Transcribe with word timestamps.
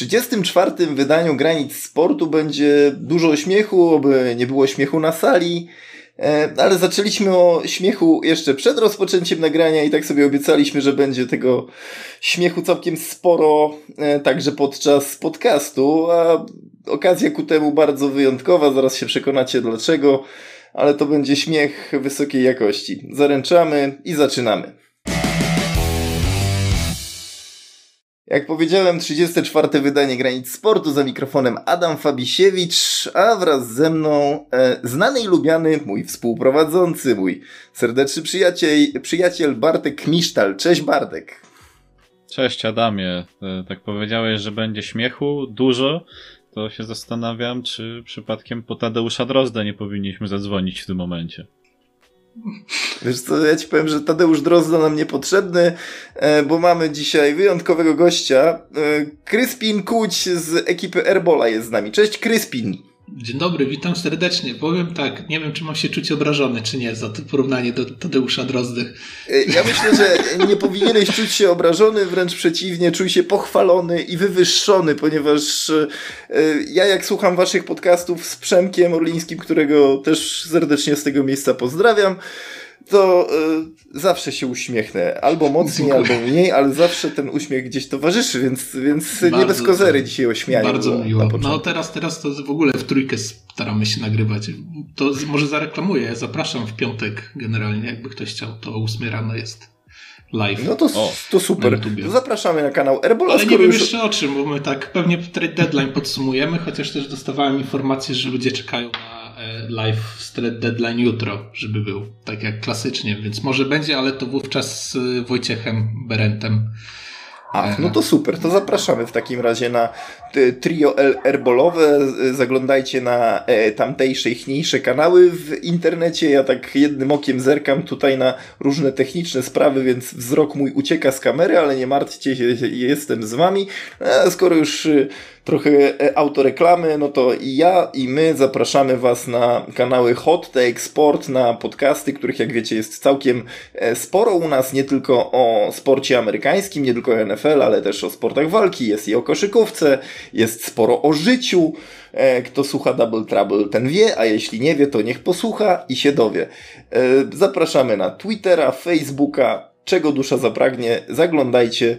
34. 0.00 0.86
wydaniu 0.86 1.36
Granic 1.36 1.76
Sportu 1.76 2.26
będzie 2.26 2.92
dużo 2.96 3.36
śmiechu, 3.36 3.96
aby 3.96 4.34
nie 4.36 4.46
było 4.46 4.66
śmiechu 4.66 5.00
na 5.00 5.12
sali. 5.12 5.68
E, 6.18 6.48
ale 6.56 6.78
zaczęliśmy 6.78 7.36
o 7.36 7.62
śmiechu 7.64 8.20
jeszcze 8.24 8.54
przed 8.54 8.78
rozpoczęciem 8.78 9.40
nagrania 9.40 9.84
i 9.84 9.90
tak 9.90 10.04
sobie 10.04 10.26
obiecaliśmy, 10.26 10.80
że 10.80 10.92
będzie 10.92 11.26
tego 11.26 11.66
śmiechu 12.20 12.62
całkiem 12.62 12.96
sporo 12.96 13.74
e, 13.98 14.20
także 14.20 14.52
podczas 14.52 15.16
podcastu, 15.16 16.10
a 16.10 16.46
okazja 16.86 17.30
ku 17.30 17.42
temu 17.42 17.72
bardzo 17.72 18.08
wyjątkowa, 18.08 18.72
zaraz 18.72 18.96
się 18.96 19.06
przekonacie 19.06 19.60
dlaczego, 19.60 20.22
ale 20.74 20.94
to 20.94 21.06
będzie 21.06 21.36
śmiech 21.36 21.92
wysokiej 22.02 22.44
jakości. 22.44 23.08
Zaręczamy 23.12 23.98
i 24.04 24.14
zaczynamy. 24.14 24.80
Jak 28.30 28.46
powiedziałem, 28.46 29.00
34. 29.00 29.80
wydanie 29.80 30.16
Granic 30.16 30.52
Sportu 30.52 30.92
za 30.92 31.04
mikrofonem 31.04 31.56
Adam 31.66 31.96
Fabisiewicz, 31.96 33.08
a 33.14 33.36
wraz 33.36 33.72
ze 33.72 33.90
mną 33.90 34.46
e, 34.52 34.80
znany 34.84 35.20
i 35.20 35.26
lubiany 35.26 35.80
mój 35.86 36.04
współprowadzący, 36.04 37.14
mój 37.14 37.40
serdeczny 37.72 38.22
przyjaciel, 38.22 39.00
przyjaciel 39.02 39.54
Bartek 39.54 40.06
Misztal. 40.06 40.56
Cześć 40.56 40.82
Bartek. 40.82 41.42
Cześć 42.30 42.64
Adamie. 42.64 43.24
E, 43.42 43.64
tak 43.68 43.80
powiedziałeś, 43.80 44.40
że 44.40 44.52
będzie 44.52 44.82
śmiechu 44.82 45.46
dużo, 45.46 46.04
to 46.54 46.70
się 46.70 46.84
zastanawiam, 46.84 47.62
czy 47.62 48.02
przypadkiem 48.04 48.62
po 48.62 48.74
Tadeusza 48.74 49.26
Drozda 49.26 49.64
nie 49.64 49.74
powinniśmy 49.74 50.28
zadzwonić 50.28 50.80
w 50.80 50.86
tym 50.86 50.96
momencie. 50.96 51.46
Wiesz 53.02 53.20
co, 53.20 53.46
ja 53.46 53.56
ci 53.56 53.68
powiem, 53.68 53.88
że 53.88 54.00
Tadeusz 54.00 54.40
Drozda 54.40 54.78
nam 54.78 54.96
niepotrzebny, 54.96 55.76
e, 56.14 56.42
bo 56.42 56.58
mamy 56.58 56.90
dzisiaj 56.90 57.34
wyjątkowego 57.34 57.94
gościa. 57.94 58.40
E, 58.40 58.60
Kryspin 59.24 59.82
Kuć 59.82 60.28
z 60.28 60.68
ekipy 60.68 61.08
Airbola 61.08 61.48
jest 61.48 61.68
z 61.68 61.70
nami. 61.70 61.92
Cześć 61.92 62.18
Kryspin. 62.18 62.89
Dzień 63.16 63.38
dobry, 63.38 63.66
witam 63.66 63.96
serdecznie. 63.96 64.54
Powiem 64.54 64.94
tak, 64.94 65.28
nie 65.28 65.40
wiem, 65.40 65.52
czy 65.52 65.64
mam 65.64 65.74
się 65.74 65.88
czuć 65.88 66.12
obrażony, 66.12 66.62
czy 66.62 66.78
nie, 66.78 66.94
za 66.94 67.08
to 67.08 67.22
porównanie 67.30 67.72
do 67.72 67.84
Tadeusza 67.84 68.44
Drozdy. 68.44 68.92
E, 69.28 69.42
ja 69.42 69.64
myślę, 69.64 69.96
że 69.96 70.18
nie 70.46 70.56
powinieneś 70.56 71.10
czuć 71.10 71.32
się 71.32 71.50
obrażony, 71.50 72.06
wręcz 72.06 72.34
przeciwnie, 72.34 72.92
czuj 72.92 73.10
się 73.10 73.22
pochwalony 73.22 74.02
i 74.02 74.16
wywyższony, 74.16 74.94
ponieważ 74.94 75.70
e, 75.70 75.86
ja 76.68 76.86
jak 76.86 77.06
słucham 77.06 77.36
waszych 77.36 77.64
podcastów 77.64 78.26
z 78.26 78.36
Przemkiem 78.36 78.94
Orlińskim, 78.94 79.38
którego 79.38 79.96
też 79.96 80.46
serdecznie 80.50 80.96
z 80.96 81.02
tego 81.02 81.24
miejsca 81.24 81.54
pozdrawiam, 81.54 82.16
to 82.90 83.28
y, 83.94 84.00
zawsze 84.00 84.32
się 84.32 84.46
uśmiechnę. 84.46 85.20
Albo 85.20 85.48
mocniej, 85.48 85.88
Dziękuję. 85.88 86.16
albo 86.16 86.28
mniej, 86.28 86.52
ale 86.52 86.74
zawsze 86.74 87.10
ten 87.10 87.28
uśmiech 87.28 87.64
gdzieś 87.64 87.88
towarzyszy, 87.88 88.40
więc, 88.40 88.76
więc 88.76 89.20
bardzo, 89.20 89.38
nie 89.38 89.46
bez 89.46 89.62
kozery 89.62 90.04
dzisiaj 90.04 90.26
ośmianie. 90.26 90.64
Bardzo 90.64 90.98
miło. 91.04 91.28
No 91.40 91.58
teraz, 91.58 91.92
teraz 91.92 92.20
to 92.20 92.30
w 92.46 92.50
ogóle 92.50 92.72
w 92.72 92.84
trójkę 92.84 93.18
staramy 93.18 93.86
się 93.86 94.00
nagrywać. 94.00 94.50
To 94.94 95.10
może 95.26 95.46
zareklamuję. 95.46 96.16
Zapraszam 96.16 96.66
w 96.66 96.76
piątek 96.76 97.32
generalnie, 97.36 97.86
jakby 97.86 98.10
ktoś 98.10 98.30
chciał. 98.30 98.48
To 98.60 98.70
o 98.74 98.84
8 98.84 99.08
rano 99.08 99.34
jest 99.34 99.70
live. 100.32 100.64
No 100.64 100.76
to, 100.76 100.88
to 101.30 101.40
super. 101.40 101.80
To 102.04 102.10
zapraszamy 102.10 102.62
na 102.62 102.70
kanał 102.70 103.00
Erbola. 103.04 103.34
Ale 103.34 103.46
nie 103.46 103.58
wiem 103.58 103.66
już... 103.66 103.80
jeszcze 103.80 104.02
o 104.02 104.08
czym, 104.08 104.34
bo 104.34 104.46
my 104.46 104.60
tak 104.60 104.92
pewnie 104.92 105.18
deadline 105.56 105.92
podsumujemy, 105.92 106.58
chociaż 106.58 106.92
też 106.92 107.08
dostawałem 107.08 107.58
informację, 107.58 108.14
że 108.14 108.28
ludzie 108.28 108.52
czekają 108.52 108.90
na 108.92 109.19
live 109.68 110.16
Street 110.18 110.58
Deadline 110.58 110.98
jutro, 110.98 111.50
żeby 111.52 111.80
był, 111.80 112.06
tak 112.24 112.42
jak 112.42 112.60
klasycznie, 112.60 113.16
więc 113.16 113.42
może 113.42 113.64
będzie, 113.64 113.98
ale 113.98 114.12
to 114.12 114.26
wówczas 114.26 114.90
z 114.90 115.26
Wojciechem 115.26 115.88
Berentem. 116.08 116.70
Ach, 117.52 117.78
no 117.78 117.90
to 117.90 118.02
super, 118.02 118.38
to 118.38 118.50
zapraszamy 118.50 119.06
w 119.06 119.12
takim 119.12 119.40
razie 119.40 119.68
na 119.68 119.88
trio 120.60 120.98
erbolowe. 121.24 121.98
Zaglądajcie 122.32 123.00
na 123.00 123.44
e, 123.46 123.72
tamtejsze, 123.72 124.30
ichniejsze 124.30 124.80
kanały 124.80 125.30
w 125.30 125.64
internecie. 125.64 126.30
Ja 126.30 126.44
tak 126.44 126.74
jednym 126.74 127.12
okiem 127.12 127.40
zerkam 127.40 127.82
tutaj 127.82 128.18
na 128.18 128.34
różne 128.60 128.92
techniczne 128.92 129.42
sprawy, 129.42 129.84
więc 129.84 130.14
wzrok 130.14 130.54
mój 130.54 130.72
ucieka 130.72 131.12
z 131.12 131.20
kamery, 131.20 131.58
ale 131.58 131.76
nie 131.76 131.86
martwcie 131.86 132.36
się, 132.36 132.44
jestem 132.70 133.22
z 133.22 133.34
wami. 133.34 133.66
Skoro 134.28 134.56
już 134.56 134.86
y, 134.86 135.08
trochę 135.44 136.00
e, 136.00 136.18
autoreklamy, 136.18 136.98
no 136.98 137.08
to 137.08 137.34
i 137.34 137.56
ja, 137.56 137.88
i 137.94 138.08
my 138.08 138.34
zapraszamy 138.36 138.96
Was 138.96 139.26
na 139.26 139.66
kanały 139.74 140.14
Hot 140.14 140.52
Take 140.52 140.80
Sport, 140.80 141.28
na 141.28 141.54
podcasty, 141.54 142.12
których 142.12 142.38
jak 142.38 142.52
wiecie 142.52 142.76
jest 142.76 143.02
całkiem 143.02 143.44
e, 143.74 143.96
sporo 143.96 144.34
u 144.34 144.48
nas, 144.48 144.72
nie 144.72 144.84
tylko 144.84 145.30
o 145.32 145.70
sporcie 145.72 146.18
amerykańskim, 146.18 146.82
nie 146.82 146.92
tylko 146.92 147.12
o 147.12 147.24
NFL, 147.24 147.62
ale 147.62 147.82
też 147.82 148.04
o 148.04 148.10
sportach 148.10 148.50
walki, 148.50 148.88
jest 148.88 149.08
i 149.08 149.14
o 149.14 149.22
koszykówce, 149.22 149.98
jest 150.32 150.64
sporo 150.64 151.02
o 151.02 151.12
życiu. 151.12 151.72
E, 152.12 152.42
kto 152.42 152.64
słucha 152.64 152.94
Double 152.94 153.24
Trouble, 153.24 153.68
ten 153.68 153.88
wie, 153.88 154.18
a 154.18 154.24
jeśli 154.24 154.60
nie 154.60 154.74
wie, 154.76 154.86
to 154.86 155.02
niech 155.02 155.18
posłucha 155.18 155.84
i 155.88 155.96
się 155.96 156.12
dowie. 156.12 156.46
Zapraszamy 157.32 157.96
na 157.96 158.10
Twittera, 158.10 158.72
Facebooka, 158.72 159.70
czego 159.84 160.12
dusza 160.12 160.36
zapragnie, 160.36 161.00
zaglądajcie. 161.08 161.98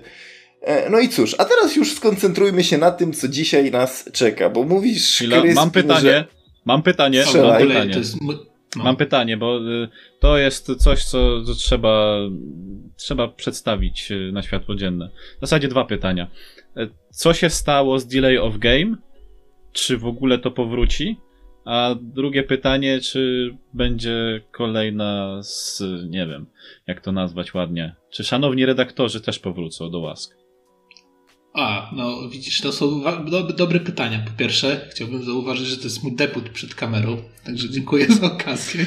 E, 0.62 0.90
no 0.90 1.00
i 1.00 1.09
cóż, 1.09 1.36
a 1.38 1.46
teraz 1.46 1.76
już 1.76 1.94
skoncentrujmy 1.94 2.64
się 2.64 2.78
na 2.78 2.92
tym, 2.92 3.14
co 3.14 3.28
dzisiaj 3.28 3.72
nas 3.72 4.09
czeka, 4.14 4.50
bo 4.50 4.64
mówisz. 4.64 5.16
Chwila, 5.16 5.44
mam 5.56 5.72
pytanie. 5.72 6.02
Że... 6.02 6.26
Mam 6.66 6.84
pytanie. 6.84 7.24
Mam 7.36 7.58
pytanie. 7.68 8.02
No. 8.76 8.84
Mam 8.84 8.96
pytanie, 8.96 9.38
bo 9.38 9.58
y, 9.58 9.90
to 10.20 10.38
jest 10.38 10.72
coś, 10.78 11.03
co, 11.03 11.44
co 11.44 11.53
trzeba, 11.56 12.18
trzeba 12.96 13.28
przedstawić 13.28 14.12
y, 14.12 14.32
na 14.34 14.42
światło 14.42 14.76
dzienne. 14.76 15.09
W 15.38 15.42
zasadzie 15.42 15.68
dwa 15.68 15.86
pytania. 15.86 16.28
E, 16.78 16.88
co 17.12 17.34
się 17.34 17.50
stało 17.50 18.00
z 18.00 18.08
Delay 18.08 18.38
of 18.38 18.58
Game? 18.58 18.96
Czy 19.72 19.98
w 19.98 20.06
ogóle 20.06 20.40
to 20.40 20.52
powróci? 20.52 21.18
A 21.66 21.96
drugie 22.02 22.44
pytanie, 22.44 23.00
czy 23.00 23.52
będzie 23.74 24.42
kolejna 24.52 25.40
z, 25.44 25.84
nie 26.09 26.28
wiem, 26.28 26.46
jak 26.88 27.02
to 27.02 27.12
nazwać 27.12 27.54
ładnie. 27.54 27.96
Czy 28.09 28.24
szanowni 28.24 28.66
redaktorzy 28.66 29.22
też 29.22 29.40
powrócą 29.40 29.92
do 29.92 30.00
łask? 30.00 30.42
A, 31.54 31.90
no 31.96 32.30
widzisz, 32.30 32.62
to 32.62 32.72
są 32.72 33.02
do, 33.30 33.44
dobre 33.44 33.80
pytania. 33.80 34.26
Po 34.26 34.38
pierwsze, 34.38 34.88
chciałbym 34.92 35.24
zauważyć, 35.24 35.68
że 35.68 35.78
to 35.78 35.84
jest 35.84 36.03
mój 36.03 36.16
debut 36.16 36.50
przed 36.50 36.76
kamerą, 36.76 37.18
także 37.46 37.70
dziękuję 37.70 38.08
za 38.08 38.28
okazję. 38.28 38.86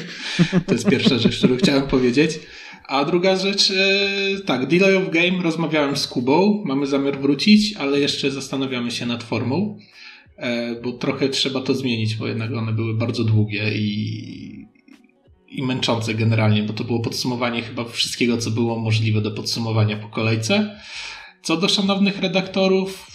To 0.67 0.73
jest 0.73 0.89
pierwsza 0.89 1.17
rzecz, 1.17 1.37
którą 1.37 1.57
chciałem 1.57 1.87
powiedzieć. 1.87 2.39
A 2.87 3.05
druga 3.05 3.35
rzecz, 3.35 3.71
e, 3.71 4.41
tak, 4.45 4.67
Delay 4.67 4.95
of 4.95 5.09
Game 5.09 5.43
rozmawiałem 5.43 5.97
z 5.97 6.07
Kubą, 6.07 6.63
mamy 6.65 6.87
zamiar 6.87 7.19
wrócić, 7.19 7.73
ale 7.73 7.99
jeszcze 7.99 8.31
zastanawiamy 8.31 8.91
się 8.91 9.05
nad 9.05 9.23
formą, 9.23 9.77
e, 10.37 10.81
bo 10.81 10.91
trochę 10.91 11.29
trzeba 11.29 11.61
to 11.61 11.73
zmienić, 11.73 12.15
bo 12.15 12.27
jednak 12.27 12.53
one 12.53 12.73
były 12.73 12.93
bardzo 12.93 13.23
długie 13.23 13.77
i, 13.77 14.67
i 15.47 15.63
męczące 15.63 16.13
generalnie, 16.13 16.63
bo 16.63 16.73
to 16.73 16.83
było 16.83 16.99
podsumowanie 16.99 17.61
chyba 17.61 17.85
wszystkiego, 17.85 18.37
co 18.37 18.51
było 18.51 18.79
możliwe 18.79 19.21
do 19.21 19.31
podsumowania 19.31 19.97
po 19.97 20.07
kolejce. 20.07 20.79
Co 21.43 21.57
do 21.57 21.69
szanownych 21.69 22.19
redaktorów, 22.19 23.07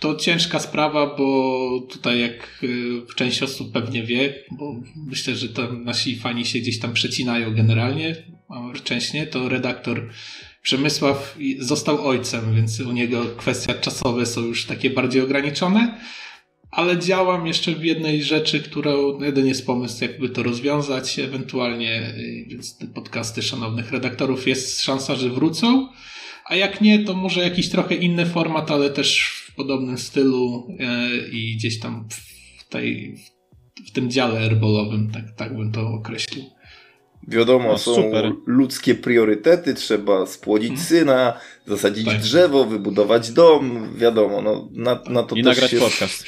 to 0.00 0.14
ciężka 0.14 0.58
sprawa, 0.58 1.16
bo 1.16 1.80
tutaj 1.90 2.20
jak 2.20 2.60
y, 2.62 3.14
część 3.16 3.42
osób 3.42 3.72
pewnie 3.72 4.02
wie, 4.02 4.34
bo 4.50 4.80
myślę, 4.96 5.36
że 5.36 5.48
tam 5.48 5.84
nasi 5.84 6.16
fani 6.16 6.44
się 6.44 6.58
gdzieś 6.58 6.78
tam 6.78 6.92
przecinają 6.92 7.54
generalnie, 7.54 8.16
nie, 9.14 9.26
to 9.26 9.48
redaktor 9.48 10.08
Przemysław 10.66 11.38
został 11.58 12.06
ojcem, 12.06 12.54
więc 12.54 12.80
u 12.80 12.92
niego 12.92 13.24
kwestia 13.36 13.74
czasowe 13.74 14.26
są 14.26 14.40
już 14.40 14.64
takie 14.64 14.90
bardziej 14.90 15.22
ograniczone. 15.22 16.00
Ale 16.70 16.98
działam 16.98 17.46
jeszcze 17.46 17.72
w 17.72 17.84
jednej 17.84 18.22
rzeczy, 18.22 18.60
którą 18.60 19.22
jeden 19.22 19.46
jest 19.46 19.66
pomysł, 19.66 20.04
jakby 20.04 20.28
to 20.28 20.42
rozwiązać, 20.42 21.18
ewentualnie, 21.18 22.14
więc 22.46 22.78
te 22.78 22.86
podcasty 22.86 23.42
szanownych 23.42 23.92
redaktorów 23.92 24.48
jest 24.48 24.82
szansa, 24.82 25.16
że 25.16 25.30
wrócą. 25.30 25.88
A 26.44 26.56
jak 26.56 26.80
nie, 26.80 27.04
to 27.04 27.14
może 27.14 27.42
jakiś 27.42 27.68
trochę 27.68 27.94
inny 27.94 28.26
format, 28.26 28.70
ale 28.70 28.90
też 28.90 29.26
w 29.46 29.54
podobnym 29.54 29.98
stylu 29.98 30.68
e, 30.80 31.08
i 31.28 31.56
gdzieś 31.56 31.80
tam 31.80 32.08
w, 32.58 32.68
tej, 32.68 33.16
w 33.86 33.90
tym 33.90 34.10
dziale 34.10 34.40
herbolowym, 34.40 35.10
tak, 35.10 35.24
tak 35.36 35.56
bym 35.56 35.72
to 35.72 35.88
określił. 35.88 36.55
Wiadomo, 37.28 37.68
no, 37.68 37.78
są 37.78 37.94
super. 37.94 38.32
ludzkie 38.46 38.94
priorytety, 38.94 39.74
trzeba 39.74 40.26
spłodzić 40.26 40.68
hmm. 40.68 40.86
syna, 40.86 41.32
zasadzić 41.66 42.06
tak. 42.06 42.20
drzewo, 42.20 42.64
wybudować 42.64 43.30
dom, 43.30 43.88
wiadomo, 43.96 44.42
no, 44.42 44.68
na, 44.72 45.00
na 45.10 45.22
to 45.22 45.36
I 45.36 45.42
też 45.42 45.56
nagrać 45.56 45.74
podcast 45.80 46.26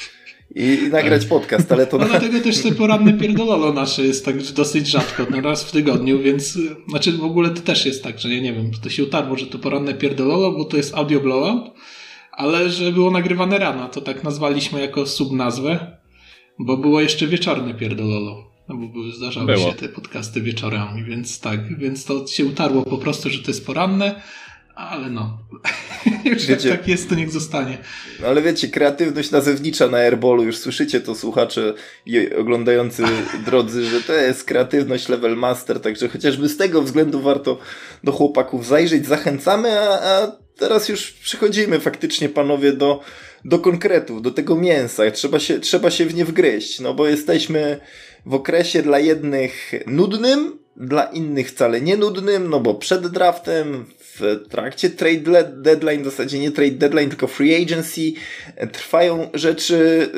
i, 0.55 0.61
i 0.61 0.89
nagrać 0.89 1.21
tak. 1.21 1.29
podcast, 1.29 1.71
ale 1.71 1.87
to... 1.87 1.97
No 1.99 2.05
dlatego 2.05 2.39
też 2.39 2.63
te 2.63 2.71
poranne 2.71 3.13
pierdololo 3.13 3.73
nasze 3.73 4.03
jest 4.03 4.25
tak 4.25 4.43
dosyć 4.43 4.87
rzadko, 4.87 5.25
no 5.31 5.41
raz 5.41 5.63
w 5.63 5.71
tygodniu, 5.71 6.19
więc 6.19 6.57
znaczy 6.89 7.11
w 7.11 7.23
ogóle 7.23 7.49
to 7.49 7.61
też 7.61 7.85
jest 7.85 8.03
tak, 8.03 8.19
że 8.19 8.29
ja 8.29 8.41
nie 8.41 8.53
wiem, 8.53 8.71
to 8.83 8.89
się 8.89 9.03
utarło, 9.03 9.37
że 9.37 9.45
to 9.45 9.59
poranne 9.59 9.93
pierdololo, 9.93 10.51
bo 10.51 10.65
to 10.65 10.77
jest 10.77 10.93
audio 10.93 11.19
blowout, 11.19 11.71
ale 12.31 12.69
że 12.69 12.91
było 12.91 13.11
nagrywane 13.11 13.59
rano, 13.59 13.89
to 13.89 14.01
tak 14.01 14.23
nazwaliśmy 14.23 14.81
jako 14.81 15.05
subnazwę, 15.05 15.97
bo 16.59 16.77
było 16.77 17.01
jeszcze 17.01 17.27
wieczorne 17.27 17.73
pierdololo. 17.73 18.48
No 18.69 18.75
bo 18.75 18.87
były, 18.87 19.11
zdarzały 19.11 19.53
było. 19.53 19.71
się 19.71 19.77
te 19.77 19.89
podcasty 19.89 20.41
wieczorami, 20.41 21.03
więc 21.03 21.39
tak, 21.39 21.77
więc 21.77 22.05
to 22.05 22.27
się 22.27 22.45
utarło 22.45 22.83
po 22.83 22.97
prostu, 22.97 23.29
że 23.29 23.39
to 23.39 23.51
jest 23.51 23.65
poranne, 23.65 24.21
Ale 24.75 25.09
no. 25.09 25.37
Już 26.25 26.45
wiecie, 26.45 26.69
jak 26.69 26.79
tak 26.79 26.87
jest, 26.87 27.09
to 27.09 27.15
niech 27.15 27.31
zostanie. 27.31 27.77
No 28.21 28.27
ale 28.27 28.41
wiecie, 28.41 28.67
kreatywność 28.67 29.31
nazewnicza 29.31 29.87
na 29.87 29.97
Airballu, 29.97 30.43
już 30.43 30.57
słyszycie 30.57 31.01
to 31.01 31.15
słuchacze 31.15 31.73
i 32.05 32.33
oglądający 32.33 33.03
drodzy, 33.45 33.85
że 33.85 34.01
to 34.01 34.13
jest 34.13 34.43
kreatywność 34.43 35.09
level 35.09 35.37
master, 35.37 35.79
także 35.79 36.09
chociażby 36.09 36.49
z 36.49 36.57
tego 36.57 36.81
względu 36.81 37.21
warto 37.21 37.59
do 38.03 38.11
chłopaków 38.11 38.65
zajrzeć. 38.65 39.07
Zachęcamy, 39.07 39.79
a, 39.79 39.99
a 40.01 40.31
teraz 40.57 40.89
już 40.89 41.11
przechodzimy 41.11 41.79
faktycznie, 41.79 42.29
panowie, 42.29 42.73
do, 42.73 43.01
do 43.45 43.59
konkretów, 43.59 44.21
do 44.21 44.31
tego 44.31 44.55
mięsa. 44.55 45.11
Trzeba 45.11 45.39
się, 45.39 45.59
trzeba 45.59 45.91
się 45.91 46.05
w 46.05 46.15
nie 46.15 46.25
wgryźć, 46.25 46.79
no 46.79 46.93
bo 46.93 47.07
jesteśmy 47.07 47.79
w 48.25 48.33
okresie 48.33 48.81
dla 48.81 48.99
jednych 48.99 49.71
nudnym, 49.87 50.59
dla 50.79 51.03
innych 51.03 51.49
wcale 51.49 51.81
nie 51.81 51.97
nudnym, 51.97 52.49
no 52.49 52.59
bo 52.59 52.73
przed 52.73 53.07
draftem, 53.07 53.85
w 53.99 54.47
trakcie 54.49 54.89
trade 54.89 55.43
deadline, 55.43 56.01
w 56.01 56.05
zasadzie 56.05 56.39
nie 56.39 56.51
trade 56.51 56.71
deadline, 56.71 57.09
tylko 57.09 57.27
free 57.27 57.63
agency, 57.63 58.01
trwają 58.71 59.29
rzeczy, 59.33 60.09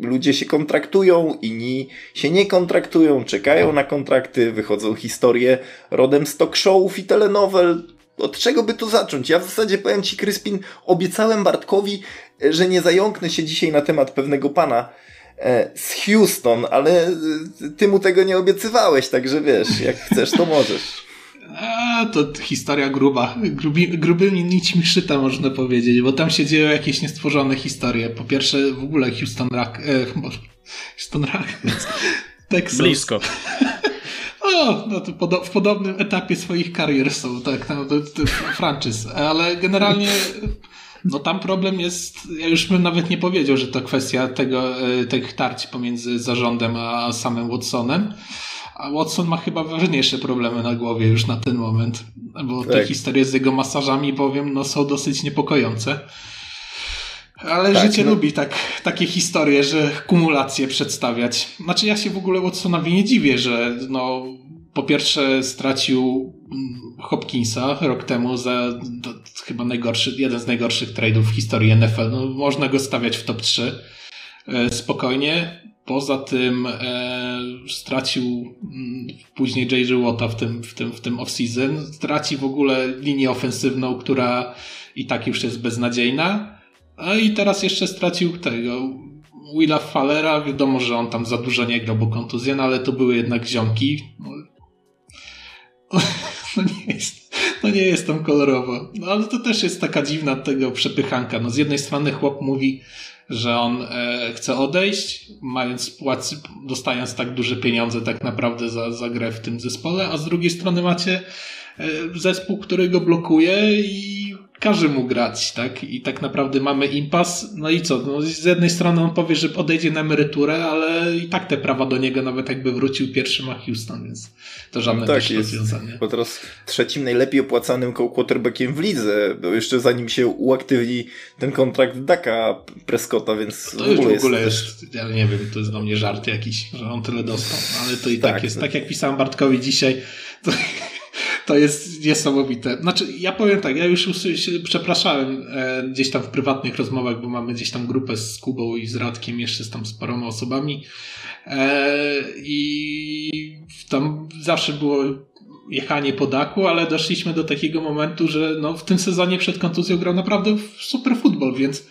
yy, 0.00 0.08
ludzie 0.08 0.34
się 0.34 0.46
kontraktują, 0.46 1.38
inni 1.42 1.88
się 2.14 2.30
nie 2.30 2.46
kontraktują, 2.46 3.24
czekają 3.24 3.72
na 3.72 3.84
kontrakty, 3.84 4.52
wychodzą 4.52 4.94
historie 4.94 5.58
rodem 5.90 6.26
z 6.26 6.36
talk 6.36 6.56
showów 6.56 6.98
i 6.98 7.04
telenowel. 7.04 7.82
Od 8.18 8.38
czego 8.38 8.62
by 8.62 8.74
tu 8.74 8.88
zacząć? 8.88 9.30
Ja 9.30 9.38
w 9.38 9.44
zasadzie 9.44 9.78
powiem 9.78 10.02
Ci, 10.02 10.16
Kryspin, 10.16 10.58
obiecałem 10.86 11.44
Bartkowi, 11.44 12.02
że 12.50 12.68
nie 12.68 12.80
zająknę 12.80 13.30
się 13.30 13.44
dzisiaj 13.44 13.72
na 13.72 13.80
temat 13.80 14.10
pewnego 14.10 14.50
pana, 14.50 14.88
E, 14.88 15.05
z 15.74 16.04
Houston, 16.04 16.66
ale 16.70 17.06
e, 17.06 17.10
ty 17.76 17.88
mu 17.88 17.98
tego 17.98 18.24
nie 18.24 18.38
obiecywałeś, 18.38 19.08
także 19.08 19.40
wiesz, 19.40 19.80
jak 19.80 19.96
chcesz, 20.00 20.30
to 20.30 20.46
możesz. 20.46 20.82
A, 21.56 22.06
to 22.12 22.32
historia 22.40 22.88
gruba. 22.88 23.34
Grubi, 23.44 23.88
grubymi 23.88 24.44
nićmi 24.44 24.82
szyta, 24.82 25.18
można 25.18 25.50
powiedzieć, 25.50 26.02
bo 26.02 26.12
tam 26.12 26.30
się 26.30 26.46
dzieją 26.46 26.70
jakieś 26.70 27.02
niestworzone 27.02 27.56
historie. 27.56 28.10
Po 28.10 28.24
pierwsze, 28.24 28.72
w 28.72 28.84
ogóle 28.84 29.10
Houston 29.10 29.48
Rock, 29.52 29.78
e, 29.78 30.06
Houston 30.96 31.24
Rockets, 31.24 31.86
Texas. 32.48 32.78
Blisko. 32.78 33.20
O, 34.58 34.86
no 34.88 35.00
to 35.00 35.12
podo 35.12 35.44
w 35.44 35.50
podobnym 35.50 35.94
etapie 35.98 36.36
swoich 36.36 36.72
karier 36.72 37.14
są, 37.14 37.42
tak, 37.42 37.68
no, 37.68 37.84
to, 37.84 38.00
to 38.00 38.26
franchise, 38.26 39.14
ale 39.14 39.56
generalnie 39.56 40.08
no 41.04 41.18
tam 41.18 41.40
problem 41.40 41.80
jest, 41.80 42.18
ja 42.38 42.48
już 42.48 42.66
bym 42.66 42.82
nawet 42.82 43.10
nie 43.10 43.18
powiedział, 43.18 43.56
że 43.56 43.66
to 43.66 43.80
kwestia 43.80 44.28
tego, 44.28 44.88
e, 45.00 45.04
tych 45.04 45.32
tarć 45.32 45.66
pomiędzy 45.66 46.18
zarządem 46.18 46.76
a 46.76 47.12
samym 47.12 47.48
Watsonem. 47.48 48.14
A 48.76 48.90
Watson 48.90 49.28
ma 49.28 49.36
chyba 49.36 49.64
ważniejsze 49.64 50.18
problemy 50.18 50.62
na 50.62 50.74
głowie 50.74 51.06
już 51.06 51.26
na 51.26 51.36
ten 51.36 51.56
moment, 51.56 52.04
bo 52.44 52.64
tak. 52.64 52.72
te 52.72 52.86
historie 52.86 53.24
z 53.24 53.32
jego 53.32 53.52
masażami, 53.52 54.12
powiem, 54.12 54.52
no 54.52 54.64
są 54.64 54.86
dosyć 54.86 55.22
niepokojące. 55.22 56.00
Ale 57.36 57.72
tak, 57.72 57.86
życie 57.86 58.04
no. 58.04 58.10
lubi 58.10 58.32
tak, 58.32 58.54
takie 58.82 59.06
historie, 59.06 59.64
że 59.64 59.90
kumulacje 60.06 60.68
przedstawiać. 60.68 61.48
Znaczy 61.64 61.86
ja 61.86 61.96
się 61.96 62.10
w 62.10 62.16
ogóle 62.16 62.40
Watsonowi 62.40 62.94
nie 62.94 63.04
dziwię, 63.04 63.38
że 63.38 63.76
no 63.88 64.24
po 64.74 64.82
pierwsze 64.82 65.42
stracił 65.42 66.32
mm, 66.52 66.96
Hopkinsa 67.00 67.78
rok 67.80 68.04
temu 68.04 68.36
za 68.36 68.78
chyba 69.46 69.64
najgorszy, 69.64 70.14
jeden 70.18 70.40
z 70.40 70.46
najgorszych 70.46 70.92
trade'ów 70.92 71.22
w 71.22 71.34
historii 71.34 71.76
NFL. 71.76 72.10
No, 72.10 72.26
można 72.26 72.68
go 72.68 72.78
stawiać 72.78 73.16
w 73.16 73.24
top 73.24 73.42
3 73.42 73.78
e, 74.48 74.70
spokojnie. 74.70 75.60
Poza 75.84 76.18
tym 76.18 76.66
e, 76.66 77.40
stracił 77.68 78.54
mm, 78.72 79.06
później 79.34 79.68
J.J. 79.72 80.02
Watta 80.02 80.28
w 80.28 80.36
tym, 80.36 80.62
w 80.62 80.74
tym, 80.74 80.92
w 80.92 81.00
tym 81.00 81.16
off-season. 81.16 81.92
Straci 81.92 82.36
w 82.36 82.44
ogóle 82.44 82.88
linię 82.98 83.30
ofensywną, 83.30 83.98
która 83.98 84.54
i 84.96 85.06
tak 85.06 85.26
już 85.26 85.44
jest 85.44 85.60
beznadziejna. 85.60 86.58
A 86.96 87.14
i 87.14 87.30
teraz 87.30 87.62
jeszcze 87.62 87.86
stracił 87.86 88.38
tego 88.38 88.80
Willa 89.58 89.78
Fallera. 89.78 90.40
Wiadomo, 90.40 90.80
że 90.80 90.96
on 90.96 91.10
tam 91.10 91.26
za 91.26 91.38
dużo 91.38 91.64
nie 91.64 91.80
grał, 91.80 91.96
bo 91.96 92.06
kontuzja, 92.06 92.54
no 92.54 92.62
ale 92.62 92.78
to 92.78 92.92
były 92.92 93.16
jednak 93.16 93.46
ziomki. 93.46 94.04
No, 94.18 94.30
no 96.56 96.62
nie 96.62 96.94
jest, 96.94 97.25
no 97.62 97.70
nie 97.70 97.82
jest 97.82 98.06
tam 98.06 98.24
kolorowo. 98.24 98.90
No 98.94 99.06
ale 99.06 99.24
to 99.24 99.38
też 99.38 99.62
jest 99.62 99.80
taka 99.80 100.02
dziwna 100.02 100.36
tego 100.36 100.70
przepychanka. 100.70 101.40
No 101.40 101.50
z 101.50 101.56
jednej 101.56 101.78
strony 101.78 102.12
chłop 102.12 102.40
mówi, 102.40 102.80
że 103.30 103.58
on 103.58 103.82
e, 103.82 104.32
chce 104.34 104.56
odejść, 104.56 105.30
mając 105.40 105.90
płacy, 105.90 106.36
dostając 106.66 107.14
tak 107.14 107.34
duże 107.34 107.56
pieniądze 107.56 108.00
tak 108.00 108.24
naprawdę 108.24 108.70
za, 108.70 108.90
za 108.92 109.10
grę 109.10 109.32
w 109.32 109.40
tym 109.40 109.60
zespole, 109.60 110.08
a 110.08 110.16
z 110.16 110.24
drugiej 110.24 110.50
strony 110.50 110.82
macie 110.82 111.22
e, 111.78 111.86
zespół, 112.14 112.58
który 112.58 112.88
go 112.88 113.00
blokuje 113.00 113.80
i 113.80 114.25
każe 114.60 114.88
mu 114.88 115.04
grać, 115.04 115.52
tak? 115.52 115.84
I 115.84 116.00
tak 116.00 116.22
naprawdę 116.22 116.60
mamy 116.60 116.86
impas. 116.86 117.46
No 117.56 117.70
i 117.70 117.82
co? 117.82 117.98
No 117.98 118.22
z 118.22 118.44
jednej 118.44 118.70
strony 118.70 119.00
on 119.00 119.14
powie, 119.14 119.36
że 119.36 119.54
odejdzie 119.54 119.90
na 119.90 120.00
emeryturę, 120.00 120.64
ale 120.64 121.16
i 121.16 121.28
tak 121.28 121.46
te 121.46 121.56
prawa 121.56 121.86
do 121.86 121.98
niego, 121.98 122.22
nawet 122.22 122.48
jakby 122.48 122.72
wrócił 122.72 123.12
pierwszy 123.12 123.42
ma 123.42 123.58
Houston, 123.58 124.04
więc 124.04 124.30
to 124.70 124.82
żadne 124.82 125.00
no 125.00 125.06
tak, 125.06 125.16
też 125.16 125.30
jest, 125.30 125.52
rozwiązanie. 125.52 125.96
Bo 126.00 126.08
teraz 126.08 126.40
trzecim 126.66 127.04
najlepiej 127.04 127.40
opłacanym 127.40 127.92
quarterbackiem 127.92 128.74
w 128.74 128.80
lidze, 128.80 129.36
bo 129.42 129.48
jeszcze 129.48 129.80
zanim 129.80 130.08
się 130.08 130.26
uaktywni 130.26 131.06
ten 131.38 131.52
kontrakt 131.52 131.98
Daka 131.98 132.54
Prescotta, 132.86 133.36
więc 133.36 133.70
to 133.70 133.84
w 133.84 133.90
ogóle, 133.90 134.14
w 134.14 134.18
ogóle 134.18 134.40
jest, 134.40 134.82
jest, 134.82 134.94
ja 134.94 135.08
nie 135.08 135.26
wiem, 135.26 135.50
to 135.52 135.58
jest 135.58 135.70
dla 135.70 135.80
mnie 135.80 135.96
żart 135.96 136.26
jakiś, 136.26 136.70
że 136.70 136.90
on 136.90 137.02
tyle 137.02 137.24
dostał, 137.24 137.58
ale 137.86 137.96
to 137.96 138.10
i 138.10 138.18
tak, 138.18 138.34
tak 138.34 138.44
jest. 138.44 138.60
Tak 138.60 138.74
jak 138.74 138.88
pisałem 138.88 139.16
Bartkowi 139.16 139.60
dzisiaj, 139.60 140.02
to 140.42 140.52
to 141.46 141.58
jest 141.58 142.04
niesamowite. 142.04 142.78
Znaczy, 142.80 143.06
ja 143.18 143.32
powiem 143.32 143.60
tak, 143.60 143.76
ja 143.76 143.84
już 143.84 144.08
przepraszałem 144.64 145.46
e, 145.50 145.88
gdzieś 145.88 146.10
tam 146.10 146.22
w 146.22 146.26
prywatnych 146.26 146.76
rozmowach, 146.76 147.20
bo 147.22 147.28
mamy 147.28 147.54
gdzieś 147.54 147.70
tam 147.70 147.86
grupę 147.86 148.16
z 148.16 148.38
Kubą 148.38 148.76
i 148.76 148.86
z 148.86 148.96
Radkiem, 148.96 149.40
jeszcze 149.40 149.64
z 149.64 149.70
tam 149.70 149.86
z 149.86 149.92
paroma 149.92 150.26
osobami 150.26 150.84
e, 151.46 152.22
i 152.36 153.30
tam 153.88 154.28
zawsze 154.42 154.72
było 154.72 155.04
jechanie 155.70 156.12
po 156.12 156.26
daku, 156.26 156.66
ale 156.66 156.86
doszliśmy 156.86 157.32
do 157.32 157.44
takiego 157.44 157.80
momentu, 157.80 158.28
że 158.28 158.56
no, 158.60 158.76
w 158.76 158.84
tym 158.84 158.98
sezonie 158.98 159.38
przed 159.38 159.58
kontuzją 159.58 159.98
grał 159.98 160.14
naprawdę 160.14 160.56
super 160.80 161.16
futbol, 161.16 161.54
więc 161.54 161.86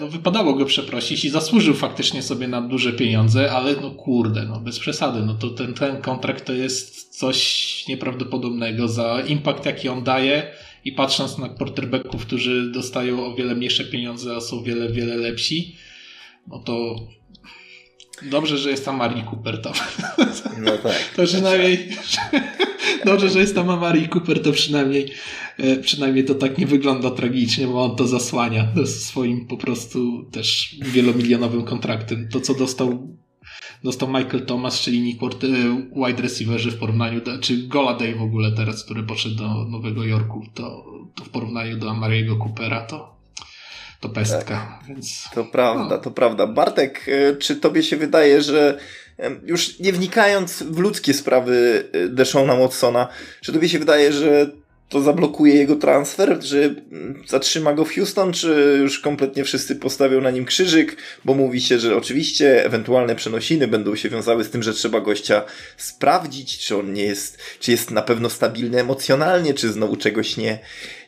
no, 0.00 0.08
wypadało 0.08 0.54
go 0.54 0.64
przeprosić 0.64 1.24
i 1.24 1.30
zasłużył 1.30 1.74
faktycznie 1.74 2.22
sobie 2.22 2.48
na 2.48 2.60
duże 2.60 2.92
pieniądze, 2.92 3.52
ale 3.52 3.76
no 3.76 3.90
kurde, 3.90 4.44
no 4.44 4.60
bez 4.60 4.78
przesady, 4.78 5.20
no 5.20 5.34
to 5.34 5.50
ten, 5.50 5.74
ten 5.74 6.02
kontrakt 6.02 6.44
to 6.44 6.52
jest 6.52 7.18
coś 7.18 7.84
nieprawdopodobnego 7.88 8.88
za 8.88 9.20
impact, 9.20 9.66
jaki 9.66 9.88
on 9.88 10.04
daje 10.04 10.52
i 10.84 10.92
patrząc 10.92 11.38
na 11.38 11.48
quarterbacków, 11.48 12.26
którzy 12.26 12.70
dostają 12.72 13.26
o 13.26 13.34
wiele 13.34 13.54
mniejsze 13.54 13.84
pieniądze, 13.84 14.36
a 14.36 14.40
są 14.40 14.62
wiele, 14.62 14.92
wiele 14.92 15.16
lepsi, 15.16 15.76
no 16.48 16.58
to 16.58 16.96
dobrze, 18.22 18.58
że 18.58 18.70
jest 18.70 18.84
tam 18.84 18.96
Mari 18.96 19.22
Cooper 19.30 19.62
tam. 19.62 19.72
No 20.58 20.78
tak. 20.78 20.96
To 21.16 21.24
przynajmniej 21.24 21.88
dobrze, 23.04 23.28
że 23.28 23.40
jest 23.40 23.54
tam 23.54 23.70
Amari 23.70 24.08
Cooper, 24.08 24.42
to 24.42 24.52
przynajmniej 24.52 25.12
E, 25.58 25.76
przynajmniej 25.76 26.24
to 26.24 26.34
tak 26.34 26.58
nie 26.58 26.66
wygląda 26.66 27.10
tragicznie, 27.10 27.66
bo 27.66 27.84
on 27.84 27.96
to 27.96 28.06
zasłania 28.06 28.68
swoim 28.84 29.46
po 29.46 29.56
prostu 29.56 30.24
też 30.30 30.76
wielomilionowym 30.82 31.64
kontraktem. 31.64 32.28
To, 32.28 32.40
co 32.40 32.54
dostał 32.54 33.16
dostał 33.84 34.08
Michael 34.08 34.46
Thomas, 34.46 34.80
czyli 34.80 35.00
Nick 35.00 35.22
e, 35.22 35.26
wide 35.96 36.22
receiverzy 36.22 36.70
w 36.70 36.78
porównaniu 36.78 37.20
do, 37.20 37.38
czy 37.38 37.68
Goladay 37.68 38.14
w 38.14 38.22
ogóle 38.22 38.52
teraz, 38.52 38.84
który 38.84 39.02
poszedł 39.02 39.34
do 39.34 39.64
Nowego 39.64 40.04
Jorku, 40.04 40.46
to, 40.54 40.84
to 41.14 41.24
w 41.24 41.28
porównaniu 41.28 41.78
do 41.78 41.90
Amariego 41.90 42.36
Coopera 42.36 42.80
to 42.80 43.12
to 44.00 44.08
pestka, 44.08 44.44
tak. 44.44 44.88
więc... 44.88 45.28
To 45.34 45.44
prawda, 45.44 45.96
no. 45.96 45.98
to 45.98 46.10
prawda. 46.10 46.46
Bartek, 46.46 47.08
e, 47.08 47.36
czy 47.36 47.56
tobie 47.56 47.82
się 47.82 47.96
wydaje, 47.96 48.42
że 48.42 48.78
już 49.46 49.78
nie 49.78 49.92
wnikając 49.92 50.62
w 50.62 50.78
ludzkie 50.78 51.14
sprawy 51.14 51.84
Deshona 52.08 52.56
Watsona, 52.56 53.08
czy 53.40 53.52
tobie 53.52 53.68
się 53.68 53.78
wydaje, 53.78 54.12
że 54.12 54.50
to 54.92 55.00
zablokuje 55.00 55.54
jego 55.54 55.76
transfer, 55.76 56.38
czy 56.40 56.82
zatrzyma 57.26 57.74
go 57.74 57.84
w 57.84 57.94
Houston, 57.94 58.32
czy 58.32 58.78
już 58.80 58.98
kompletnie 58.98 59.44
wszyscy 59.44 59.76
postawią 59.76 60.20
na 60.20 60.30
nim 60.30 60.44
krzyżyk, 60.44 60.96
bo 61.24 61.34
mówi 61.34 61.60
się, 61.60 61.78
że 61.78 61.96
oczywiście 61.96 62.64
ewentualne 62.64 63.14
przenosiny 63.14 63.68
będą 63.68 63.96
się 63.96 64.08
wiązały 64.08 64.44
z 64.44 64.50
tym, 64.50 64.62
że 64.62 64.72
trzeba 64.72 65.00
gościa 65.00 65.44
sprawdzić, 65.76 66.58
czy 66.58 66.76
on 66.76 66.92
nie 66.92 67.02
jest, 67.02 67.38
czy 67.60 67.70
jest 67.70 67.90
na 67.90 68.02
pewno 68.02 68.30
stabilny 68.30 68.80
emocjonalnie, 68.80 69.54
czy 69.54 69.72
znowu 69.72 69.96
czegoś 69.96 70.36
nie, 70.36 70.58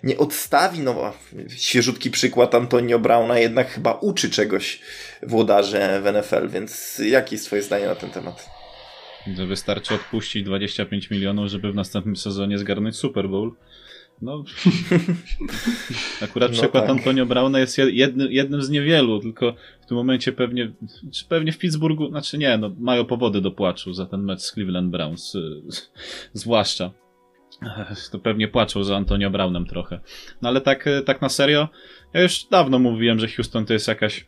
nie 0.02 0.18
odstawi. 0.18 0.78
No, 0.80 1.12
świeżutki 1.56 2.10
przykład 2.10 2.54
Antonio 2.54 2.98
Browna 2.98 3.38
jednak 3.38 3.70
chyba 3.70 3.92
uczy 3.92 4.30
czegoś 4.30 4.80
włodarze 5.22 6.02
w 6.04 6.12
NFL, 6.12 6.48
więc 6.48 7.00
jakie 7.04 7.34
jest 7.34 7.46
twoje 7.46 7.62
zdanie 7.62 7.86
na 7.86 7.94
ten 7.94 8.10
temat? 8.10 8.54
Wystarczy 9.26 9.94
odpuścić 9.94 10.44
25 10.44 11.10
milionów, 11.10 11.48
żeby 11.48 11.72
w 11.72 11.74
następnym 11.74 12.16
sezonie 12.16 12.58
zgarnąć 12.58 12.96
Super 12.96 13.28
Bowl. 13.28 13.52
No, 14.22 14.44
akurat 16.22 16.50
no 16.50 16.58
przykład 16.58 16.86
tak. 16.86 16.90
Antonio 16.90 17.26
Brauna 17.26 17.60
jest 17.60 17.78
jednym, 17.78 18.32
jednym 18.32 18.62
z 18.62 18.70
niewielu, 18.70 19.20
tylko 19.20 19.54
w 19.82 19.86
tym 19.86 19.96
momencie 19.96 20.32
pewnie, 20.32 20.72
czy 21.12 21.24
pewnie 21.24 21.52
w 21.52 21.58
Pittsburghu, 21.58 22.08
znaczy 22.08 22.38
nie, 22.38 22.58
no, 22.58 22.70
mają 22.78 23.04
powody 23.04 23.40
do 23.40 23.50
płaczu 23.50 23.94
za 23.94 24.06
ten 24.06 24.22
mecz 24.22 24.40
z 24.40 24.52
Cleveland 24.52 24.90
Browns, 24.90 25.36
zwłaszcza. 26.32 26.90
To 28.12 28.18
pewnie 28.18 28.48
płaczą 28.48 28.84
za 28.84 28.96
Antonio 28.96 29.30
Brownem 29.30 29.66
trochę. 29.66 30.00
No 30.42 30.48
ale 30.48 30.60
tak, 30.60 30.88
tak 31.06 31.22
na 31.22 31.28
serio, 31.28 31.68
ja 32.14 32.22
już 32.22 32.44
dawno 32.44 32.78
mówiłem, 32.78 33.18
że 33.18 33.28
Houston 33.28 33.66
to 33.66 33.72
jest 33.72 33.88
jakaś 33.88 34.26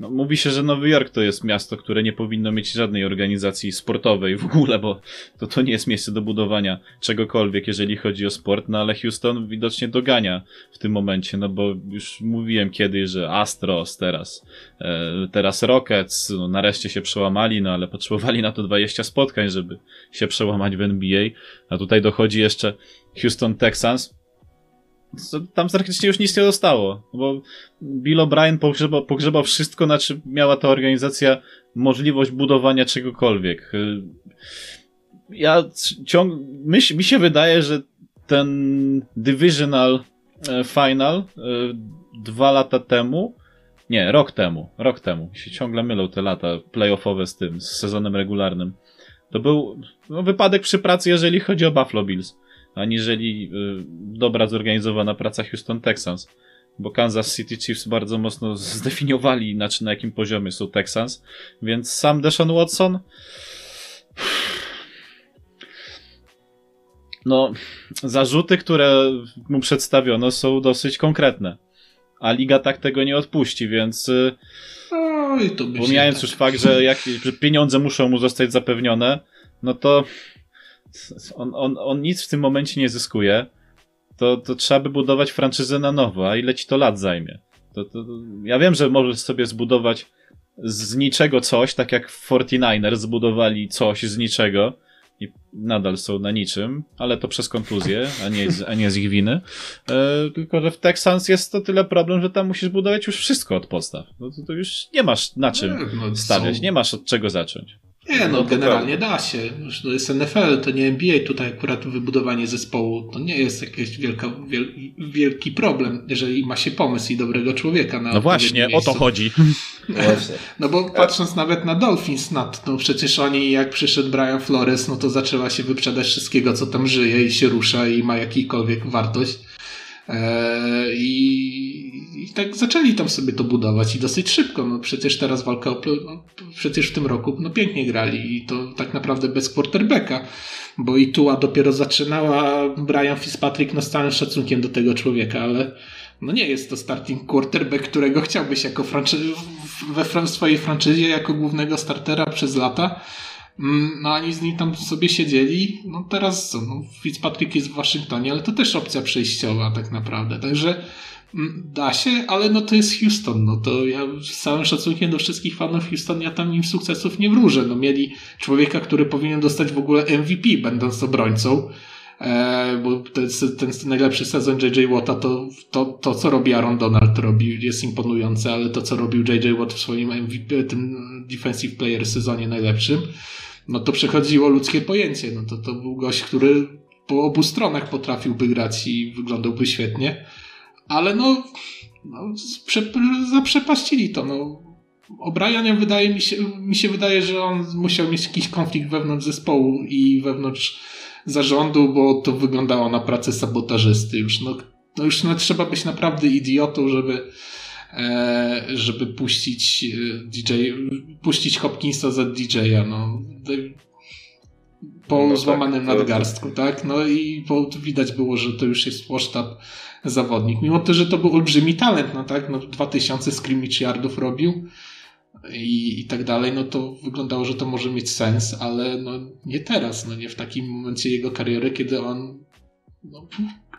no, 0.00 0.10
mówi 0.10 0.36
się, 0.36 0.50
że 0.50 0.62
Nowy 0.62 0.88
Jork 0.88 1.10
to 1.10 1.22
jest 1.22 1.44
miasto, 1.44 1.76
które 1.76 2.02
nie 2.02 2.12
powinno 2.12 2.52
mieć 2.52 2.72
żadnej 2.72 3.04
organizacji 3.04 3.72
sportowej 3.72 4.36
w 4.36 4.44
ogóle, 4.44 4.78
bo 4.78 5.00
to, 5.38 5.46
to 5.46 5.62
nie 5.62 5.72
jest 5.72 5.86
miejsce 5.86 6.12
do 6.12 6.22
budowania 6.22 6.78
czegokolwiek, 7.00 7.66
jeżeli 7.66 7.96
chodzi 7.96 8.26
o 8.26 8.30
sport, 8.30 8.68
no 8.68 8.78
ale 8.80 8.94
Houston 8.94 9.48
widocznie 9.48 9.88
dogania 9.88 10.42
w 10.72 10.78
tym 10.78 10.92
momencie, 10.92 11.36
no 11.36 11.48
bo 11.48 11.74
już 11.90 12.20
mówiłem 12.20 12.70
kiedyś, 12.70 13.10
że 13.10 13.30
Astros 13.30 13.96
teraz, 13.96 14.46
e, 14.80 15.28
teraz 15.32 15.62
Rockets, 15.62 16.30
no 16.30 16.48
nareszcie 16.48 16.88
się 16.88 17.02
przełamali, 17.02 17.62
no 17.62 17.70
ale 17.70 17.88
potrzebowali 17.88 18.42
na 18.42 18.52
to 18.52 18.62
20 18.62 19.04
spotkań, 19.04 19.50
żeby 19.50 19.78
się 20.12 20.26
przełamać 20.26 20.76
w 20.76 20.80
NBA, 20.80 21.28
a 21.68 21.78
tutaj 21.78 22.02
dochodzi 22.02 22.40
jeszcze 22.40 22.74
Houston 23.22 23.54
Texans, 23.54 24.14
tam 25.54 25.68
praktycznie 25.68 26.06
już 26.06 26.18
nic 26.18 26.36
nie 26.36 26.42
zostało, 26.42 27.10
bo 27.14 27.42
Bill 27.82 28.18
O'Brien 28.18 28.58
pogrzebał, 28.58 29.06
pogrzebał 29.06 29.42
wszystko, 29.42 29.86
na 29.86 29.98
czym 29.98 30.20
miała 30.26 30.56
ta 30.56 30.68
organizacja 30.68 31.42
możliwość 31.74 32.30
budowania 32.30 32.84
czegokolwiek. 32.84 33.74
Y, 33.74 34.02
ja 35.30 35.64
ciąg... 36.06 36.32
Mi, 36.64 36.78
mi 36.96 37.04
się 37.04 37.18
wydaje, 37.18 37.62
że 37.62 37.82
ten 38.26 39.06
Divisional 39.16 40.04
e, 40.48 40.64
Final 40.64 41.16
e, 41.16 41.22
dwa 42.22 42.52
lata 42.52 42.78
temu, 42.78 43.34
nie, 43.90 44.12
rok 44.12 44.32
temu, 44.32 44.70
rok 44.78 45.00
temu, 45.00 45.30
się 45.34 45.50
ciągle 45.50 45.82
mylą 45.82 46.08
te 46.08 46.22
lata 46.22 46.48
playoffowe 46.72 47.26
z 47.26 47.36
tym, 47.36 47.60
z 47.60 47.70
sezonem 47.70 48.16
regularnym. 48.16 48.72
To 49.30 49.40
był 49.40 49.80
no, 50.10 50.22
wypadek 50.22 50.62
przy 50.62 50.78
pracy, 50.78 51.10
jeżeli 51.10 51.40
chodzi 51.40 51.66
o 51.66 51.70
Buffalo 51.70 52.04
Bills 52.04 52.36
aniżeli 52.74 53.50
y, 53.52 53.84
dobra 54.18 54.46
zorganizowana 54.46 55.14
praca 55.14 55.44
Houston 55.44 55.80
Texans. 55.80 56.28
Bo 56.78 56.90
Kansas 56.90 57.36
City 57.36 57.56
Chiefs 57.56 57.88
bardzo 57.88 58.18
mocno 58.18 58.56
zdefiniowali, 58.56 59.54
znaczy 59.54 59.84
na 59.84 59.90
jakim 59.90 60.12
poziomie 60.12 60.52
są 60.52 60.70
Texans, 60.70 61.22
więc 61.62 61.92
sam 61.92 62.20
Deshaun 62.20 62.52
Watson 62.52 62.98
no, 67.26 67.52
zarzuty, 68.02 68.58
które 68.58 69.12
mu 69.48 69.60
przedstawiono 69.60 70.30
są 70.30 70.60
dosyć 70.60 70.98
konkretne. 70.98 71.56
A 72.20 72.32
liga 72.32 72.58
tak 72.58 72.78
tego 72.78 73.04
nie 73.04 73.16
odpuści, 73.16 73.68
więc 73.68 74.08
y, 74.08 74.36
Oj, 74.92 75.50
to 75.50 75.64
pomijając 75.78 76.16
tak. 76.16 76.22
już 76.22 76.32
fakt, 76.34 76.60
że, 76.60 76.82
jak, 76.82 76.98
że 77.24 77.32
pieniądze 77.32 77.78
muszą 77.78 78.08
mu 78.08 78.18
zostać 78.18 78.52
zapewnione, 78.52 79.20
no 79.62 79.74
to 79.74 80.04
on, 81.34 81.52
on, 81.54 81.76
on 81.78 82.02
nic 82.02 82.24
w 82.24 82.28
tym 82.28 82.40
momencie 82.40 82.80
nie 82.80 82.88
zyskuje, 82.88 83.46
to, 84.16 84.36
to 84.36 84.54
trzeba 84.54 84.80
by 84.80 84.90
budować 84.90 85.30
franczyzę 85.30 85.78
na 85.78 85.92
nowo, 85.92 86.30
a 86.30 86.36
ile 86.36 86.54
ci 86.54 86.66
to 86.66 86.76
lat 86.76 86.98
zajmie? 86.98 87.38
To, 87.74 87.84
to, 87.84 88.04
ja 88.44 88.58
wiem, 88.58 88.74
że 88.74 88.90
możesz 88.90 89.18
sobie 89.18 89.46
zbudować 89.46 90.06
z 90.58 90.96
niczego 90.96 91.40
coś, 91.40 91.74
tak 91.74 91.92
jak 91.92 92.10
49ers 92.10 92.96
zbudowali 92.96 93.68
coś 93.68 94.02
z 94.02 94.18
niczego 94.18 94.72
i 95.20 95.28
nadal 95.52 95.96
są 95.96 96.18
na 96.18 96.30
niczym, 96.30 96.84
ale 96.98 97.16
to 97.16 97.28
przez 97.28 97.48
kontuzję, 97.48 98.08
a 98.24 98.28
nie, 98.28 98.50
z, 98.50 98.62
a 98.62 98.74
nie 98.74 98.90
z 98.90 98.96
ich 98.96 99.10
winy. 99.10 99.40
E, 99.90 100.30
tylko, 100.34 100.60
że 100.60 100.70
w 100.70 100.78
Texans 100.78 101.28
jest 101.28 101.52
to 101.52 101.60
tyle 101.60 101.84
problem, 101.84 102.22
że 102.22 102.30
tam 102.30 102.46
musisz 102.46 102.68
budować 102.68 103.06
już 103.06 103.16
wszystko 103.16 103.56
od 103.56 103.66
podstaw. 103.66 104.06
No 104.20 104.30
to, 104.30 104.42
to 104.46 104.52
już 104.52 104.86
nie 104.94 105.02
masz 105.02 105.36
na 105.36 105.52
czym 105.52 105.90
no, 105.96 106.16
stawiać, 106.16 106.60
nie 106.60 106.72
masz 106.72 106.94
od 106.94 107.04
czego 107.04 107.30
zacząć. 107.30 107.78
Nie, 108.10 108.18
no, 108.18 108.28
no 108.28 108.44
generalnie 108.44 108.98
da 108.98 109.18
się. 109.18 109.38
Już 109.64 109.82
to 109.82 109.92
jest 109.92 110.08
NFL, 110.14 110.60
to 110.62 110.70
nie 110.70 110.86
NBA. 110.86 111.18
Tutaj 111.26 111.48
akurat 111.48 111.88
wybudowanie 111.88 112.46
zespołu 112.46 113.10
to 113.12 113.18
nie 113.18 113.38
jest 113.38 113.62
jakiś 113.62 113.98
wielka, 113.98 114.30
wiel, 114.48 114.68
wielki 114.98 115.52
problem, 115.52 116.02
jeżeli 116.08 116.46
ma 116.46 116.56
się 116.56 116.70
pomysł 116.70 117.12
i 117.12 117.16
dobrego 117.16 117.54
człowieka 117.54 118.00
na 118.00 118.12
No 118.12 118.20
właśnie, 118.20 118.66
miejscu. 118.68 118.90
o 118.90 118.92
to 118.94 118.98
chodzi. 118.98 119.30
No, 119.88 119.96
no 120.60 120.68
bo 120.68 120.90
patrząc 120.90 121.36
nawet 121.36 121.64
na 121.64 121.74
Dolphins, 121.74 122.30
no 122.30 122.50
przecież 122.78 123.18
oni 123.18 123.50
jak 123.50 123.70
przyszedł 123.70 124.10
Brian 124.10 124.40
Flores, 124.40 124.88
no 124.88 124.96
to 124.96 125.10
zaczęła 125.10 125.50
się 125.50 125.62
wyprzedać 125.62 126.06
wszystkiego, 126.06 126.52
co 126.52 126.66
tam 126.66 126.86
żyje 126.86 127.24
i 127.24 127.32
się 127.32 127.48
rusza 127.48 127.88
i 127.88 128.02
ma 128.02 128.16
jakikolwiek 128.16 128.86
wartość. 128.86 129.38
Eee, 130.08 130.94
I, 130.96 132.24
I 132.24 132.32
tak 132.34 132.56
zaczęli 132.56 132.94
tam 132.94 133.08
sobie 133.08 133.32
to 133.32 133.44
budować 133.44 133.96
i 133.96 133.98
dosyć 133.98 134.30
szybko. 134.30 134.66
No 134.66 134.78
przecież 134.78 135.18
teraz 135.18 135.44
walka 135.44 135.70
o. 135.70 135.80
No, 136.04 136.24
przecież 136.56 136.90
w 136.90 136.92
tym 136.92 137.06
roku 137.06 137.36
no 137.40 137.50
pięknie 137.50 137.86
grali 137.86 138.36
i 138.36 138.46
to 138.46 138.72
tak 138.76 138.94
naprawdę 138.94 139.28
bez 139.28 139.50
quarterbacka, 139.54 140.24
bo 140.78 140.96
i 140.96 141.08
Tua 141.08 141.36
dopiero 141.36 141.72
zaczynała. 141.72 142.68
Brian 142.76 143.16
Fitzpatrick, 143.16 143.74
no 143.74 143.82
z 143.82 143.90
całym 143.90 144.10
szacunkiem 144.10 144.60
do 144.60 144.68
tego 144.68 144.94
człowieka, 144.94 145.40
ale 145.40 145.72
no 146.20 146.32
nie 146.32 146.48
jest 146.48 146.70
to 146.70 146.76
starting 146.76 147.26
quarterback, 147.26 147.84
którego 147.84 148.20
chciałbyś 148.20 148.64
jako 148.64 148.82
franczy- 148.82 149.34
we 149.94 150.26
swojej 150.28 150.58
franczyzie 150.58 151.08
jako 151.08 151.34
głównego 151.34 151.78
startera 151.78 152.26
przez 152.26 152.56
lata. 152.56 153.00
Mm, 153.58 154.02
no 154.02 154.12
oni 154.12 154.32
z 154.32 154.42
nim 154.42 154.56
tam 154.56 154.76
sobie 154.76 155.08
siedzieli. 155.08 155.82
No 155.84 156.06
teraz 156.10 156.50
co? 156.50 156.60
No, 156.60 156.82
Fitzpatrick 157.02 157.54
jest 157.54 157.70
w 157.70 157.74
Waszyngtonie, 157.74 158.32
ale 158.32 158.42
to 158.42 158.52
też 158.52 158.76
opcja 158.76 159.02
przejściowa 159.02 159.70
tak 159.70 159.92
naprawdę. 159.92 160.38
Także 160.38 160.84
mm, 161.34 161.62
da 161.74 161.92
się, 161.92 162.10
ale 162.28 162.50
no 162.50 162.60
to 162.60 162.74
jest 162.74 163.00
Houston. 163.00 163.44
No 163.44 163.56
to 163.56 163.86
ja 163.86 164.00
z 164.22 164.40
całym 164.40 164.64
szacunkiem 164.64 165.10
do 165.10 165.18
wszystkich 165.18 165.56
fanów 165.56 165.88
Houston, 165.88 166.22
ja 166.22 166.30
tam 166.30 166.54
im 166.54 166.64
sukcesów 166.64 167.18
nie 167.18 167.30
wróżę. 167.30 167.62
No 167.62 167.76
mieli 167.76 168.14
człowieka, 168.38 168.80
który 168.80 169.06
powinien 169.06 169.40
dostać 169.40 169.72
w 169.72 169.78
ogóle 169.78 170.04
MVP, 170.18 170.48
będąc 170.62 171.02
obrońcą. 171.02 171.70
E, 172.20 172.80
bo 172.84 172.96
ten, 172.96 173.28
ten 173.58 173.70
najlepszy 173.86 174.24
sezon 174.24 174.58
J.J. 174.60 174.90
Watta 174.90 175.14
to, 175.14 175.48
to, 175.70 175.84
to, 175.84 176.14
co 176.14 176.30
robi 176.30 176.54
Aaron 176.54 176.78
Donald, 176.78 177.18
robi, 177.18 177.64
jest 177.64 177.84
imponujące, 177.84 178.52
ale 178.52 178.70
to, 178.70 178.82
co 178.82 178.96
robił 178.96 179.24
J.J. 179.28 179.58
Watt 179.58 179.72
w 179.72 179.78
swoim 179.78 180.22
MVP, 180.22 180.64
tym 180.64 180.96
Defensive 181.30 181.76
Player 181.76 182.06
sezonie 182.06 182.48
najlepszym, 182.48 183.00
no 183.68 183.80
to 183.80 183.92
przechodziło 183.92 184.48
ludzkie 184.48 184.80
pojęcie. 184.80 185.32
No 185.34 185.42
to, 185.48 185.56
to 185.56 185.74
był 185.74 185.96
gość, 185.96 186.22
który 186.22 186.68
po 187.06 187.24
obu 187.24 187.42
stronach 187.42 187.90
potrafiłby 187.90 188.48
grać 188.48 188.86
i 188.86 189.12
wyglądałby 189.16 189.66
świetnie, 189.66 190.26
ale 190.88 191.14
no, 191.14 191.44
no 192.04 192.32
zaprzepaścili 193.30 194.10
to. 194.10 194.24
No. 194.24 194.64
O 195.18 195.32
wydaje 195.78 196.14
mi 196.14 196.20
się, 196.20 196.36
mi 196.60 196.74
się 196.74 196.88
wydaje, 196.88 197.22
że 197.22 197.42
on 197.42 197.66
musiał 197.74 198.08
mieć 198.08 198.26
jakiś 198.26 198.48
konflikt 198.48 198.90
wewnątrz 198.90 199.26
zespołu 199.26 199.84
i 199.88 200.20
wewnątrz 200.20 200.80
zarządu, 201.26 201.92
bo 201.94 202.14
to 202.14 202.32
wyglądało 202.32 202.88
na 202.88 203.00
pracę 203.00 203.32
sabotażysty 203.32 204.18
już. 204.18 204.40
No, 204.40 204.56
no 204.98 205.04
już 205.04 205.24
no, 205.24 205.34
trzeba 205.34 205.66
być 205.66 205.84
naprawdę 205.84 206.28
idiotą, 206.28 206.88
żeby 206.88 207.30
E, 207.96 208.64
żeby 208.74 209.06
puścić 209.06 209.84
e, 209.84 210.18
DJ, 210.24 210.52
puścić 211.22 211.58
Hopkinsa 211.58 212.10
za 212.10 212.24
DJ-a, 212.24 212.84
no. 212.84 213.22
Po 215.08 215.26
no 215.26 215.36
złamanym 215.36 215.86
tak, 215.86 215.96
nadgarstku, 215.96 216.50
tak? 216.50 216.84
No 216.84 217.06
i 217.06 217.44
po, 217.48 217.70
widać 217.80 218.12
było, 218.12 218.36
że 218.36 218.52
to 218.52 218.64
już 218.64 218.86
jest 218.86 219.08
posztab 219.08 219.46
zawodnik. 220.04 220.62
Mimo 220.62 220.80
to, 220.80 220.94
że 220.94 221.06
to 221.06 221.18
był 221.18 221.34
olbrzymi 221.34 221.74
talent, 221.74 222.14
no 222.14 222.24
tak? 222.24 222.50
No 222.50 222.58
2000 222.58 223.32
scrimmage 223.32 223.80
yardów 223.80 224.18
robił 224.18 224.68
i, 225.52 226.00
i 226.00 226.04
tak 226.04 226.24
dalej, 226.24 226.52
no 226.52 226.64
to 226.64 226.94
wyglądało, 226.94 227.44
że 227.44 227.54
to 227.54 227.66
może 227.66 227.90
mieć 227.90 228.10
sens, 228.10 228.56
ale 228.60 228.98
no 228.98 229.12
nie 229.46 229.60
teraz, 229.60 230.06
no 230.06 230.14
nie 230.14 230.28
w 230.28 230.34
takim 230.34 230.66
momencie 230.68 231.10
jego 231.10 231.30
kariery, 231.30 231.70
kiedy 231.70 232.00
on 232.00 232.44
no, 233.04 233.28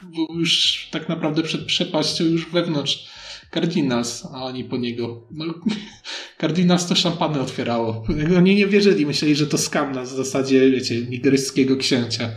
był 0.04 0.40
już 0.40 0.88
tak 0.92 1.10
naprawdę 1.10 1.44
przed 1.44 1.66
przepaścią 1.66 2.24
już 2.24 2.52
wewnątrz 2.52 3.10
Cardinals, 3.54 4.26
a 4.34 4.44
oni 4.44 4.64
po 4.64 4.78
niego. 4.78 5.28
No, 5.32 5.46
Cardinals 6.42 6.88
to 6.88 6.96
szampany 6.96 7.40
otwierało. 7.40 8.04
Oni 8.38 8.56
nie 8.56 8.68
wierzyli, 8.68 9.06
myśleli, 9.06 9.36
że 9.36 9.48
to 9.48 9.58
skam 9.58 9.92
na 9.92 10.06
zasadzie, 10.06 10.72
wiecie, 10.72 11.02
nigeryjskiego 11.02 11.78
księcia. 11.78 12.30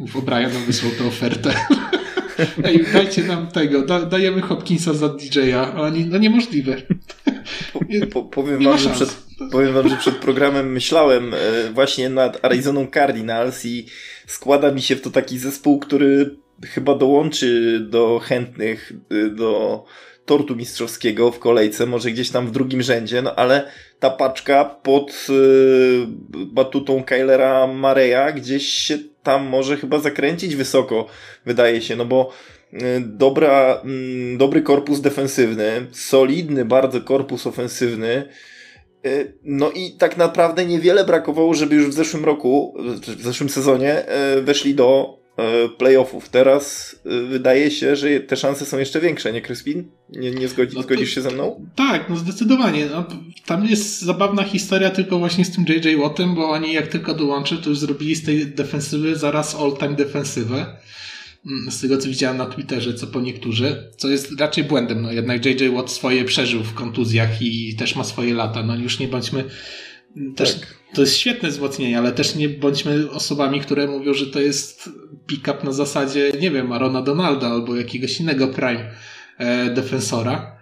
O'Brien 0.00 0.50
wysłał 0.66 0.92
tę 0.98 1.06
ofertę. 1.06 1.54
Ej, 2.64 2.84
dajcie 2.92 3.24
nam 3.24 3.46
tego, 3.46 3.82
da, 3.82 4.06
dajemy 4.06 4.40
Hopkinsa 4.40 4.94
za 4.94 5.08
DJ-a, 5.08 5.74
oni, 5.74 6.06
no 6.06 6.18
niemożliwe. 6.18 6.76
Po, 7.72 7.80
po, 8.12 8.22
powiem, 8.22 8.64
wam, 8.64 8.78
że 8.78 8.90
przed, 8.90 9.16
powiem 9.52 9.72
wam, 9.72 9.88
że 9.88 9.96
przed 9.96 10.14
programem 10.14 10.72
myślałem 10.72 11.34
e, 11.34 11.36
właśnie 11.72 12.08
nad 12.08 12.44
Arizoną 12.44 12.86
Cardinals 12.86 13.64
i 13.64 13.86
składa 14.26 14.70
mi 14.70 14.82
się 14.82 14.96
w 14.96 15.00
to 15.00 15.10
taki 15.10 15.38
zespół, 15.38 15.78
który 15.78 16.36
chyba 16.64 16.94
dołączy 16.94 17.80
do 17.90 18.18
chętnych 18.18 18.92
e, 19.10 19.28
do 19.28 19.84
tortu 20.26 20.56
mistrzowskiego 20.56 21.32
w 21.32 21.38
kolejce, 21.38 21.86
może 21.86 22.10
gdzieś 22.10 22.30
tam 22.30 22.46
w 22.46 22.50
drugim 22.50 22.82
rzędzie, 22.82 23.22
no 23.22 23.34
ale 23.34 23.70
ta 24.00 24.10
paczka 24.10 24.64
pod 24.64 25.26
y, 25.30 26.06
batutą 26.46 27.04
Kylera 27.04 27.66
Mareya 27.66 28.34
gdzieś 28.34 28.68
się 28.68 28.98
tam 29.22 29.46
może 29.46 29.76
chyba 29.76 29.98
zakręcić 29.98 30.56
wysoko, 30.56 31.06
wydaje 31.46 31.82
się, 31.82 31.96
no 31.96 32.04
bo 32.04 32.32
dobra, 33.00 33.82
y, 34.34 34.38
dobry 34.38 34.62
korpus 34.62 35.00
defensywny, 35.00 35.86
solidny 35.92 36.64
bardzo 36.64 37.00
korpus 37.00 37.46
ofensywny, 37.46 38.28
y, 39.06 39.38
no 39.44 39.70
i 39.70 39.92
tak 39.92 40.16
naprawdę 40.16 40.66
niewiele 40.66 41.04
brakowało, 41.04 41.54
żeby 41.54 41.74
już 41.74 41.88
w 41.88 41.92
zeszłym 41.92 42.24
roku, 42.24 42.74
w 43.16 43.22
zeszłym 43.22 43.48
sezonie 43.48 44.04
y, 44.38 44.42
weszli 44.42 44.74
do 44.74 45.18
e, 45.36 45.68
playoffów. 45.68 46.28
Teraz 46.28 46.96
e, 47.06 47.22
wydaje 47.22 47.70
się, 47.70 47.96
że 47.96 48.20
te 48.20 48.36
szanse 48.36 48.66
są 48.66 48.78
jeszcze 48.78 49.00
większe, 49.00 49.32
nie 49.32 49.42
Kryspin? 49.42 49.90
Nie, 50.10 50.30
nie 50.30 50.48
zgodzi, 50.48 50.76
no 50.76 50.82
to, 50.82 50.88
zgodzisz 50.88 51.14
się 51.14 51.20
ze 51.20 51.30
mną? 51.30 51.66
Tak, 51.74 52.08
no 52.10 52.16
zdecydowanie. 52.16 52.86
No, 52.86 53.04
tam 53.46 53.66
jest 53.66 54.02
zabawna 54.02 54.42
historia 54.42 54.90
tylko 54.90 55.18
właśnie 55.18 55.44
z 55.44 55.50
tym 55.50 55.64
JJ 55.68 55.96
Wattem, 55.96 56.34
bo 56.34 56.50
oni 56.50 56.72
jak 56.72 56.86
tylko 56.86 57.14
dołączył, 57.14 57.58
to 57.58 57.70
już 57.70 57.78
zrobili 57.78 58.14
z 58.14 58.24
tej 58.24 58.46
defensywy 58.46 59.16
zaraz 59.16 59.54
all-time 59.54 59.94
defensywę. 59.94 60.76
Mm, 61.46 61.70
z 61.70 61.80
tego 61.80 61.98
co 61.98 62.08
widziałem 62.08 62.36
na 62.36 62.46
Twitterze, 62.46 62.94
co 62.94 63.06
po 63.06 63.20
niektórzy, 63.20 63.92
co 63.96 64.08
jest 64.08 64.40
raczej 64.40 64.64
błędem. 64.64 65.02
No 65.02 65.12
jednak 65.12 65.46
JJ 65.46 65.68
Watt 65.68 65.90
swoje 65.90 66.24
przeżył 66.24 66.62
w 66.62 66.74
kontuzjach 66.74 67.42
i 67.42 67.76
też 67.76 67.96
ma 67.96 68.04
swoje 68.04 68.34
lata. 68.34 68.62
No 68.62 68.76
już 68.76 68.98
nie 68.98 69.08
bądźmy 69.08 69.44
też 70.36 70.54
tak. 70.54 70.74
to 70.94 71.00
jest 71.00 71.16
świetne 71.16 71.48
wzmocnienie, 71.48 71.98
ale 71.98 72.12
też 72.12 72.34
nie 72.34 72.48
bądźmy 72.48 73.10
osobami, 73.10 73.60
które 73.60 73.86
mówią, 73.86 74.14
że 74.14 74.26
to 74.26 74.40
jest 74.40 74.90
pick-up 75.26 75.58
na 75.64 75.72
zasadzie, 75.72 76.32
nie 76.40 76.50
wiem, 76.50 76.72
Arona 76.72 77.02
Donalda 77.02 77.48
albo 77.48 77.76
jakiegoś 77.76 78.20
innego 78.20 78.48
prime 78.48 78.90
e, 79.38 79.70
defensora. 79.70 80.53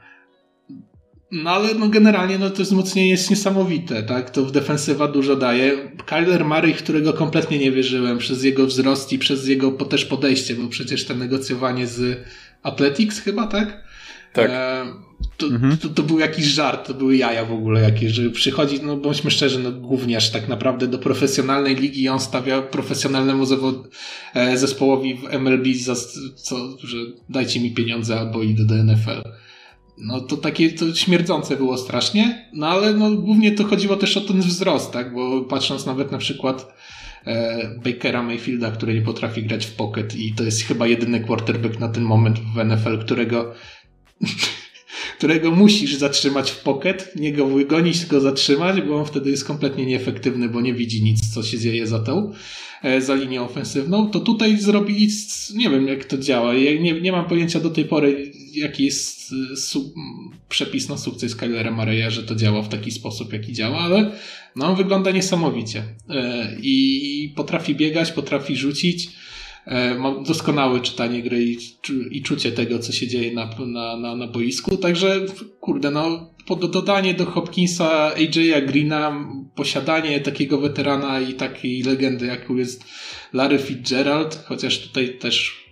No 1.32 1.50
ale 1.50 1.74
no 1.74 1.88
generalnie 1.88 2.38
no 2.38 2.50
to 2.50 2.62
wzmocnienie 2.62 3.10
jest 3.10 3.30
niesamowite, 3.30 4.02
tak? 4.02 4.30
To 4.30 4.44
w 4.44 4.52
defensywa 4.52 5.08
dużo 5.08 5.36
daje. 5.36 5.90
Kyler 6.06 6.44
Murray, 6.44 6.74
którego 6.74 7.12
kompletnie 7.12 7.58
nie 7.58 7.72
wierzyłem 7.72 8.18
przez 8.18 8.44
jego 8.44 8.66
wzrost 8.66 9.12
i 9.12 9.18
przez 9.18 9.48
jego 9.48 9.70
też 9.70 10.04
podejście, 10.04 10.54
bo 10.54 10.68
przecież 10.68 11.04
to 11.04 11.14
negocjowanie 11.14 11.86
z 11.86 12.26
Athletics 12.62 13.20
chyba, 13.20 13.46
tak? 13.46 13.82
Tak. 14.32 14.50
E, 14.50 14.84
to, 15.36 15.46
mhm. 15.46 15.76
to, 15.76 15.88
to, 15.88 16.02
był 16.02 16.18
jakiś 16.18 16.44
żart, 16.44 16.86
to 16.86 16.94
były 16.94 17.16
jaja 17.16 17.44
w 17.44 17.52
ogóle 17.52 17.80
jakieś, 17.80 18.12
że 18.12 18.30
przychodzi, 18.30 18.80
no 18.82 18.96
bądźmy 18.96 19.30
szczerzy, 19.30 19.58
no 19.58 19.72
gówniarz 19.72 20.30
tak 20.30 20.48
naprawdę 20.48 20.86
do 20.86 20.98
profesjonalnej 20.98 21.76
ligi 21.76 22.02
i 22.02 22.08
on 22.08 22.20
stawia 22.20 22.62
profesjonalnemu 22.62 23.46
zawod, 23.46 23.88
e, 24.34 24.58
zespołowi 24.58 25.14
w 25.14 25.34
MLB 25.34 25.74
za 25.74 25.94
co, 26.36 26.56
że 26.78 26.96
dajcie 27.28 27.60
mi 27.60 27.70
pieniądze 27.70 28.20
albo 28.20 28.42
idę 28.42 28.64
do 28.64 28.74
NFL. 28.74 29.22
No 30.02 30.20
to 30.20 30.36
takie 30.36 30.70
to 30.70 30.94
śmierdzące 30.94 31.56
było 31.56 31.78
strasznie, 31.78 32.48
no 32.52 32.66
ale 32.66 32.94
no 32.94 33.10
głównie 33.10 33.52
to 33.52 33.64
chodziło 33.64 33.96
też 33.96 34.16
o 34.16 34.20
ten 34.20 34.40
wzrost, 34.40 34.92
tak, 34.92 35.14
bo 35.14 35.40
patrząc 35.40 35.86
nawet 35.86 36.12
na 36.12 36.18
przykład 36.18 36.74
e, 37.26 37.68
Bakera 37.84 38.22
Mayfielda, 38.22 38.70
który 38.70 38.94
nie 38.94 39.02
potrafi 39.02 39.42
grać 39.42 39.66
w 39.66 39.74
pocket 39.74 40.16
i 40.16 40.34
to 40.34 40.44
jest 40.44 40.62
chyba 40.62 40.86
jedyny 40.86 41.20
quarterback 41.20 41.80
na 41.80 41.88
ten 41.88 42.02
moment 42.02 42.38
w 42.38 42.64
NFL, 42.64 42.98
którego 42.98 43.54
którego 45.18 45.50
musisz 45.50 45.94
zatrzymać 45.94 46.50
w 46.50 46.58
pocket, 46.58 47.12
nie 47.16 47.32
go 47.32 47.46
wygonić, 47.46 48.00
tylko 48.00 48.20
zatrzymać, 48.20 48.80
bo 48.80 48.96
on 48.96 49.06
wtedy 49.06 49.30
jest 49.30 49.44
kompletnie 49.44 49.86
nieefektywny, 49.86 50.48
bo 50.48 50.60
nie 50.60 50.74
widzi 50.74 51.02
nic, 51.02 51.34
co 51.34 51.42
się 51.42 51.58
dzieje 51.58 51.86
za 51.86 51.98
tą, 51.98 52.32
e, 52.82 53.00
za 53.00 53.14
linią 53.14 53.44
ofensywną, 53.44 54.10
to 54.10 54.20
tutaj 54.20 54.56
zrobili, 54.58 55.08
nie 55.54 55.70
wiem 55.70 55.88
jak 55.88 56.04
to 56.04 56.18
działa, 56.18 56.54
ja 56.54 56.80
nie, 56.80 57.00
nie 57.00 57.12
mam 57.12 57.24
pojęcia 57.28 57.60
do 57.60 57.70
tej 57.70 57.84
pory, 57.84 58.32
jaki 58.54 58.84
jest 58.84 59.32
e, 59.52 59.56
su- 59.56 59.94
przepis 60.48 60.88
na 60.88 60.98
sukces 60.98 61.36
Kylera 61.36 61.70
Mareya, 61.70 62.10
że 62.10 62.22
to 62.22 62.34
działa 62.34 62.62
w 62.62 62.68
taki 62.68 62.90
sposób, 62.90 63.32
jaki 63.32 63.52
działa, 63.52 63.78
ale 63.78 64.12
no, 64.56 64.66
on 64.66 64.76
wygląda 64.76 65.10
niesamowicie. 65.10 65.84
E, 66.10 66.56
i 66.62 67.32
potrafi 67.36 67.74
biegać, 67.74 68.12
potrafi 68.12 68.56
rzucić, 68.56 69.08
mam 69.98 70.24
doskonałe 70.24 70.80
czytanie 70.80 71.22
gry 71.22 71.44
i, 71.44 71.58
i 72.10 72.22
czucie 72.22 72.52
tego, 72.52 72.78
co 72.78 72.92
się 72.92 73.08
dzieje 73.08 73.34
na, 73.34 73.50
na, 73.66 73.96
na, 73.96 74.16
na 74.16 74.26
boisku. 74.26 74.76
Także, 74.76 75.20
kurde, 75.60 75.90
no, 75.90 76.30
pod 76.46 76.70
dodanie 76.70 77.14
do 77.14 77.26
Hopkinsa, 77.26 78.14
AJ'a 78.14 78.66
Greena, 78.66 79.26
posiadanie 79.54 80.20
takiego 80.20 80.58
weterana 80.58 81.20
i 81.20 81.34
takiej 81.34 81.82
legendy, 81.82 82.26
jaką 82.26 82.56
jest 82.56 82.84
Larry 83.32 83.58
Fitzgerald, 83.58 84.44
chociaż 84.46 84.78
tutaj 84.78 85.18
też 85.18 85.62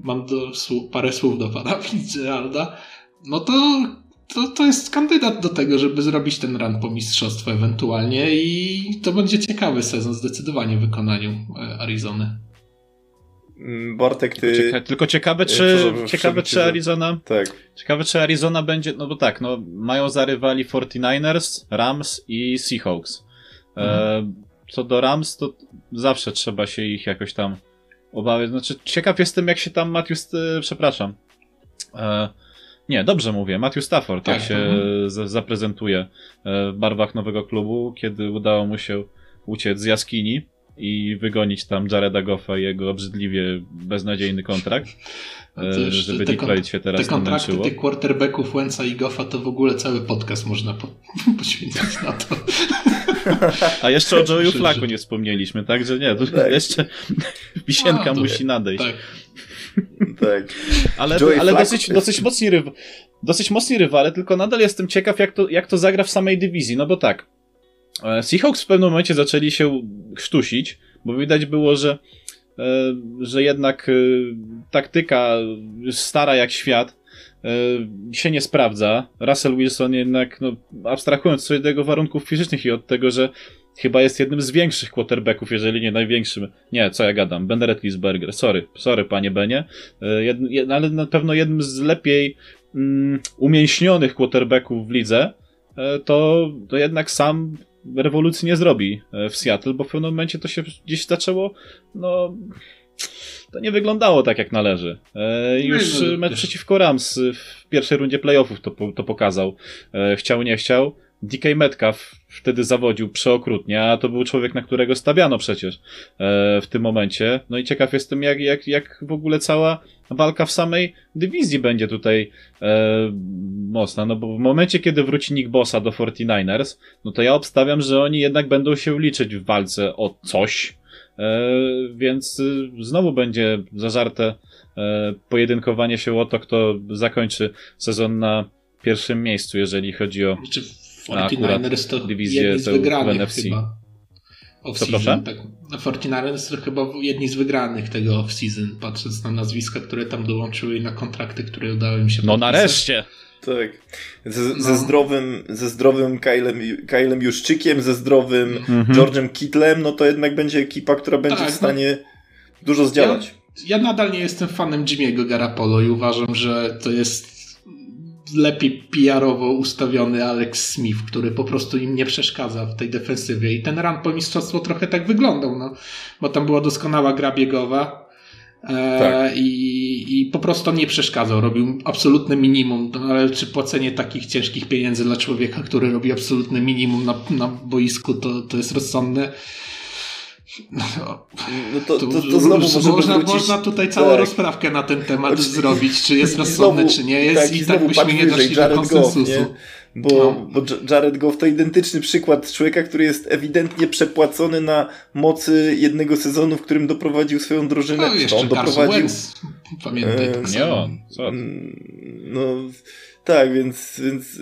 mam 0.00 0.26
do, 0.26 0.52
parę 0.92 1.12
słów 1.12 1.38
do 1.38 1.48
pana 1.48 1.74
Fitzgeralda, 1.82 2.76
no 3.26 3.40
to, 3.40 3.52
to, 4.34 4.48
to 4.48 4.66
jest 4.66 4.90
kandydat 4.90 5.42
do 5.42 5.48
tego, 5.48 5.78
żeby 5.78 6.02
zrobić 6.02 6.38
ten 6.38 6.56
run 6.56 6.80
po 6.80 6.90
mistrzostwo 6.90 7.52
ewentualnie 7.52 8.36
i 8.36 9.00
to 9.02 9.12
będzie 9.12 9.38
ciekawy 9.38 9.82
sezon 9.82 10.14
zdecydowanie 10.14 10.76
w 10.76 10.80
wykonaniu 10.80 11.30
e, 11.30 11.80
Arizony. 11.80 12.49
Mm, 13.60 13.96
Bartek, 13.96 14.34
ty... 14.34 14.40
Tylko, 14.40 14.62
cieka 14.62 14.80
tylko 14.80 15.06
ciekawe, 15.06 15.46
czy, 15.46 15.92
ciekawe, 16.06 16.42
czy 16.42 16.64
Arizona... 16.64 17.20
Tak. 17.24 17.46
Ciekawe, 17.74 18.04
czy 18.04 18.20
Arizona 18.20 18.62
będzie... 18.62 18.92
No 18.92 19.06
bo 19.06 19.16
tak, 19.16 19.40
no, 19.40 19.62
mają 19.66 20.08
zarywali 20.08 20.64
49ers, 20.64 21.66
Rams 21.70 22.24
i 22.28 22.58
Seahawks. 22.58 23.24
E, 23.76 23.80
mhm. 23.80 24.34
E, 24.68 24.72
co 24.72 24.84
do 24.84 25.00
Rams, 25.00 25.36
to 25.36 25.54
zawsze 25.92 26.32
trzeba 26.32 26.66
się 26.66 26.82
ich 26.82 27.06
jakoś 27.06 27.34
tam 27.34 27.56
obawiać. 28.12 28.50
Znaczy, 28.50 28.74
ciekaw 28.84 29.18
jestem, 29.18 29.48
jak 29.48 29.58
się 29.58 29.70
tam 29.70 29.90
Matthew... 29.90 30.18
E, 30.18 30.60
przepraszam. 30.60 31.14
E, 31.94 32.28
nie, 32.88 33.04
dobrze 33.04 33.32
mówię. 33.32 33.58
Matthew 33.58 33.84
Stafford, 33.84 34.24
tak, 34.24 34.34
jak 34.34 34.44
się 34.44 34.56
mhm. 34.56 35.28
zaprezentuje 35.28 35.98
e, 35.98 36.72
w 36.72 36.76
barwach 36.76 37.14
nowego 37.14 37.44
klubu, 37.44 37.94
kiedy 37.96 38.30
udało 38.30 38.66
mu 38.66 38.78
się 38.78 39.04
uciec 39.46 39.80
z 39.80 39.84
jaskini 39.84 40.42
i 40.80 41.16
wygonić 41.16 41.66
tam 41.66 41.86
Jareda 41.92 42.22
Goffa 42.22 42.58
i 42.58 42.62
jego 42.62 42.90
obrzydliwie 42.90 43.42
beznadziejny 43.72 44.42
kontrakt, 44.42 44.88
e, 45.58 45.90
żeby 45.90 46.24
Detroit 46.24 46.66
się 46.66 46.80
teraz 46.80 47.00
te 47.00 47.08
kontrakty 47.08 47.58
tych 47.58 47.76
quarterbacków 47.76 48.54
Wenca 48.54 48.84
i 48.84 48.92
Goffa 48.92 49.24
to 49.24 49.38
w 49.38 49.48
ogóle 49.48 49.74
cały 49.74 50.00
podcast 50.00 50.46
można 50.46 50.74
po, 50.74 50.86
poświęcić 51.38 52.02
na 52.04 52.12
to. 52.12 52.36
A 53.82 53.90
jeszcze 53.90 54.16
o 54.16 54.24
Joe'u 54.24 54.52
Flaku 54.52 54.84
nie 54.84 54.98
wspomnieliśmy, 54.98 55.64
także 55.64 55.98
nie, 55.98 56.14
to 56.14 56.26
tak. 56.26 56.52
jeszcze 56.52 56.84
wisienka 57.68 58.10
A, 58.10 58.14
to, 58.14 58.20
musi 58.20 58.44
nadejść. 58.44 58.84
Tak. 58.84 58.96
tak. 60.20 60.54
Ale, 60.98 61.18
ale 61.40 61.52
dosyć, 61.52 61.88
dosyć, 61.88 62.20
mocni 62.20 62.50
ryw, 62.50 62.64
dosyć 63.22 63.50
mocni 63.50 63.78
rywale, 63.78 64.12
tylko 64.12 64.36
nadal 64.36 64.60
jestem 64.60 64.88
ciekaw, 64.88 65.18
jak 65.18 65.32
to, 65.32 65.48
jak 65.48 65.66
to 65.66 65.78
zagra 65.78 66.04
w 66.04 66.10
samej 66.10 66.38
dywizji, 66.38 66.76
no 66.76 66.86
bo 66.86 66.96
tak, 66.96 67.26
Seahawks 68.22 68.62
w 68.62 68.66
pewnym 68.66 68.90
momencie 68.90 69.14
zaczęli 69.14 69.50
się 69.50 69.82
chrztusić, 70.16 70.78
bo 71.04 71.16
widać 71.16 71.46
było, 71.46 71.76
że, 71.76 71.98
e, 72.58 72.64
że 73.20 73.42
jednak 73.42 73.88
e, 73.88 73.92
taktyka 74.70 75.36
stara 75.90 76.34
jak 76.34 76.50
świat 76.50 77.00
się 78.12 78.30
nie 78.30 78.40
sprawdza. 78.40 79.08
Russell 79.20 79.56
Wilson 79.56 79.94
jednak, 79.94 80.40
no, 80.40 80.56
abstrahując 80.84 81.44
sobie 81.44 81.80
od 81.80 81.86
warunków 81.86 82.24
fizycznych 82.24 82.64
i 82.64 82.70
od 82.70 82.86
tego, 82.86 83.10
że 83.10 83.28
chyba 83.78 84.02
jest 84.02 84.20
jednym 84.20 84.40
z 84.40 84.50
większych 84.50 84.90
quarterbacków, 84.90 85.50
jeżeli 85.50 85.80
nie 85.80 85.92
największym. 85.92 86.52
Nie, 86.72 86.90
co 86.90 87.04
ja 87.04 87.12
gadam, 87.12 87.46
Ben 87.46 87.62
Roethlisberger, 87.62 88.32
sorry, 88.32 88.66
sorry 88.76 89.04
panie 89.04 89.30
Benie, 89.30 89.64
jed, 90.20 90.38
ale 90.70 90.90
na 90.90 91.06
pewno 91.06 91.34
jednym 91.34 91.62
z 91.62 91.80
lepiej 91.80 92.36
um, 92.74 93.20
umięśnionych 93.38 94.14
quarterbacków 94.14 94.88
w 94.88 94.90
lidze, 94.90 95.32
to, 96.04 96.48
to 96.68 96.76
jednak 96.76 97.10
sam 97.10 97.56
rewolucji 97.96 98.46
nie 98.46 98.56
zrobi 98.56 99.02
e, 99.12 99.28
w 99.28 99.36
Seattle, 99.36 99.74
bo 99.74 99.84
w 99.84 99.90
pewnym 99.90 100.10
momencie 100.10 100.38
to 100.38 100.48
się 100.48 100.62
gdzieś 100.86 101.06
zaczęło, 101.06 101.54
no 101.94 102.36
to 103.52 103.60
nie 103.60 103.72
wyglądało 103.72 104.22
tak 104.22 104.38
jak 104.38 104.52
należy. 104.52 104.98
E, 105.14 105.60
już 105.60 106.00
no, 106.00 106.18
mecz 106.18 106.34
przeciwko 106.34 106.78
Rams 106.78 107.20
w 107.34 107.68
pierwszej 107.68 107.98
rundzie 107.98 108.18
playoffów 108.18 108.60
to, 108.60 108.76
to 108.96 109.04
pokazał. 109.04 109.56
E, 109.94 110.16
chciał, 110.16 110.42
nie 110.42 110.56
chciał. 110.56 110.94
DK 111.22 111.44
Metcalf 111.56 112.14
wtedy 112.28 112.64
zawodził 112.64 113.08
przeokrutnie, 113.08 113.82
a 113.82 113.96
to 113.96 114.08
był 114.08 114.24
człowiek, 114.24 114.54
na 114.54 114.62
którego 114.62 114.94
stawiano 114.94 115.38
przecież 115.38 115.74
e, 115.74 115.80
w 116.60 116.66
tym 116.66 116.82
momencie. 116.82 117.40
No 117.50 117.58
i 117.58 117.64
ciekaw 117.64 117.92
jestem, 117.92 118.22
jak, 118.22 118.40
jak, 118.40 118.66
jak 118.66 118.98
w 119.02 119.12
ogóle 119.12 119.38
cała 119.38 119.80
walka 120.10 120.46
w 120.46 120.50
samej 120.50 120.94
dywizji 121.14 121.58
będzie 121.58 121.88
tutaj 121.88 122.30
e, 122.62 123.12
mocna, 123.70 124.06
no 124.06 124.16
bo 124.16 124.36
w 124.36 124.38
momencie, 124.38 124.78
kiedy 124.78 125.04
wróci 125.04 125.34
Nick 125.34 125.48
Bossa 125.48 125.80
do 125.80 125.90
49ers, 125.90 126.78
no 127.04 127.12
to 127.12 127.22
ja 127.22 127.34
obstawiam, 127.34 127.80
że 127.80 128.02
oni 128.02 128.18
jednak 128.18 128.48
będą 128.48 128.76
się 128.76 129.00
liczyć 129.00 129.36
w 129.36 129.44
walce 129.44 129.96
o 129.96 130.14
coś, 130.24 130.78
e, 131.18 131.50
więc 131.94 132.40
e, 132.40 132.82
znowu 132.84 133.12
będzie 133.12 133.58
zażarte 133.76 134.34
e, 134.76 135.14
pojedynkowanie 135.28 135.98
się 135.98 136.18
o 136.18 136.24
to, 136.24 136.38
kto 136.38 136.74
zakończy 136.90 137.50
sezon 137.78 138.18
na 138.18 138.48
pierwszym 138.82 139.22
miejscu, 139.22 139.58
jeżeli 139.58 139.92
chodzi 139.92 140.26
o 140.26 140.36
znaczy, 140.36 140.60
49ers 141.10 141.88
to 141.88 141.98
dywizję 141.98 142.58
z 142.58 142.64
wygranych 142.64 143.16
w 143.16 143.20
NFC. 143.20 143.42
chyba. 143.42 143.76
Off-season, 144.64 145.22
tak. 145.22 145.36
49ers 145.72 146.50
to 146.50 146.56
chyba 146.56 146.86
jedni 147.02 147.28
z 147.28 147.34
wygranych 147.34 147.88
tego 147.88 148.12
off-season, 148.12 148.68
patrząc 148.80 149.24
na 149.24 149.30
nazwiska, 149.30 149.80
które 149.80 150.06
tam 150.06 150.26
dołączyły 150.26 150.76
i 150.76 150.80
na 150.80 150.92
kontrakty, 150.92 151.44
które 151.44 151.74
udało 151.74 151.98
im 151.98 152.10
się 152.10 152.22
No 152.24 152.32
podpisać. 152.32 152.52
nareszcie! 152.52 153.04
Tak. 153.40 153.70
Ze, 154.26 154.40
no. 154.40 154.62
ze 154.62 154.76
zdrowym, 154.76 155.44
ze 155.48 155.68
zdrowym 155.68 156.18
Kylem, 156.18 156.60
Kylem 156.86 157.22
Juszczykiem, 157.22 157.82
ze 157.82 157.94
zdrowym 157.94 158.56
mhm. 158.56 158.86
George'em 158.86 159.32
Kittlem, 159.32 159.82
no 159.82 159.92
to 159.92 160.06
jednak 160.06 160.34
będzie 160.34 160.58
ekipa, 160.58 160.94
która 160.94 161.18
będzie 161.18 161.38
tak, 161.38 161.48
w 161.48 161.50
no. 161.50 161.56
stanie 161.56 161.98
no, 162.00 162.08
dużo 162.62 162.86
zdziałać. 162.86 163.34
Ja, 163.66 163.76
ja, 163.76 163.82
nadal 163.82 164.12
nie 164.12 164.18
jestem 164.18 164.48
fanem 164.48 164.84
Jimmy'ego 164.84 165.28
Garapolo 165.28 165.80
i 165.80 165.88
uważam, 165.88 166.34
że 166.34 166.78
to 166.82 166.90
jest 166.90 167.39
lepiej 168.34 168.82
PR-owo 168.90 169.52
ustawiony 169.52 170.24
Alex 170.24 170.68
Smith, 170.68 170.98
który 171.06 171.30
po 171.30 171.44
prostu 171.44 171.78
im 171.78 171.94
nie 171.94 172.06
przeszkadza 172.06 172.66
w 172.66 172.76
tej 172.76 172.90
defensywie. 172.90 173.52
I 173.52 173.62
ten 173.62 173.78
run 173.78 173.96
po 174.02 174.12
mistrzostwo 174.12 174.60
trochę 174.60 174.86
tak 174.86 175.06
wyglądał, 175.06 175.58
no. 175.58 175.74
Bo 176.20 176.28
tam 176.28 176.46
była 176.46 176.60
doskonała 176.60 177.12
gra 177.12 177.32
biegowa. 177.32 178.10
E, 178.64 178.98
tak. 178.98 179.36
i, 179.36 180.20
I 180.20 180.26
po 180.26 180.38
prostu 180.38 180.72
nie 180.72 180.86
przeszkadzał, 180.86 181.40
robił 181.40 181.78
absolutne 181.84 182.36
minimum, 182.36 182.90
no, 182.94 183.00
ale 183.00 183.30
czy 183.30 183.46
płacenie 183.46 183.92
takich 183.92 184.26
ciężkich 184.26 184.68
pieniędzy 184.68 185.04
dla 185.04 185.16
człowieka, 185.16 185.62
który 185.62 185.92
robi 185.92 186.12
absolutne 186.12 186.60
minimum 186.60 187.04
na, 187.04 187.14
na 187.30 187.48
boisku, 187.48 188.14
to, 188.14 188.42
to 188.42 188.56
jest 188.56 188.72
rozsądne. 188.72 189.32
No, 190.70 190.84
no 191.74 191.80
to, 191.86 191.98
to, 191.98 192.06
to, 192.06 192.22
to 192.22 192.40
znowu 192.40 192.68
można, 192.88 193.14
wrócić... 193.14 193.34
można 193.34 193.58
tutaj 193.58 193.88
całą 193.88 194.10
tak. 194.10 194.18
rozprawkę 194.18 194.70
na 194.70 194.82
ten 194.82 195.02
temat 195.02 195.38
zrobić, 195.38 196.02
czy 196.02 196.16
jest 196.16 196.38
rozsądne, 196.38 196.88
czy 196.88 197.04
nie 197.04 197.24
jest 197.24 197.42
tak, 197.42 197.52
i, 197.52 197.62
i 197.62 197.66
tak 197.66 197.86
byśmy 197.86 198.14
nie 198.14 198.26
doszli 198.26 198.56
do 198.56 198.68
konsensusu. 198.68 199.18
Goff, 199.18 199.28
nie? 199.28 199.46
Bo, 199.96 200.08
no. 200.08 200.48
bo 200.50 200.62
Jared 200.90 201.18
Goff 201.18 201.36
to 201.36 201.46
identyczny 201.46 202.00
przykład 202.00 202.52
człowieka, 202.52 202.82
który 202.82 203.04
jest 203.04 203.26
ewidentnie 203.30 203.86
przepłacony 203.86 204.60
na 204.60 204.88
mocy 205.14 205.76
jednego 205.78 206.16
sezonu, 206.16 206.56
w 206.56 206.62
którym 206.62 206.86
doprowadził 206.86 207.40
swoją 207.40 207.68
drużynę. 207.68 208.08
No, 208.08 208.14
jeszcze 208.14 208.36
on 208.36 208.48
doprowadził. 208.48 208.92
Wentz. 208.92 209.32
Pamiętaj, 209.84 210.26
e, 210.26 210.42
nie 210.54 210.66
on. 210.66 210.98
Co? 211.08 211.28
Mm, 211.28 211.84
no, 212.24 212.40
tak, 213.24 213.54
więc, 213.54 214.00
więc 214.04 214.40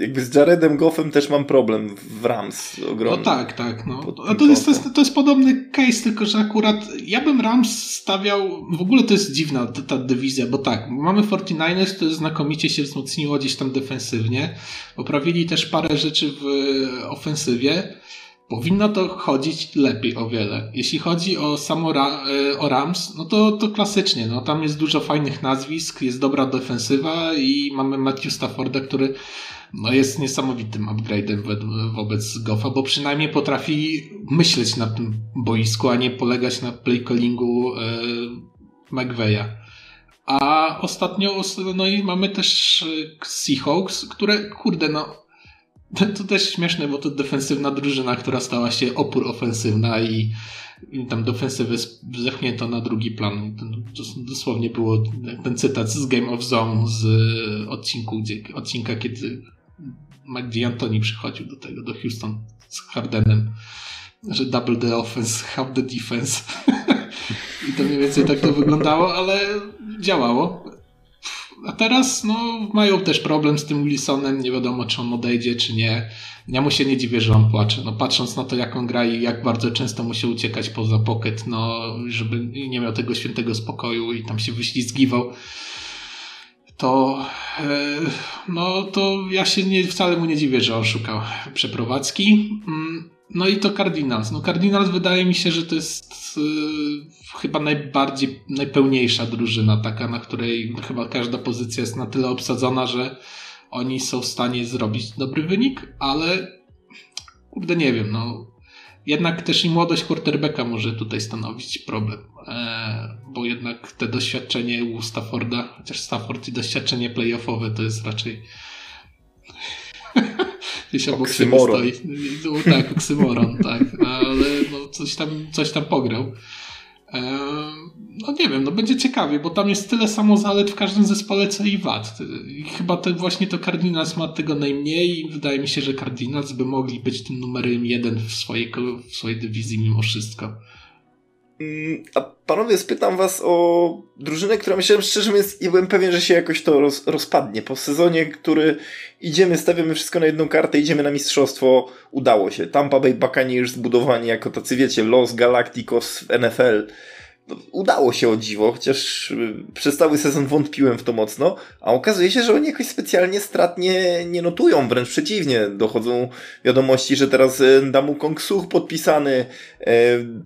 jakby 0.00 0.24
z 0.24 0.34
Jaredem 0.34 0.76
Goffem 0.76 1.10
też 1.10 1.30
mam 1.30 1.44
problem 1.44 1.94
w 2.20 2.24
Rams 2.24 2.80
ogromny. 2.90 3.18
No 3.18 3.24
tak, 3.24 3.52
tak. 3.52 3.86
No. 3.86 4.14
A 4.28 4.34
to 4.34 4.46
jest, 4.46 4.64
to, 4.64 4.70
jest, 4.70 4.94
to 4.94 5.00
jest 5.00 5.14
podobny 5.14 5.70
case, 5.70 6.02
tylko 6.02 6.26
że 6.26 6.38
akurat 6.38 6.76
ja 7.04 7.20
bym 7.20 7.40
Rams 7.40 7.92
stawiał, 7.92 8.66
w 8.70 8.80
ogóle 8.82 9.02
to 9.02 9.12
jest 9.12 9.32
dziwna 9.32 9.66
ta, 9.66 9.82
ta 9.82 9.98
dywizja, 9.98 10.46
bo 10.46 10.58
tak, 10.58 10.90
mamy 10.90 11.22
49ers, 11.22 11.98
to 11.98 12.10
znakomicie 12.10 12.68
się 12.68 12.82
wzmocniło 12.82 13.38
gdzieś 13.38 13.56
tam 13.56 13.70
defensywnie, 13.70 14.54
poprawili 14.96 15.46
też 15.46 15.66
parę 15.66 15.96
rzeczy 15.96 16.32
w 16.40 16.44
ofensywie, 17.08 17.96
Powinno 18.48 18.88
to 18.88 19.08
chodzić 19.08 19.76
lepiej 19.76 20.16
o 20.16 20.28
wiele. 20.28 20.72
Jeśli 20.74 20.98
chodzi 20.98 21.36
o 21.36 21.56
samo 21.56 21.92
Ra 21.92 22.08
e, 22.08 22.58
o 22.58 22.68
Rams, 22.68 23.14
no 23.14 23.24
to, 23.24 23.52
to 23.52 23.68
klasycznie. 23.68 24.26
No, 24.26 24.40
tam 24.40 24.62
jest 24.62 24.78
dużo 24.78 25.00
fajnych 25.00 25.42
nazwisk, 25.42 26.02
jest 26.02 26.20
dobra 26.20 26.46
defensywa 26.46 27.34
i 27.34 27.70
mamy 27.74 27.98
Matthew 27.98 28.32
Stafforda, 28.32 28.80
który 28.80 29.14
no, 29.74 29.92
jest 29.92 30.18
niesamowitym 30.18 30.86
upgrade'em 30.86 31.42
wo 31.42 31.52
wobec 31.92 32.38
Goffa, 32.38 32.70
bo 32.70 32.82
przynajmniej 32.82 33.28
potrafi 33.28 34.02
myśleć 34.30 34.76
na 34.76 34.86
tym 34.86 35.14
boisku, 35.36 35.88
a 35.88 35.96
nie 35.96 36.10
polegać 36.10 36.62
na 36.62 36.72
playcallingu 36.72 37.74
e, 37.76 37.80
McVeya. 38.90 39.44
A 40.26 40.78
ostatnio 40.80 41.42
no 41.74 41.86
i 41.86 42.02
mamy 42.02 42.28
też 42.28 42.82
e, 42.82 43.26
Seahawks, 43.26 44.08
które 44.08 44.50
kurde 44.50 44.88
no 44.88 45.25
to 45.94 46.24
też 46.24 46.52
śmieszne, 46.52 46.88
bo 46.88 46.98
to 46.98 47.10
defensywna 47.10 47.70
drużyna, 47.70 48.16
która 48.16 48.40
stała 48.40 48.70
się 48.70 48.94
opór 48.94 49.28
ofensywna 49.28 50.00
i, 50.00 50.32
tam 51.08 51.24
defensywę 51.24 51.74
zepchnięto 52.18 52.68
na 52.68 52.80
drugi 52.80 53.10
plan. 53.10 53.56
Dosłownie 54.16 54.70
było 54.70 55.02
ten 55.44 55.56
cytat 55.56 55.90
z 55.90 56.06
Game 56.06 56.28
of 56.30 56.44
Zone 56.44 56.84
z 56.88 57.04
odcinku, 57.68 58.22
gdzie, 58.22 58.42
odcinka, 58.54 58.96
kiedy 58.96 59.42
Mike 60.28 60.66
Antoni 60.66 61.00
przychodził 61.00 61.46
do 61.46 61.56
tego, 61.56 61.82
do 61.82 61.94
Houston 61.94 62.38
z 62.68 62.80
Hardenem, 62.80 63.50
że 64.28 64.44
double 64.44 64.76
the 64.76 64.96
offense, 64.96 65.44
half 65.44 65.72
the 65.74 65.82
defense. 65.82 66.42
I 67.68 67.72
to 67.72 67.82
mniej 67.82 67.98
więcej 67.98 68.24
tak 68.24 68.40
to 68.40 68.52
wyglądało, 68.52 69.14
ale 69.14 69.40
działało. 70.00 70.75
A 71.66 71.72
teraz 71.72 72.24
no, 72.24 72.68
mają 72.74 73.00
też 73.00 73.20
problem 73.20 73.58
z 73.58 73.64
tym 73.64 73.84
Wilsonem, 73.84 74.40
nie 74.40 74.52
wiadomo 74.52 74.84
czy 74.84 75.00
on 75.00 75.12
odejdzie, 75.12 75.54
czy 75.54 75.74
nie. 75.74 76.10
Ja 76.48 76.60
mu 76.60 76.70
się 76.70 76.84
nie 76.84 76.96
dziwię, 76.96 77.20
że 77.20 77.32
on 77.32 77.50
płacze. 77.50 77.82
No, 77.84 77.92
patrząc 77.92 78.36
na 78.36 78.44
to, 78.44 78.56
jak 78.56 78.76
on 78.76 78.86
gra 78.86 79.04
i 79.04 79.22
jak 79.22 79.42
bardzo 79.42 79.70
często 79.70 80.04
musi 80.04 80.26
uciekać 80.26 80.68
poza 80.68 80.98
pocket, 80.98 81.46
no, 81.46 81.80
żeby 82.08 82.46
nie 82.68 82.80
miał 82.80 82.92
tego 82.92 83.14
świętego 83.14 83.54
spokoju 83.54 84.12
i 84.12 84.24
tam 84.24 84.38
się 84.38 84.52
wyślizgiwał, 84.52 85.32
to, 86.76 87.24
e, 87.58 87.98
no, 88.48 88.82
to 88.82 89.24
ja 89.30 89.44
się 89.44 89.62
nie, 89.62 89.84
wcale 89.84 90.16
mu 90.16 90.24
nie 90.24 90.36
dziwię, 90.36 90.60
że 90.60 90.76
on 90.76 90.84
szukał 90.84 91.20
przeprowadzki. 91.54 92.50
Mm, 92.68 93.10
no 93.30 93.48
i 93.48 93.56
to 93.56 93.70
Cardinals. 93.70 94.32
No 94.32 94.40
Cardinals 94.40 94.88
wydaje 94.88 95.24
mi 95.24 95.34
się, 95.34 95.52
że 95.52 95.62
to 95.62 95.74
jest 95.74 96.36
yy, 96.36 96.42
chyba 97.38 97.60
najbardziej, 97.60 98.40
najpełniejsza 98.48 99.26
drużyna, 99.26 99.76
taka, 99.76 100.08
na 100.08 100.20
której 100.20 100.74
chyba 100.88 101.08
każda 101.08 101.38
pozycja 101.38 101.80
jest 101.80 101.96
na 101.96 102.06
tyle 102.06 102.28
obsadzona, 102.28 102.86
że 102.86 103.16
oni 103.70 104.00
są 104.00 104.20
w 104.20 104.26
stanie 104.26 104.66
zrobić 104.66 105.10
dobry 105.10 105.42
wynik, 105.42 105.92
ale 105.98 106.48
kurde 107.50 107.76
nie 107.76 107.92
wiem, 107.92 108.10
no 108.12 108.46
jednak 109.06 109.42
też 109.42 109.64
i 109.64 109.70
młodość 109.70 110.04
quarterbacka 110.04 110.64
może 110.64 110.92
tutaj 110.92 111.20
stanowić 111.20 111.78
problem, 111.78 112.18
e, 112.48 113.18
bo 113.28 113.44
jednak 113.44 113.92
te 113.92 114.08
doświadczenie 114.08 114.84
u 114.84 115.02
Stafforda, 115.02 115.68
chociaż 115.76 116.00
Stafford 116.00 116.48
i 116.48 116.52
doświadczenie 116.52 117.10
playoffowe 117.10 117.70
to 117.70 117.82
jest 117.82 118.06
raczej 118.06 118.42
Gdzieś 120.90 121.08
obok 121.08 121.28
siebie 121.28 121.60
stoi. 121.60 121.92
No, 122.44 122.72
tak, 122.72 122.92
oksymoron, 122.92 123.58
tak. 123.58 123.82
Ale 124.06 124.46
no, 124.72 124.88
coś, 124.88 125.14
tam, 125.14 125.28
coś 125.52 125.72
tam 125.72 125.84
pograł. 125.84 126.32
No 128.18 128.32
nie 128.32 128.48
wiem, 128.48 128.64
no 128.64 128.70
będzie 128.70 128.96
ciekawie, 128.96 129.40
bo 129.40 129.50
tam 129.50 129.68
jest 129.68 129.90
tyle 129.90 130.08
samo 130.08 130.36
zalet 130.36 130.70
w 130.70 130.74
każdym 130.74 131.04
zespole, 131.04 131.48
co 131.48 131.64
i 131.64 131.78
wad. 131.78 132.18
I 132.48 132.62
chyba 132.62 132.96
to 132.96 133.14
właśnie 133.14 133.46
to 133.46 133.58
Cardinals 133.58 134.16
ma 134.16 134.28
tego 134.28 134.54
najmniej 134.54 135.20
i 135.20 135.30
wydaje 135.30 135.58
mi 135.58 135.68
się, 135.68 135.80
że 135.80 135.94
Cardinals 135.94 136.52
by 136.52 136.64
mogli 136.64 137.00
być 137.00 137.22
tym 137.22 137.40
numerem 137.40 137.86
jeden 137.86 138.18
w 138.18 138.32
swojej, 138.32 138.72
w 139.08 139.16
swojej 139.16 139.40
dywizji 139.40 139.78
mimo 139.78 140.02
wszystko. 140.02 140.52
A 142.14 142.20
panowie, 142.20 142.78
spytam 142.78 143.16
was 143.16 143.42
o 143.44 144.02
drużynę, 144.16 144.58
która 144.58 144.76
myślałem 144.76 145.02
szczerze 145.02 145.30
mówiąc 145.30 145.62
i 145.62 145.70
byłem 145.70 145.86
pewien, 145.86 146.12
że 146.12 146.20
się 146.20 146.34
jakoś 146.34 146.62
to 146.62 146.80
roz, 146.80 147.06
rozpadnie. 147.06 147.62
Po 147.62 147.76
sezonie, 147.76 148.26
który 148.26 148.76
idziemy, 149.20 149.58
stawiamy 149.58 149.94
wszystko 149.94 150.20
na 150.20 150.26
jedną 150.26 150.48
kartę, 150.48 150.78
idziemy 150.78 151.02
na 151.02 151.10
mistrzostwo, 151.10 151.92
udało 152.10 152.50
się. 152.50 152.66
Tampa 152.66 153.00
Bay 153.00 153.14
Buccaneers 153.14 153.72
zbudowani 153.72 154.28
jako 154.28 154.50
tacy, 154.50 154.76
wiecie, 154.76 155.04
Los 155.04 155.34
Galacticos 155.34 156.18
w 156.18 156.38
NFL 156.38 156.86
udało 157.72 158.12
się 158.12 158.28
o 158.28 158.36
dziwo, 158.36 158.72
chociaż 158.72 159.30
y, 159.30 159.54
przez 159.74 159.96
cały 159.96 160.18
sezon 160.18 160.46
wątpiłem 160.46 160.98
w 160.98 161.02
to 161.02 161.12
mocno, 161.12 161.56
a 161.80 161.92
okazuje 161.92 162.30
się, 162.30 162.42
że 162.42 162.54
oni 162.54 162.66
jakoś 162.66 162.86
specjalnie 162.86 163.40
stratnie 163.40 164.24
nie 164.24 164.42
notują, 164.42 164.88
wręcz 164.88 165.08
przeciwnie. 165.08 165.68
Dochodzą 165.68 166.28
wiadomości, 166.64 167.16
że 167.16 167.28
teraz 167.28 167.60
y, 167.60 167.82
Damu 167.90 168.14
Kong 168.14 168.42
Such 168.42 168.68
podpisany, 168.68 169.46
y, 169.80 169.86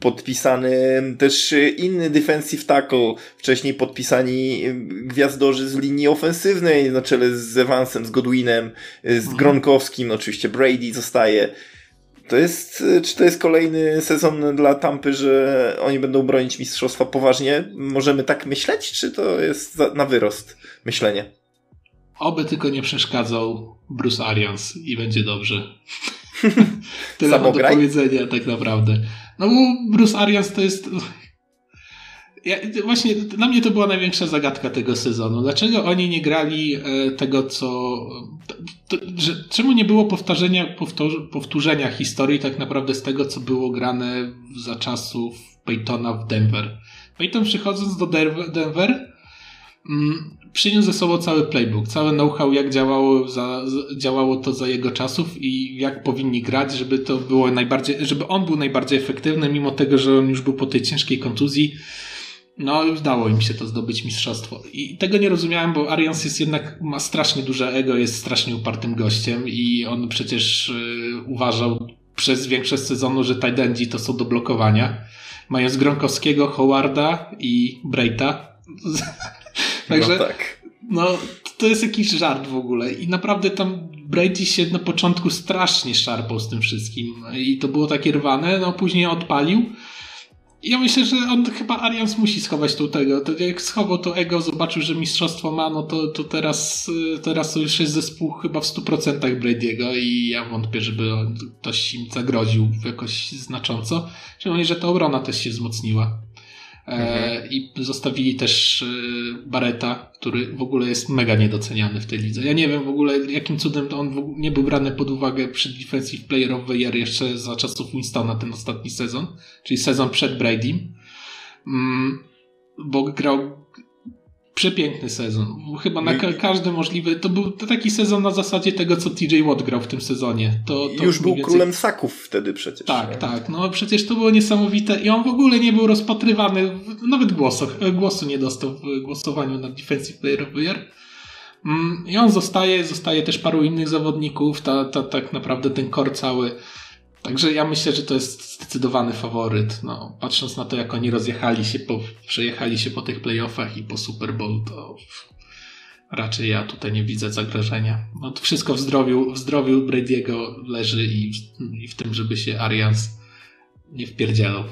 podpisany 0.01 0.71
też 1.19 1.55
inny 1.77 2.11
defensive 2.11 2.65
tackle, 2.65 3.15
wcześniej 3.37 3.75
podpisani 3.75 4.65
gwiazdorzy 4.91 5.69
z 5.69 5.77
linii 5.77 6.09
ofensywnej, 6.09 6.91
na 6.91 7.03
czele 7.03 7.37
z 7.37 7.59
Evansem, 7.59 8.07
z 8.07 8.11
Godwinem, 8.11 8.71
z 9.05 9.19
mhm. 9.19 9.37
Gronkowskim, 9.37 10.09
no 10.09 10.15
oczywiście 10.15 10.49
Brady 10.49 10.93
zostaje. 10.95 11.49
To 12.31 12.37
jest, 12.37 12.85
czy 13.03 13.17
to 13.17 13.25
jest 13.25 13.41
kolejny 13.41 14.03
sezon 14.03 14.57
dla 14.57 14.75
Tampy, 14.75 15.15
że 15.15 15.77
oni 15.83 15.99
będą 15.99 16.23
bronić 16.23 16.59
mistrzostwa 16.59 17.05
poważnie? 17.05 17.65
Możemy 17.75 18.25
tak 18.25 18.47
myśleć, 18.47 18.93
czy 18.93 19.11
to 19.11 19.41
jest 19.41 19.79
na 19.95 20.07
wyrost 20.07 20.57
myślenie? 20.85 21.31
Oby 22.19 22.45
tylko 22.45 22.69
nie 22.69 22.83
przeszkadzał 22.83 23.77
Bruce 23.91 24.25
Arians 24.25 24.77
i 24.77 24.97
będzie 24.97 25.25
dobrze. 25.25 25.63
Tyle 27.19 27.39
mam 27.39 27.53
do 27.53 27.61
powiedzenia 27.61 28.27
tak 28.27 28.47
naprawdę. 28.47 29.01
No 29.39 29.49
bo 29.49 29.55
Bruce 29.97 30.19
Arians 30.19 30.53
to 30.53 30.61
jest 30.61 30.89
ja, 32.45 32.57
właśnie 32.85 33.15
dla 33.15 33.49
mnie 33.49 33.63
to 33.63 33.71
była 33.71 33.87
największa 33.87 34.27
zagadka 34.27 34.71
tego 34.71 34.97
sezonu. 34.97 35.43
Dlaczego 35.43 35.85
oni 35.85 36.09
nie 36.09 36.23
grali 36.23 36.75
e, 36.75 37.11
tego, 37.11 37.43
co. 37.43 37.99
To, 38.89 38.97
że, 39.17 39.45
czemu 39.51 39.73
nie 39.73 39.85
było 39.85 40.05
powtarzenia, 40.05 40.67
powtór, 40.67 41.31
powtórzenia 41.31 41.91
historii 41.91 42.39
tak 42.39 42.59
naprawdę 42.59 42.95
z 42.95 43.03
tego, 43.03 43.25
co 43.25 43.41
było 43.41 43.71
grane 43.71 44.33
za 44.65 44.77
czasów 44.77 45.37
Peytona 45.65 46.13
w 46.13 46.27
Denver? 46.27 46.79
Peyton 47.19 47.45
przychodząc 47.45 47.97
do 47.97 48.07
Denver 48.53 49.13
mm, 49.91 50.37
przyniósł 50.53 50.87
ze 50.87 50.93
sobą 50.93 51.19
cały 51.19 51.47
playbook, 51.47 51.89
cały 51.89 52.13
know-how, 52.13 52.53
jak 52.53 52.71
działało, 52.71 53.29
za, 53.29 53.63
działało 53.97 54.37
to 54.37 54.53
za 54.53 54.69
jego 54.69 54.91
czasów 54.91 55.43
i 55.43 55.77
jak 55.77 56.03
powinni 56.03 56.43
grać, 56.43 56.73
żeby 56.73 56.99
to 56.99 57.17
było 57.17 57.51
najbardziej, 57.51 57.97
żeby 58.01 58.27
on 58.27 58.47
był 58.47 58.57
najbardziej 58.57 58.99
efektywny, 58.99 59.49
mimo 59.49 59.71
tego, 59.71 59.99
że 59.99 60.19
on 60.19 60.29
już 60.29 60.41
był 60.41 60.55
po 60.55 60.67
tej 60.67 60.83
ciężkiej 60.83 61.19
kontuzji 61.19 61.75
no, 62.61 62.85
udało 62.99 63.29
im 63.29 63.41
się 63.41 63.55
to 63.55 63.67
zdobyć 63.67 64.05
mistrzostwo. 64.05 64.63
I 64.73 64.97
tego 64.97 65.19
nie 65.19 65.29
rozumiałem, 65.29 65.73
bo 65.73 65.93
Arians 65.93 66.25
jest 66.25 66.41
jednak, 66.41 66.81
ma 66.81 67.01
strasznie 67.01 67.43
duże 67.43 67.73
ego, 67.73 67.97
jest 67.97 68.17
strasznie 68.17 68.57
upartym 68.57 68.95
gościem 68.95 69.49
i 69.49 69.87
on 69.87 70.09
przecież 70.09 70.69
y, 70.69 71.23
uważał 71.27 71.89
przez 72.17 72.47
większość 72.47 72.83
sezonu, 72.83 73.25
że 73.25 73.37
Tajdendi 73.37 73.89
to 73.89 73.99
są 73.99 74.17
do 74.17 74.25
blokowania. 74.25 75.05
Mając 75.49 75.77
Gronkowskiego, 75.77 76.49
Howarda 76.49 77.31
i 77.39 77.81
Breita. 77.85 78.49
Także, 79.89 80.13
no, 80.19 80.25
tak. 80.25 80.63
no, 80.91 81.19
to 81.59 81.67
jest 81.67 81.83
jakiś 81.83 82.11
żart 82.11 82.47
w 82.47 82.57
ogóle. 82.57 82.93
I 82.93 83.09
naprawdę 83.09 83.51
tam 83.51 83.89
Brady 84.05 84.47
się 84.47 84.67
na 84.67 84.79
początku 84.79 85.31
strasznie 85.31 85.95
szarpał 85.95 86.41
z 86.41 86.49
tym 86.49 86.61
wszystkim. 86.61 87.15
I 87.35 87.59
to 87.59 87.69
było 87.69 87.87
takie 87.87 88.13
rwane, 88.13 88.59
no 88.59 88.73
później 88.73 89.07
odpalił. 89.07 89.63
Ja 90.63 90.79
myślę, 90.79 91.05
że 91.05 91.17
on 91.17 91.45
chyba 91.45 91.79
Arians 91.79 92.19
musi 92.19 92.41
schować 92.41 92.75
tu 92.75 92.89
tego. 92.89 93.21
To 93.21 93.39
jak 93.39 93.63
schował 93.63 93.99
to 93.99 94.17
ego, 94.17 94.41
zobaczył, 94.41 94.83
że 94.83 94.95
mistrzostwo 94.95 95.53
ma, 95.53 95.71
no 95.71 95.83
to, 95.83 96.07
to 96.07 96.25
teraz, 96.25 96.91
teraz 97.23 97.55
to 97.55 97.61
już 97.61 97.81
jest 97.81 97.93
zespół 97.93 98.31
chyba 98.31 98.61
w 98.61 98.65
100% 98.65 99.41
Brady'ego 99.41 99.97
i 99.97 100.29
ja 100.29 100.45
wątpię, 100.45 100.81
żeby 100.81 101.11
ktoś 101.61 101.95
im 101.95 102.07
zagroził 102.11 102.69
jakoś 102.85 103.33
znacząco. 103.33 104.09
Szczególnie, 104.39 104.65
że 104.65 104.77
ta 104.77 104.89
obrona 104.89 105.21
też 105.21 105.41
się 105.41 105.51
wzmocniła. 105.51 106.19
E, 106.91 106.93
mhm. 106.93 107.51
I 107.51 107.73
zostawili 107.77 108.35
też 108.35 108.83
e, 108.83 108.87
Bareta, 109.47 110.13
który 110.21 110.53
w 110.53 110.63
ogóle 110.63 110.89
jest 110.89 111.09
mega 111.09 111.35
niedoceniany 111.35 112.01
w 112.01 112.07
tej 112.07 112.19
lidze. 112.19 112.43
Ja 112.43 112.53
nie 112.53 112.69
wiem 112.69 112.85
w 112.85 112.89
ogóle, 112.89 113.19
jakim 113.19 113.59
cudem 113.59 113.89
on 113.95 114.35
nie 114.37 114.51
był 114.51 114.63
brany 114.63 114.91
pod 114.91 115.11
uwagę 115.11 115.49
przy 115.49 115.79
Defensive 115.79 116.27
Player 116.27 116.53
of 116.53 116.67
the 116.67 116.77
Year 116.77 116.95
jeszcze 116.95 117.39
za 117.39 117.57
czasów 117.57 117.93
Winstona 117.93 118.35
ten 118.35 118.53
ostatni 118.53 118.91
sezon, 118.91 119.27
czyli 119.65 119.79
sezon 119.79 120.11
przed 120.11 120.39
Brady. 120.39 120.75
Mm, 121.67 122.19
bo 122.79 123.03
grał 123.03 123.60
Przepiękny 124.55 125.11
sezon. 125.11 125.47
Chyba 125.83 126.01
na 126.01 126.15
ka 126.15 126.33
każdy 126.33 126.73
możliwy. 126.73 127.17
To 127.17 127.29
był 127.29 127.51
taki 127.51 127.91
sezon 127.91 128.23
na 128.23 128.31
zasadzie 128.31 128.73
tego, 128.73 128.97
co 128.97 129.11
TJ 129.11 129.43
Watt 129.43 129.63
grał 129.63 129.81
w 129.81 129.87
tym 129.87 130.01
sezonie. 130.01 130.61
To, 130.67 130.89
to 130.99 131.05
Już 131.05 131.19
był 131.19 131.31
więcej... 131.35 131.45
królem 131.45 131.73
saków 131.73 132.15
wtedy 132.15 132.53
przecież. 132.53 132.87
Tak, 132.87 133.11
nie? 133.11 133.17
tak. 133.17 133.49
No 133.49 133.71
przecież 133.71 134.07
to 134.07 134.15
było 134.15 134.31
niesamowite 134.31 135.01
i 135.01 135.09
on 135.11 135.25
w 135.25 135.27
ogóle 135.27 135.59
nie 135.59 135.73
był 135.73 135.87
rozpatrywany, 135.87 136.79
nawet 137.09 137.33
głosu, 137.33 137.67
głosu 137.93 138.27
nie 138.27 138.39
dostał 138.39 138.71
w 138.71 139.03
głosowaniu 139.03 139.59
na 139.59 139.69
Defensive 139.69 140.19
Player 140.19 140.43
of 140.43 140.49
the 140.55 140.61
Year. 140.61 140.91
Mm, 141.65 142.05
I 142.09 142.17
on 142.17 142.31
zostaje, 142.31 142.85
zostaje 142.85 143.23
też 143.23 143.39
paru 143.39 143.63
innych 143.63 143.89
zawodników. 143.89 144.61
Ta, 144.61 144.85
ta, 144.85 145.03
tak 145.03 145.33
naprawdę 145.33 145.71
ten 145.71 145.91
kor 145.91 146.13
cały 146.13 146.51
Także 147.23 147.53
ja 147.53 147.65
myślę, 147.65 147.93
że 147.93 148.03
to 148.03 148.15
jest 148.15 148.55
zdecydowany 148.55 149.13
faworyt. 149.13 149.83
No, 149.83 150.17
patrząc 150.21 150.57
na 150.57 150.65
to, 150.65 150.77
jak 150.77 150.95
oni 150.95 151.11
rozjechali 151.11 151.65
się, 151.65 151.79
po, 151.79 152.01
przejechali 152.27 152.79
się 152.79 152.91
po 152.91 153.03
tych 153.03 153.23
playoffach 153.23 153.77
i 153.77 153.83
po 153.83 153.97
Super 153.97 154.35
Bowl, 154.35 154.65
to 154.69 154.97
raczej 156.13 156.49
ja 156.49 156.63
tutaj 156.63 156.93
nie 156.93 157.05
widzę 157.05 157.33
zagrożenia. 157.33 157.99
No, 158.21 158.31
to 158.31 158.43
wszystko 158.43 158.75
w 158.75 158.81
zdrowiu, 158.81 159.33
w 159.33 159.39
zdrowiu 159.39 159.87
Brady'ego 159.87 160.69
leży 160.69 161.05
i, 161.05 161.33
i 161.85 161.89
w 161.89 161.95
tym, 161.95 162.15
żeby 162.15 162.37
się 162.37 162.61
Arians 162.61 163.09
nie 163.93 164.07
wpierdzielał. 164.07 164.65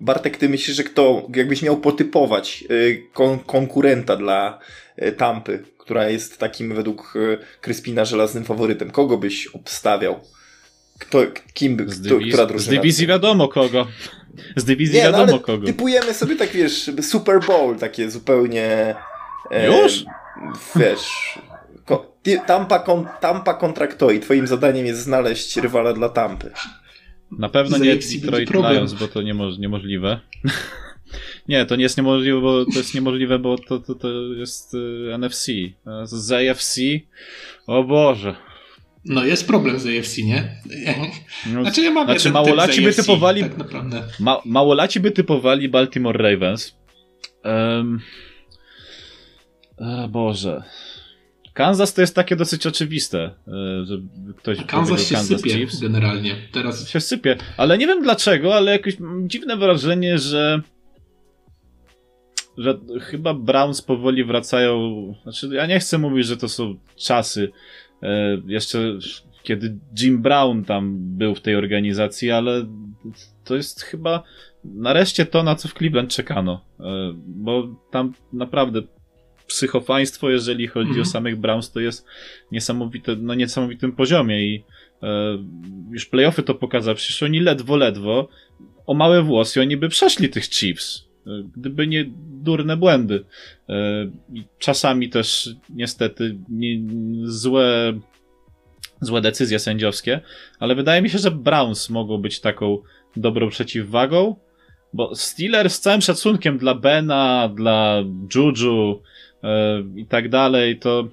Bartek, 0.00 0.36
ty 0.36 0.48
myślisz, 0.48 0.76
że 0.76 0.84
kto, 0.84 1.26
jakbyś 1.36 1.62
miał 1.62 1.80
potypować 1.80 2.64
y, 2.70 3.06
kon 3.12 3.38
konkurenta 3.38 4.16
dla 4.16 4.58
y, 5.02 5.12
Tampy, 5.12 5.64
która 5.78 6.08
jest 6.08 6.38
takim 6.38 6.74
według 6.74 7.16
y, 7.16 7.38
Kryspina 7.60 8.04
żelaznym 8.04 8.44
faworytem, 8.44 8.90
kogo 8.90 9.18
byś 9.18 9.46
obstawiał? 9.46 10.20
Kto, 11.02 11.18
kim 11.54 11.76
by, 11.76 11.88
z 11.88 12.00
dywizji, 12.00 12.32
która 12.32 12.46
drużyna? 12.46 12.72
Z 12.72 12.76
dywizji 12.76 13.06
wiadomo 13.06 13.48
kogo. 13.48 13.86
Z 14.56 14.64
dywizji 14.64 14.96
nie, 14.96 15.04
no, 15.04 15.10
wiadomo 15.10 15.32
no, 15.32 15.40
kogo. 15.40 15.66
Typujemy 15.66 16.14
sobie 16.14 16.36
tak, 16.36 16.48
wiesz, 16.48 16.90
Super 17.00 17.40
Bowl, 17.46 17.76
takie 17.76 18.10
zupełnie... 18.10 18.94
E, 19.50 19.66
Już? 19.66 20.04
Wiesz... 20.76 21.38
Ko, 21.84 22.16
Tampa, 22.46 22.78
kon, 22.78 23.06
Tampa 23.20 23.54
kontra 23.54 23.86
kto 23.86 24.10
i 24.10 24.20
twoim 24.20 24.46
zadaniem 24.46 24.86
jest 24.86 25.00
znaleźć 25.00 25.56
rywala 25.56 25.92
dla 25.92 26.08
Tampy. 26.08 26.50
Na 27.38 27.48
pewno 27.48 27.78
nie 27.78 27.96
Detroit 27.96 28.50
Lions, 28.54 28.92
bo 28.92 29.08
to 29.08 29.22
niemoż, 29.22 29.58
niemożliwe. 29.58 30.20
nie, 31.48 31.66
to 31.66 31.76
nie 31.76 31.82
jest 31.82 31.96
niemożliwe, 31.96 32.40
bo 32.40 32.64
to 32.64 32.78
jest 32.78 32.94
niemożliwe, 32.94 33.38
bo 33.38 33.58
to, 33.58 33.78
to, 33.78 33.94
to 33.94 34.08
jest 34.36 34.74
y, 34.74 35.18
NFC. 35.18 35.46
Z 36.04 36.32
AFC, 36.32 36.80
o 37.66 37.84
Boże. 37.84 38.36
No 39.04 39.24
jest 39.24 39.46
problem 39.46 39.80
z 39.80 39.86
AFC, 39.86 40.18
nie? 40.18 40.56
No, 41.54 41.62
znaczy, 41.62 41.82
ja 41.82 41.90
mam 41.90 42.06
znaczy 42.06 42.30
małolaci 42.30 42.82
by 42.82 42.92
typowali. 42.92 43.42
Tak 43.42 43.58
naprawdę. 43.58 44.02
Ma, 44.20 44.40
małolaci 44.44 45.00
by 45.00 45.10
typowali 45.10 45.68
Baltimore 45.68 46.30
Ravens. 46.30 46.76
Um, 47.44 48.00
e, 49.78 50.08
Boże. 50.08 50.62
Kansas 51.52 51.94
to 51.94 52.00
jest 52.00 52.14
takie 52.14 52.36
dosyć 52.36 52.66
oczywiste, 52.66 53.18
e, 53.18 53.84
że 53.84 53.98
ktoś 54.36 54.58
A 54.58 54.62
Kansas 54.62 55.08
się 55.08 55.14
Kansas 55.14 55.40
sypie 55.40 55.54
Chiefs. 55.54 55.80
generalnie. 55.80 56.36
Teraz 56.52 56.88
się 56.88 57.00
sypie, 57.00 57.36
ale 57.56 57.78
nie 57.78 57.86
wiem 57.86 58.02
dlaczego, 58.02 58.54
ale 58.54 58.72
jakieś 58.72 58.96
dziwne 59.26 59.56
wrażenie, 59.56 60.18
że 60.18 60.62
że 62.58 62.78
chyba 63.00 63.34
Browns 63.34 63.82
powoli 63.82 64.24
wracają. 64.24 65.14
Znaczy, 65.22 65.48
ja 65.52 65.66
nie 65.66 65.80
chcę 65.80 65.98
mówić, 65.98 66.26
że 66.26 66.36
to 66.36 66.48
są 66.48 66.74
czasy, 66.96 67.52
jeszcze 68.46 68.98
kiedy 69.42 69.78
Jim 70.00 70.22
Brown 70.22 70.64
tam 70.64 70.96
był 70.98 71.34
w 71.34 71.40
tej 71.40 71.56
organizacji, 71.56 72.30
ale 72.30 72.66
to 73.44 73.56
jest 73.56 73.82
chyba 73.82 74.22
nareszcie 74.64 75.26
to, 75.26 75.42
na 75.42 75.54
co 75.54 75.68
w 75.68 75.74
Cleveland 75.74 76.10
czekano. 76.10 76.64
E, 76.80 76.84
bo 77.26 77.68
tam 77.90 78.12
naprawdę 78.32 78.82
psychofaństwo, 79.46 80.30
jeżeli 80.30 80.66
chodzi 80.66 80.88
mhm. 80.88 81.02
o 81.02 81.04
samych 81.04 81.36
Browns, 81.36 81.72
to 81.72 81.80
jest 81.80 82.06
niesamowite, 82.52 83.16
na 83.16 83.34
niesamowitym 83.34 83.92
poziomie 83.92 84.46
i 84.46 84.64
e, 85.02 85.38
już 85.90 86.06
playoffy 86.06 86.42
to 86.42 86.54
pokazały. 86.54 86.94
Przecież 86.94 87.22
oni 87.22 87.40
ledwo, 87.40 87.76
ledwo 87.76 88.28
o 88.86 88.94
małe 88.94 89.22
włosy 89.22 89.60
oni 89.60 89.76
by 89.76 89.88
przeszli 89.88 90.28
tych 90.28 90.44
Chiefs. 90.44 91.11
Gdyby 91.56 91.86
nie 91.86 92.04
durne 92.42 92.76
błędy. 92.76 93.24
E, 93.68 93.74
czasami 94.58 95.08
też 95.08 95.50
niestety 95.70 96.38
nie, 96.48 96.80
złe, 97.24 97.98
złe 99.00 99.20
decyzje 99.20 99.58
sędziowskie, 99.58 100.20
ale 100.58 100.74
wydaje 100.74 101.02
mi 101.02 101.10
się, 101.10 101.18
że 101.18 101.30
Browns 101.30 101.90
mogą 101.90 102.18
być 102.18 102.40
taką 102.40 102.78
dobrą 103.16 103.48
przeciwwagą, 103.48 104.36
bo 104.92 105.14
Steelers 105.14 105.74
z 105.74 105.80
całym 105.80 106.00
szacunkiem 106.00 106.58
dla 106.58 106.74
Bena, 106.74 107.50
dla 107.54 108.02
Juju 108.34 109.02
e, 109.42 109.82
i 109.96 110.06
tak 110.06 110.28
dalej, 110.28 110.78
to 110.78 111.08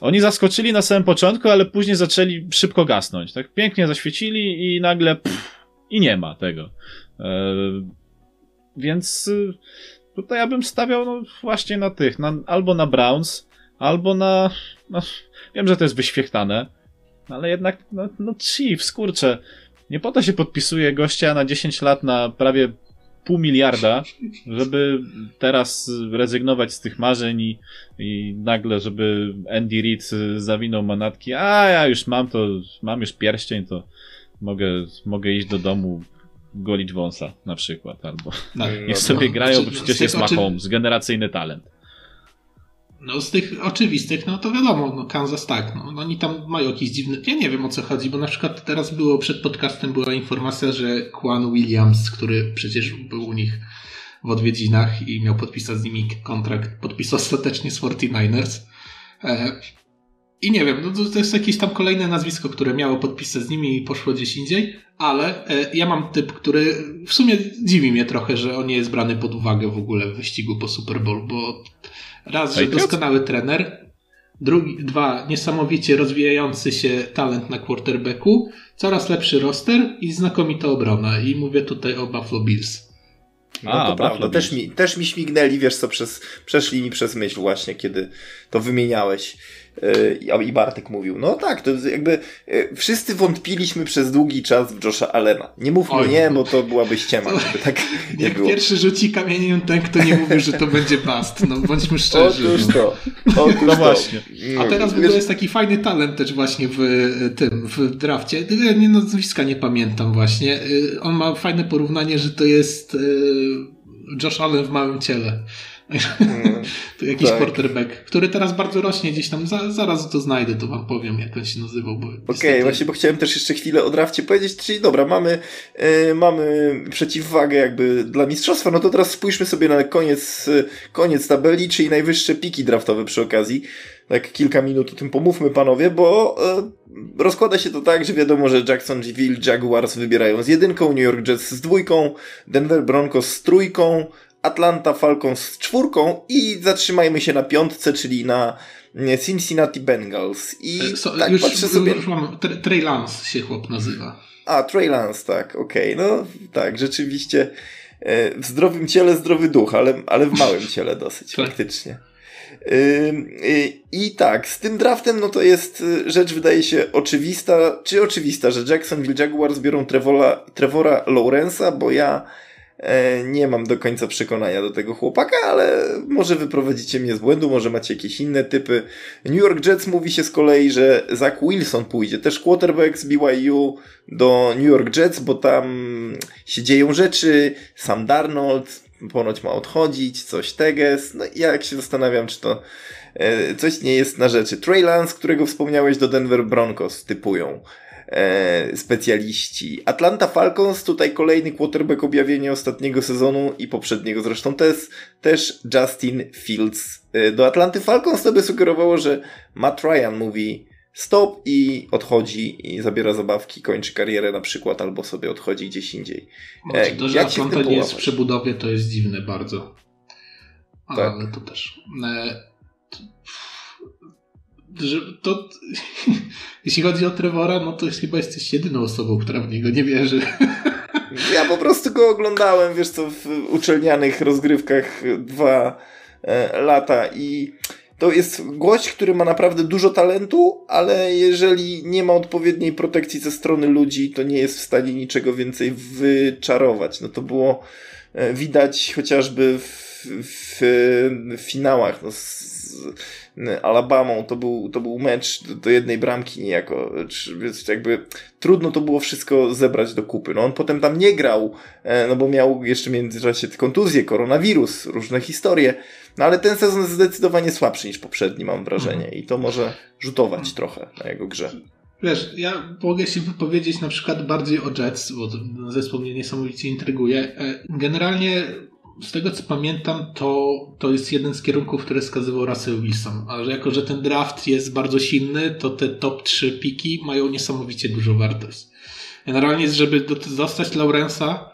oni 0.00 0.20
zaskoczyli 0.20 0.72
na 0.72 0.82
samym 0.82 1.04
początku, 1.04 1.48
ale 1.48 1.64
później 1.66 1.96
zaczęli 1.96 2.48
szybko 2.52 2.84
gasnąć. 2.84 3.32
Tak 3.32 3.54
pięknie 3.54 3.86
zaświecili 3.86 4.76
i 4.76 4.80
nagle 4.80 5.16
pff, 5.16 5.60
i 5.90 6.00
nie 6.00 6.16
ma 6.16 6.34
tego. 6.34 6.70
Więc 8.76 9.28
y, 9.28 9.54
tutaj 10.14 10.38
ja 10.38 10.46
bym 10.46 10.62
stawiał 10.62 11.04
no, 11.04 11.22
właśnie 11.42 11.76
na 11.78 11.90
tych, 11.90 12.18
na, 12.18 12.34
albo 12.46 12.74
na 12.74 12.86
Browns, 12.86 13.48
albo 13.78 14.14
na. 14.14 14.50
No, 14.90 15.00
wiem, 15.54 15.68
że 15.68 15.76
to 15.76 15.84
jest 15.84 15.96
wyświechtane, 15.96 16.66
ale 17.28 17.48
jednak, 17.48 17.78
no, 17.92 18.08
no 18.18 18.34
Chiefs, 18.38 18.92
kurczę. 18.92 19.38
Nie 19.90 20.00
po 20.00 20.12
to 20.12 20.22
się 20.22 20.32
podpisuje 20.32 20.92
gościa 20.92 21.34
na 21.34 21.44
10 21.44 21.82
lat 21.82 22.02
na 22.02 22.28
prawie 22.28 22.72
pół 23.24 23.38
miliarda, 23.38 24.02
żeby 24.46 25.00
teraz 25.38 25.90
rezygnować 26.12 26.72
z 26.72 26.80
tych 26.80 26.98
marzeń 26.98 27.40
i, 27.40 27.58
i 27.98 28.34
nagle, 28.38 28.80
żeby 28.80 29.34
Andy 29.50 29.82
Reid 29.82 30.10
zawinął 30.36 30.82
manatki, 30.82 31.34
a 31.34 31.68
ja 31.68 31.86
już 31.86 32.06
mam 32.06 32.28
to, 32.28 32.46
mam 32.82 33.00
już 33.00 33.12
pierścień, 33.12 33.66
to 33.66 33.86
mogę, 34.40 34.66
mogę 35.06 35.32
iść 35.32 35.48
do 35.48 35.58
domu, 35.58 36.02
golić 36.54 36.92
wąsa 36.92 37.32
na 37.46 37.56
przykład, 37.56 38.04
albo 38.04 38.30
no, 38.54 38.70
niech 38.88 38.88
no, 38.88 38.96
sobie 38.96 39.26
no, 39.26 39.32
grają, 39.32 39.64
bo 39.64 39.70
przecież 39.70 40.00
jest 40.00 40.18
Mahomes, 40.18 40.66
generacyjny 40.66 41.28
talent. 41.28 41.64
No 43.00 43.20
z 43.20 43.30
tych 43.30 43.64
oczywistych, 43.64 44.26
no 44.26 44.38
to 44.38 44.52
wiadomo, 44.52 44.92
no 44.96 45.04
Kansas 45.04 45.46
tak, 45.46 45.74
no, 45.76 45.92
no 45.92 46.00
oni 46.00 46.18
tam 46.18 46.48
mają 46.48 46.70
jakiś 46.70 46.90
dziwny, 46.90 47.22
ja 47.26 47.34
nie 47.34 47.50
wiem 47.50 47.64
o 47.64 47.68
co 47.68 47.82
chodzi, 47.82 48.10
bo 48.10 48.18
na 48.18 48.26
przykład 48.26 48.64
teraz 48.64 48.94
było, 48.94 49.18
przed 49.18 49.42
podcastem 49.42 49.92
była 49.92 50.14
informacja, 50.14 50.72
że 50.72 51.10
Quan 51.20 51.52
Williams, 51.52 52.10
który 52.10 52.52
przecież 52.54 52.94
był 52.94 53.26
u 53.26 53.32
nich 53.32 53.60
w 54.24 54.30
odwiedzinach 54.30 55.08
i 55.08 55.22
miał 55.22 55.34
podpisać 55.34 55.78
z 55.78 55.84
nimi 55.84 56.08
kontrakt, 56.22 56.80
podpisał 56.80 57.16
ostatecznie 57.16 57.70
z 57.70 57.80
49ers. 57.80 58.60
I 60.42 60.50
nie 60.50 60.64
wiem, 60.64 60.76
no 60.82 60.90
to, 60.90 61.10
to 61.10 61.18
jest 61.18 61.32
jakieś 61.32 61.58
tam 61.58 61.70
kolejne 61.70 62.08
nazwisko, 62.08 62.48
które 62.48 62.74
miało 62.74 62.96
podpisać 62.96 63.42
z 63.42 63.48
nimi 63.48 63.76
i 63.76 63.82
poszło 63.82 64.12
gdzieś 64.12 64.36
indziej, 64.36 64.76
ale 64.98 65.46
e, 65.46 65.70
ja 65.74 65.86
mam 65.86 66.12
typ, 66.12 66.32
który 66.32 66.76
w 67.06 67.12
sumie 67.12 67.38
dziwi 67.64 67.92
mnie 67.92 68.04
trochę, 68.04 68.36
że 68.36 68.56
on 68.56 68.66
nie 68.66 68.76
jest 68.76 68.90
brany 68.90 69.16
pod 69.16 69.34
uwagę 69.34 69.68
w 69.68 69.78
ogóle 69.78 70.06
w 70.06 70.16
wyścigu 70.16 70.58
po 70.58 70.68
Super 70.68 71.00
Bowl, 71.00 71.26
bo 71.26 71.64
raz, 72.26 72.56
że 72.56 72.66
doskonały 72.66 73.20
trener, 73.20 73.86
drugi, 74.40 74.84
dwa, 74.84 75.26
niesamowicie 75.28 75.96
rozwijający 75.96 76.72
się 76.72 77.02
talent 77.14 77.50
na 77.50 77.58
quarterbacku, 77.58 78.50
coraz 78.76 79.08
lepszy 79.08 79.40
roster 79.40 79.96
i 80.00 80.12
znakomita 80.12 80.68
obrona. 80.68 81.20
I 81.20 81.34
mówię 81.34 81.62
tutaj 81.62 81.94
o 81.96 82.06
Buffalo 82.06 82.44
Bills. 82.44 82.90
No 83.62 83.72
A, 83.72 83.86
to 83.86 83.96
prawda, 83.96 84.28
też 84.28 84.52
mi, 84.52 84.70
też 84.70 84.96
mi 84.96 85.06
śmignęli, 85.06 85.58
wiesz 85.58 85.76
co, 85.76 85.88
przez, 85.88 86.20
przeszli 86.46 86.82
mi 86.82 86.90
przez 86.90 87.14
myśl 87.14 87.40
właśnie, 87.40 87.74
kiedy 87.74 88.10
to 88.50 88.60
wymieniałeś. 88.60 89.36
E, 89.82 90.42
I 90.44 90.52
Bartek 90.52 90.90
mówił, 90.90 91.18
no 91.18 91.34
tak, 91.34 91.62
to 91.62 91.70
jakby 91.70 92.18
e, 92.46 92.76
wszyscy 92.76 93.14
wątpiliśmy 93.14 93.84
przez 93.84 94.12
długi 94.12 94.42
czas 94.42 94.72
w 94.72 94.84
Josha 94.84 95.12
Allena. 95.12 95.48
Nie 95.58 95.72
mówmy 95.72 95.94
Oj. 95.94 96.08
nie, 96.08 96.30
bo 96.30 96.44
to 96.44 96.62
byłaby 96.62 96.98
ściema, 96.98 97.30
żeby 97.30 97.58
tak 97.64 97.80
nie 98.18 98.24
Jak 98.24 98.34
było. 98.34 98.48
pierwszy 98.48 98.76
rzuci 98.76 99.12
kamieniem 99.12 99.60
ten, 99.60 99.82
kto 99.82 100.04
nie 100.04 100.16
mówi, 100.16 100.40
że 100.40 100.52
to 100.52 100.66
będzie 100.66 100.98
bast. 100.98 101.48
No 101.48 101.58
bądźmy 101.58 101.98
szczerzy. 101.98 102.48
Otóż 102.48 102.74
to. 102.74 102.96
Otóż 103.36 103.54
no 103.66 103.76
właśnie. 103.76 104.20
A 104.60 104.64
teraz 104.64 104.92
w 104.92 104.98
ogóle 104.98 105.14
jest 105.14 105.28
taki 105.28 105.48
fajny 105.48 105.78
talent 105.78 106.16
też 106.16 106.32
właśnie 106.34 106.68
w 106.68 106.80
e, 106.80 107.30
tym, 107.30 107.66
w 107.66 107.96
drafcie. 107.96 108.44
Nie 108.78 108.88
nazwiska 108.88 109.42
nie 109.42 109.56
pamiętam 109.56 110.12
właśnie. 110.12 110.60
On 111.00 111.14
ma 111.14 111.34
fajne 111.34 111.64
porównanie, 111.64 112.18
że 112.18 112.30
to 112.30 112.44
jest 112.44 112.96
Josh 114.22 114.40
Allen 114.40 114.64
w 114.64 114.70
małym 114.70 115.00
ciele. 115.00 115.42
Mm, 115.90 116.62
to 116.98 117.04
jakiś 117.04 117.28
tak. 117.28 117.38
quarterback, 117.38 117.90
który 117.90 118.28
teraz 118.28 118.56
bardzo 118.56 118.82
rośnie 118.82 119.12
gdzieś 119.12 119.28
tam. 119.28 119.46
Za, 119.46 119.72
zaraz 119.72 120.10
to 120.10 120.20
znajdę, 120.20 120.54
to 120.54 120.66
wam 120.66 120.86
powiem, 120.86 121.18
jak 121.18 121.36
on 121.36 121.44
się 121.44 121.60
nazywał. 121.60 121.94
Okej, 121.94 122.50
okay, 122.50 122.62
właśnie, 122.62 122.86
bo 122.86 122.92
chciałem 122.92 123.16
też 123.16 123.34
jeszcze 123.34 123.54
chwilę 123.54 123.84
o 123.84 123.90
drafcie 123.90 124.22
powiedzieć, 124.22 124.56
czyli 124.56 124.80
dobra, 124.80 125.06
mamy, 125.06 125.38
yy, 125.78 126.14
mamy 126.14 126.74
przeciwwagę 126.90 127.56
jakby 127.56 128.04
dla 128.04 128.26
mistrzostwa, 128.26 128.70
no 128.70 128.80
to 128.80 128.90
teraz 128.90 129.10
spójrzmy 129.10 129.46
sobie 129.46 129.68
na 129.68 129.84
koniec, 129.84 130.50
koniec 130.92 131.28
tabeli, 131.28 131.68
czyli 131.68 131.90
najwyższe 131.90 132.34
piki 132.34 132.64
draftowe 132.64 133.04
przy 133.04 133.22
okazji. 133.22 133.62
Tak 134.08 134.32
kilka 134.32 134.62
minut 134.62 134.92
o 134.92 134.96
tym 134.96 135.10
pomówmy, 135.10 135.50
panowie, 135.50 135.90
bo 135.90 136.36
yy, 136.56 137.24
rozkłada 137.24 137.58
się 137.58 137.70
to 137.70 137.80
tak, 137.80 138.04
że 138.04 138.12
wiadomo, 138.12 138.48
że 138.48 138.64
Jacksonville 138.68 139.36
Jaguars 139.46 139.96
wybierają 139.96 140.42
z 140.42 140.48
jedynką, 140.48 140.88
New 140.88 141.04
York 141.04 141.28
Jets 141.28 141.50
z 141.50 141.60
dwójką, 141.60 142.14
Denver 142.46 142.82
Broncos 142.82 143.26
z 143.26 143.42
trójką, 143.42 144.06
Atlanta 144.42 144.94
Falcons 144.94 145.40
z 145.40 145.58
czwórką 145.58 146.20
i 146.28 146.58
zatrzymajmy 146.62 147.20
się 147.20 147.32
na 147.32 147.42
piątce, 147.42 147.92
czyli 147.92 148.24
na 148.24 148.56
Cincinnati 149.26 149.80
Bengals. 149.80 150.56
I 150.60 150.80
e, 150.92 150.96
so, 150.96 151.18
tak 151.18 151.32
już, 151.32 151.42
patrzę 151.42 151.68
sobie... 151.68 151.92
Już 151.92 152.06
mam, 152.06 152.38
Trey 152.62 152.80
Lance 152.80 153.24
się 153.24 153.40
chłop 153.40 153.70
nazywa. 153.70 154.20
A, 154.46 154.62
Trey 154.62 154.88
Lance, 154.88 155.24
tak, 155.26 155.56
okej. 155.56 155.94
Okay. 155.94 156.06
No 156.06 156.26
tak, 156.52 156.78
rzeczywiście 156.78 157.50
e, 158.00 158.40
w 158.40 158.46
zdrowym 158.46 158.88
ciele 158.88 159.16
zdrowy 159.16 159.48
duch, 159.48 159.74
ale, 159.74 160.02
ale 160.06 160.26
w 160.26 160.38
małym 160.38 160.66
ciele 160.74 160.96
dosyć, 160.96 161.34
tak. 161.34 161.46
faktycznie. 161.46 161.98
I 163.92 164.14
tak, 164.14 164.48
z 164.48 164.58
tym 164.58 164.78
draftem, 164.78 165.20
no 165.20 165.28
to 165.28 165.42
jest 165.42 165.80
y, 165.80 166.10
rzecz, 166.10 166.34
wydaje 166.34 166.62
się 166.62 166.92
oczywista, 166.92 167.78
czy 167.84 168.02
oczywista, 168.02 168.50
że 168.50 168.74
Jacksonville 168.74 169.14
Jaguars 169.18 169.58
biorą 169.58 169.86
Trevora, 169.86 170.44
Trevora 170.54 171.04
Lawrence'a, 171.06 171.78
bo 171.78 171.90
ja 171.90 172.22
nie 173.24 173.48
mam 173.48 173.66
do 173.66 173.78
końca 173.78 174.06
przekonania 174.06 174.62
do 174.62 174.70
tego 174.70 174.94
chłopaka, 174.94 175.36
ale 175.44 175.86
może 176.08 176.36
wyprowadzicie 176.36 177.00
mnie 177.00 177.16
z 177.16 177.18
błędu, 177.18 177.50
może 177.50 177.70
macie 177.70 177.94
jakieś 177.94 178.20
inne 178.20 178.44
typy. 178.44 178.82
New 179.24 179.40
York 179.40 179.66
Jets 179.66 179.86
mówi 179.86 180.12
się 180.12 180.24
z 180.24 180.30
kolei, 180.30 180.70
że 180.70 181.06
Zach 181.12 181.38
Wilson 181.42 181.84
pójdzie, 181.84 182.18
też 182.18 182.40
quarterback 182.40 182.98
z 182.98 183.04
BYU 183.04 183.76
do 184.08 184.54
New 184.56 184.66
York 184.66 184.96
Jets, 184.96 185.20
bo 185.20 185.34
tam 185.34 185.64
się 186.46 186.62
dzieją 186.62 186.92
rzeczy. 186.92 187.54
Sam 187.76 188.06
Darnold 188.06 188.90
ponoć 189.12 189.42
ma 189.42 189.52
odchodzić, 189.52 190.24
coś 190.24 190.52
teges. 190.52 191.14
No 191.14 191.24
ja 191.36 191.52
jak 191.52 191.64
się 191.64 191.76
zastanawiam, 191.76 192.26
czy 192.26 192.40
to 192.40 192.62
e, 193.14 193.54
coś 193.54 193.82
nie 193.82 193.94
jest 193.94 194.18
na 194.18 194.28
rzeczy. 194.28 194.56
Trey 194.56 194.82
Lance, 194.82 195.14
którego 195.14 195.46
wspomniałeś, 195.46 195.96
do 195.96 196.08
Denver 196.08 196.44
Broncos 196.44 197.04
typują 197.04 197.60
e, 198.10 198.76
specjaliści. 198.76 199.82
Atlanta 199.84 200.26
Falcons, 200.26 200.84
tutaj 200.84 201.14
kolejny 201.14 201.52
quarterback 201.52 202.04
objawienie 202.04 202.52
ostatniego 202.52 203.02
sezonu 203.02 203.54
i 203.58 203.68
poprzedniego 203.68 204.22
zresztą 204.22 204.54
też, 204.54 204.76
też 205.20 205.60
Justin 205.74 206.24
Fields. 206.34 207.06
E, 207.12 207.32
do 207.32 207.46
Atlanty 207.46 207.80
Falcons 207.80 208.22
to 208.22 208.32
by 208.32 208.42
sugerowało, 208.42 208.98
że 208.98 209.22
Matt 209.54 209.82
Ryan 209.84 210.16
mówi 210.18 210.66
stop 210.92 211.42
i 211.44 211.88
odchodzi 211.90 212.74
i 212.74 212.82
zabiera 212.82 213.14
zabawki, 213.14 213.62
kończy 213.62 213.94
karierę 213.94 214.32
na 214.32 214.40
przykład, 214.40 214.80
albo 214.80 215.04
sobie 215.04 215.30
odchodzi 215.30 215.68
gdzieś 215.68 215.94
indziej. 215.94 216.28
E, 216.74 216.96
to, 216.96 217.08
że 217.08 217.20
Atlanta 217.20 217.62
nie 217.62 217.76
jest 217.76 217.92
w 217.92 217.96
przebudowie, 217.96 218.54
to 218.54 218.70
jest 218.70 218.88
dziwne 218.88 219.20
bardzo. 219.20 219.74
Tak. 220.88 220.98
Ale 220.98 221.32
to 221.32 221.40
też. 221.40 221.80
E, 222.04 222.50
że 224.78 224.96
to 225.22 225.48
jeśli 226.64 226.82
chodzi 226.82 227.06
o 227.06 227.10
Trevora, 227.10 227.60
no 227.60 227.72
to 227.72 227.86
chyba 228.00 228.16
jesteś 228.16 228.52
jedyną 228.52 228.82
osobą, 228.82 229.18
która 229.18 229.40
w 229.40 229.50
niego 229.50 229.70
nie 229.70 229.84
wierzy. 229.84 230.20
Ja 231.34 231.44
po 231.44 231.58
prostu 231.58 231.92
go 231.92 232.08
oglądałem, 232.08 232.74
wiesz 232.74 232.88
co, 232.88 233.10
w 233.10 233.26
uczelnianych 233.48 234.20
rozgrywkach 234.20 235.02
dwa 235.18 235.78
e, 236.22 236.62
lata 236.62 237.06
i 237.06 237.52
to 237.98 238.12
jest 238.12 238.42
gość, 238.58 238.92
który 238.92 239.14
ma 239.14 239.24
naprawdę 239.24 239.64
dużo 239.64 239.90
talentu, 239.90 240.64
ale 240.68 241.14
jeżeli 241.14 241.82
nie 241.84 242.04
ma 242.04 242.12
odpowiedniej 242.12 242.72
protekcji 242.72 243.20
ze 243.20 243.30
strony 243.30 243.66
ludzi, 243.66 244.10
to 244.10 244.22
nie 244.22 244.38
jest 244.38 244.58
w 244.58 244.62
stanie 244.62 244.92
niczego 244.92 245.34
więcej 245.34 245.72
wyczarować. 245.72 247.00
No 247.00 247.08
to 247.08 247.22
było 247.22 247.62
widać 248.32 248.92
chociażby 248.94 249.58
w, 249.58 250.06
w, 250.22 250.58
w 251.36 251.40
finałach. 251.40 252.02
No, 252.02 252.12
z, 252.12 252.50
Alabamą, 253.62 254.24
to 254.24 254.36
był, 254.36 254.68
to 254.72 254.80
był 254.80 254.98
mecz 254.98 255.44
do, 255.44 255.54
do 255.54 255.70
jednej 255.70 255.98
bramki 255.98 256.42
niejako, 256.42 256.92
więc 257.38 257.68
jakby 257.68 258.06
trudno 258.40 258.70
to 258.70 258.80
było 258.80 259.00
wszystko 259.00 259.54
zebrać 259.54 259.94
do 259.94 260.02
kupy. 260.02 260.34
No 260.34 260.40
on 260.44 260.52
potem 260.52 260.80
tam 260.80 260.98
nie 260.98 261.12
grał, 261.12 261.54
e, 261.84 262.06
no 262.06 262.16
bo 262.16 262.28
miał 262.28 262.64
jeszcze 262.64 262.90
w 262.90 262.92
międzyczasie 262.92 263.48
kontuzję, 263.48 264.04
koronawirus, 264.04 264.86
różne 264.86 265.20
historie, 265.20 265.74
no 266.18 266.24
ale 266.24 266.38
ten 266.38 266.56
sezon 266.56 266.80
jest 266.80 266.92
zdecydowanie 266.92 267.52
słabszy 267.52 267.88
niż 267.88 267.98
poprzedni, 267.98 268.44
mam 268.44 268.64
wrażenie 268.64 269.08
i 269.08 269.22
to 269.22 269.38
może 269.38 269.74
rzutować 270.00 270.38
mhm. 270.38 270.56
trochę 270.56 270.86
na 271.04 271.10
jego 271.10 271.26
grze. 271.26 271.50
Wiesz, 272.02 272.30
ja 272.36 272.76
mogę 272.82 273.06
się 273.06 273.20
wypowiedzieć 273.20 273.80
na 273.80 273.88
przykład 273.88 274.26
bardziej 274.26 274.58
o 274.58 274.70
Jets, 274.78 275.12
bo 275.12 275.30
zespół 275.70 276.00
mnie 276.00 276.14
niesamowicie 276.14 276.68
intryguje. 276.68 277.36
E, 277.38 277.64
generalnie 277.68 278.46
z 279.02 279.12
tego 279.12 279.30
co 279.30 279.42
pamiętam, 279.42 280.06
to, 280.14 280.54
to 280.78 280.92
jest 280.92 281.12
jeden 281.12 281.34
z 281.34 281.42
kierunków, 281.42 281.84
który 281.84 282.00
wskazywał 282.00 282.46
Russell 282.46 282.80
Wilson. 282.80 283.24
A 283.28 283.44
że 283.44 283.50
jako, 283.50 283.70
że 283.70 283.82
ten 283.82 284.02
draft 284.02 284.46
jest 284.46 284.72
bardzo 284.72 284.98
silny, 284.98 285.50
to 285.50 285.70
te 285.70 285.88
top 285.88 286.22
3 286.22 286.52
piki 286.52 287.00
mają 287.04 287.28
niesamowicie 287.28 287.88
dużą 287.88 288.18
wartość. 288.18 288.66
Generalnie, 289.26 289.70
żeby 289.70 290.06
dostać 290.36 290.74
Laurensa, 290.74 291.49